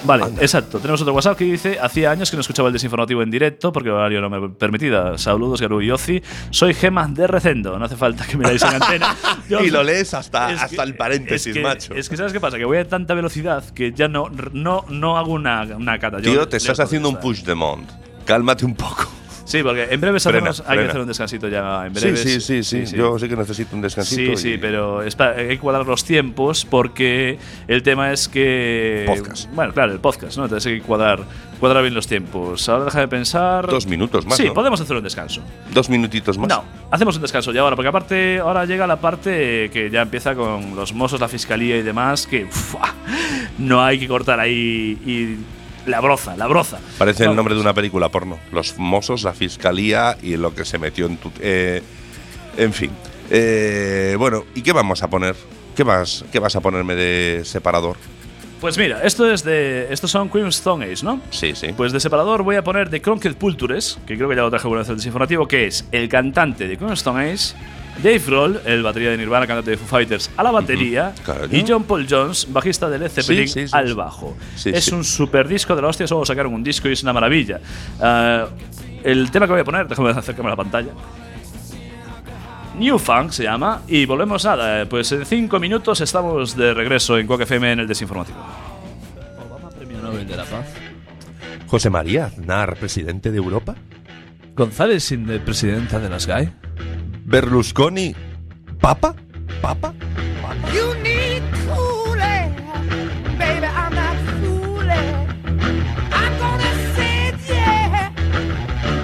Vale, 0.04 0.24
Anda. 0.26 0.42
exacto. 0.42 0.80
Tenemos 0.80 1.02
otro 1.02 1.14
WhatsApp 1.14 1.38
que 1.38 1.46
dice: 1.46 1.78
Hacía 1.82 2.12
años 2.12 2.30
que 2.30 2.38
no 2.38 2.42
escuchaba 2.42 2.68
el 2.70 2.74
desinformativo 2.74 3.22
en 3.22 3.30
directo 3.32 3.72
porque 3.74 3.90
el 3.90 3.96
horario 3.96 4.22
no 4.22 4.30
me 4.30 4.50
permitía. 4.50 5.18
Saludos, 5.18 5.62
Garú 5.62 5.82
y 5.82 5.90
Ozi. 5.92 6.22
Soy 6.52 6.74
Gema 6.74 7.08
de 7.08 7.28
Recendo. 7.28 7.78
No 7.80 7.86
hace 7.86 7.96
falta 7.98 8.26
que 8.26 8.38
me 8.38 8.44
dais 8.46 8.62
en 8.62 8.82
antena. 8.82 9.16
Yo- 9.50 9.62
Y 9.62 9.70
lo 9.70 9.84
lees 9.84 10.14
hasta, 10.14 10.48
hasta 10.50 10.68
que- 10.68 10.82
el 10.82 10.96
paréntesis, 10.96 11.48
es 11.48 11.54
que, 11.54 11.62
macho. 11.62 11.94
Es 11.96 12.08
que, 12.10 12.16
¿sabes 12.18 12.32
qué 12.34 12.40
pasa? 12.40 12.58
Que 12.58 12.66
voy 12.66 12.78
a 12.78 12.88
tanta 12.88 13.14
velocidad 13.14 13.64
que 13.72 13.92
ya 13.94 14.08
no, 14.08 14.30
no, 14.54 14.86
no 14.90 15.18
hago 15.18 15.32
una, 15.34 15.64
una 15.64 15.98
cata. 16.00 16.18
Yo 16.20 16.32
Tío, 16.32 16.48
te 16.48 16.58
estás 16.58 16.80
haciendo 16.80 17.10
un 17.10 17.18
push 17.20 17.44
de 17.44 17.56
mont. 17.56 17.90
Cálmate 18.30 18.64
un 18.64 18.76
poco. 18.76 19.08
Sí, 19.44 19.64
porque 19.64 19.88
en 19.90 20.00
breves 20.00 20.22
Frena, 20.22 20.52
hacemos- 20.52 20.60
hay 20.60 20.66
que 20.66 20.74
frena. 20.76 20.90
hacer 20.90 21.02
un 21.02 21.08
descansito 21.08 21.48
ya 21.48 21.88
en 21.88 21.96
Sí, 21.96 22.16
sí, 22.16 22.40
sí, 22.40 22.64
sí, 22.86 22.96
Yo 22.96 23.18
sí 23.18 23.28
que 23.28 23.36
necesito 23.36 23.76
un 23.76 23.82
descansito. 23.82 24.38
Sí, 24.38 24.52
sí, 24.52 24.58
pero 24.62 25.02
es 25.02 25.16
para- 25.16 25.32
hay 25.42 25.48
que 25.48 25.58
cuadrar 25.58 25.88
los 25.88 26.04
tiempos 26.06 26.64
porque 26.70 27.40
el 27.68 27.82
tema 27.82 28.12
es 28.14 28.28
que. 28.28 29.06
Podcast. 29.08 29.50
Bueno, 29.56 29.74
claro, 29.74 29.92
el 29.94 30.00
podcast, 30.00 30.38
¿no? 30.38 30.44
Entonces 30.44 30.72
hay 30.72 30.80
que 30.80 30.86
cuadrar, 30.86 31.22
cuadrar 31.60 31.82
bien 31.82 31.96
los 31.96 32.06
tiempos. 32.06 32.70
Ahora 32.70 32.86
deja 32.86 33.00
de 33.00 33.08
pensar. 33.08 33.66
Dos 33.66 33.88
minutos 33.88 34.24
más, 34.28 34.38
Sí, 34.38 34.46
¿no? 34.46 34.54
podemos 34.54 34.80
hacer 34.80 34.96
un 34.96 35.04
descanso. 35.04 35.42
Dos 35.74 35.90
minutitos 35.90 36.38
más. 36.38 36.48
No, 36.48 36.64
hacemos 36.92 37.16
un 37.16 37.24
descanso 37.24 37.52
ya 37.52 37.62
ahora, 37.62 37.76
porque 37.76 37.90
aparte 37.90 38.38
ahora 38.38 38.66
llega 38.66 38.86
la 38.86 38.98
parte 39.02 39.72
que 39.74 39.90
ya 39.92 40.04
empieza 40.04 40.36
con 40.36 40.76
los 40.76 40.94
mozos, 40.94 41.20
la 41.20 41.28
fiscalía 41.28 41.76
y 41.76 41.82
demás, 41.82 42.28
que 42.28 42.48
no 43.58 43.84
hay 43.84 43.98
que 44.00 44.08
cortar 44.08 44.40
ahí 44.40 44.96
y 45.08 45.38
la 45.86 46.00
broza, 46.00 46.36
la 46.38 46.48
broza. 46.48 46.80
Parece 46.98 47.26
el 47.26 47.36
nombre 47.36 47.56
de 47.56 47.62
una 47.62 47.74
película 47.74 48.10
porno. 48.10 48.40
Los 48.52 48.78
Mossos, 48.78 49.24
la 49.24 49.34
fiscalía 49.34 50.18
y 50.22 50.38
lo 50.38 50.54
que 50.54 50.66
se 50.66 50.78
metió 50.78 51.06
en 51.06 51.18
tu. 51.18 51.32
eh, 51.40 51.82
en 52.58 52.74
fin. 52.74 52.92
Eh, 53.30 54.16
bueno, 54.18 54.44
¿y 54.56 54.62
qué 54.62 54.72
vamos 54.72 55.04
a 55.04 55.08
poner? 55.10 55.36
¿Qué 55.76 55.84
vas, 55.84 56.26
¿Qué 56.32 56.40
vas 56.40 56.56
a 56.56 56.62
ponerme 56.62 56.96
de 56.96 57.42
separador? 57.46 57.96
Pues 58.60 58.78
mira, 58.78 59.02
esto 59.04 59.32
es 59.32 59.44
de. 59.44 59.88
Estos 59.90 60.12
son 60.12 60.30
Queen's 60.30 60.58
Stone 60.58 60.84
Age, 60.86 61.06
¿no? 61.06 61.22
Sí, 61.30 61.54
sí. 61.56 61.70
Pues 61.78 61.94
de 61.94 62.00
separador 62.02 62.44
voy 62.44 62.58
a 62.58 62.64
poner 62.64 62.90
de 62.90 63.02
Cronked 63.02 63.36
Pultures, 63.36 63.98
que 64.06 64.18
creo 64.18 64.28
que 64.28 64.36
ya 64.36 64.42
lo 64.42 64.50
traje 64.50 64.64
alguna 64.64 64.80
vez 64.80 64.90
en 64.90 64.94
el 64.94 64.98
desinformativo, 64.98 65.48
que 65.48 65.68
es 65.68 65.88
el 65.94 66.10
cantante 66.10 66.68
de 66.68 66.76
Queen's 66.76 67.00
Stone 67.00 67.32
Age, 67.32 67.54
Dave 68.04 68.20
Grohl, 68.26 68.62
el 68.66 68.82
batería 68.84 69.10
de 69.12 69.18
Nirvana, 69.18 69.46
cantante 69.46 69.72
de 69.72 69.78
Foo 69.78 69.88
Fighters, 69.88 70.32
a 70.38 70.44
la 70.44 70.52
batería, 70.52 71.14
Claro. 71.26 71.48
y 71.52 71.66
John 71.68 71.84
Paul 71.84 72.08
Jones, 72.10 72.48
bajista 72.50 72.90
de 72.90 72.98
Led 73.00 73.10
Zeppelin, 73.12 73.48
Sí, 73.48 73.62
sí, 73.62 73.68
sí, 73.68 73.74
al 73.76 73.94
bajo. 73.96 74.38
Sí, 74.56 74.70
es 74.74 74.86
sí. 74.86 74.94
un 74.96 75.04
super 75.04 75.48
disco 75.48 75.76
de 75.76 75.82
la 75.82 75.90
hostia, 75.90 76.08
solo 76.08 76.26
sacaron 76.26 76.54
un 76.54 76.64
disco 76.64 76.88
y 76.88 76.94
es 76.94 77.04
una 77.04 77.12
maravilla. 77.14 77.60
Ah, 78.02 78.48
el 79.04 79.30
tema 79.32 79.46
que 79.48 79.52
voy 79.54 79.62
a 79.62 79.66
poner, 79.66 79.88
déjame 79.88 80.12
acercarme 80.12 80.48
a 80.48 80.52
la 80.52 80.56
pantalla. 80.58 80.92
New 82.78 82.98
Funk 82.98 83.32
se 83.32 83.44
llama 83.44 83.82
y 83.88 84.06
volvemos 84.06 84.46
nada, 84.46 84.86
pues 84.88 85.12
en 85.12 85.26
cinco 85.26 85.60
minutos 85.60 86.00
estamos 86.00 86.56
de 86.56 86.74
regreso 86.74 87.18
en 87.18 87.28
Quack 87.28 87.42
FM 87.42 87.74
en 87.74 87.80
el 87.82 87.88
desinformativo. 87.88 88.38
Obama 89.50 89.70
Premio 89.70 89.98
Nobel 90.02 90.26
de 90.26 90.38
la 90.38 90.46
Paz. 90.46 90.66
José 91.68 91.90
María 91.90 92.26
Aznar, 92.28 92.78
presidente 92.78 93.32
de 93.32 93.38
Europa. 93.38 93.76
González, 94.56 95.10
de 95.10 95.40
presidenta 95.40 96.00
de 96.00 96.10
las 96.10 96.26
GAE. 96.26 96.52
Berlusconi, 97.30 98.16
papa. 98.82 99.14
¿Papa? 99.62 99.94
You 100.74 100.96
need 101.04 101.44
cooling, 101.68 102.56
baby. 103.38 103.68
I'm 103.68 103.94
not 103.94 104.16
fooling. 104.42 105.28
I'm 106.12 106.40
gonna 106.40 106.74
say 106.96 107.32
yeah. 107.48 108.12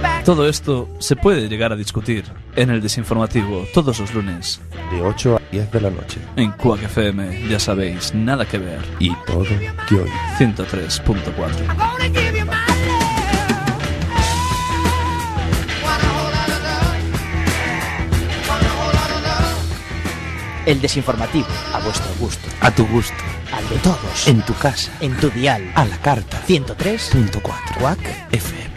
Back 0.02 0.24
Todo 0.26 0.48
esto 0.48 0.90
se 1.00 1.16
puede 1.16 1.48
llegar 1.48 1.72
a 1.72 1.76
discutir 1.76 2.24
en 2.56 2.72
el 2.72 2.82
desinformativo 2.82 3.66
todos 3.74 4.00
los 4.00 4.14
lunes 4.14 4.62
De 4.92 5.02
8 5.02 5.36
a 5.36 5.42
10 5.52 5.72
de 5.72 5.82
la 5.82 5.90
noche. 5.92 6.20
en 6.36 6.52
Quack 6.52 6.84
FM, 6.84 7.48
ya 7.48 7.60
sabéis, 7.60 8.14
nada 8.16 8.46
que 8.46 8.58
ver. 8.58 8.80
Y 9.00 9.14
todo 9.28 9.44
que 9.88 9.96
hoy. 9.96 10.10
103.4. 10.40 12.35
El 20.66 20.82
desinformativo, 20.82 21.48
a 21.74 21.80
vuestro 21.80 22.12
gusto. 22.20 22.48
A 22.62 22.72
tu 22.72 22.88
gusto. 22.88 23.16
Al 23.54 23.70
de 23.70 23.78
todos. 23.78 24.28
En 24.28 24.42
tu 24.44 24.54
casa. 24.56 24.92
En 25.00 25.16
tu 25.18 25.30
dial. 25.30 25.72
A 25.76 25.86
la 25.86 25.98
carta. 25.98 26.42
103.4. 26.48 27.78
Quack 27.80 28.00
FM. 28.32 28.75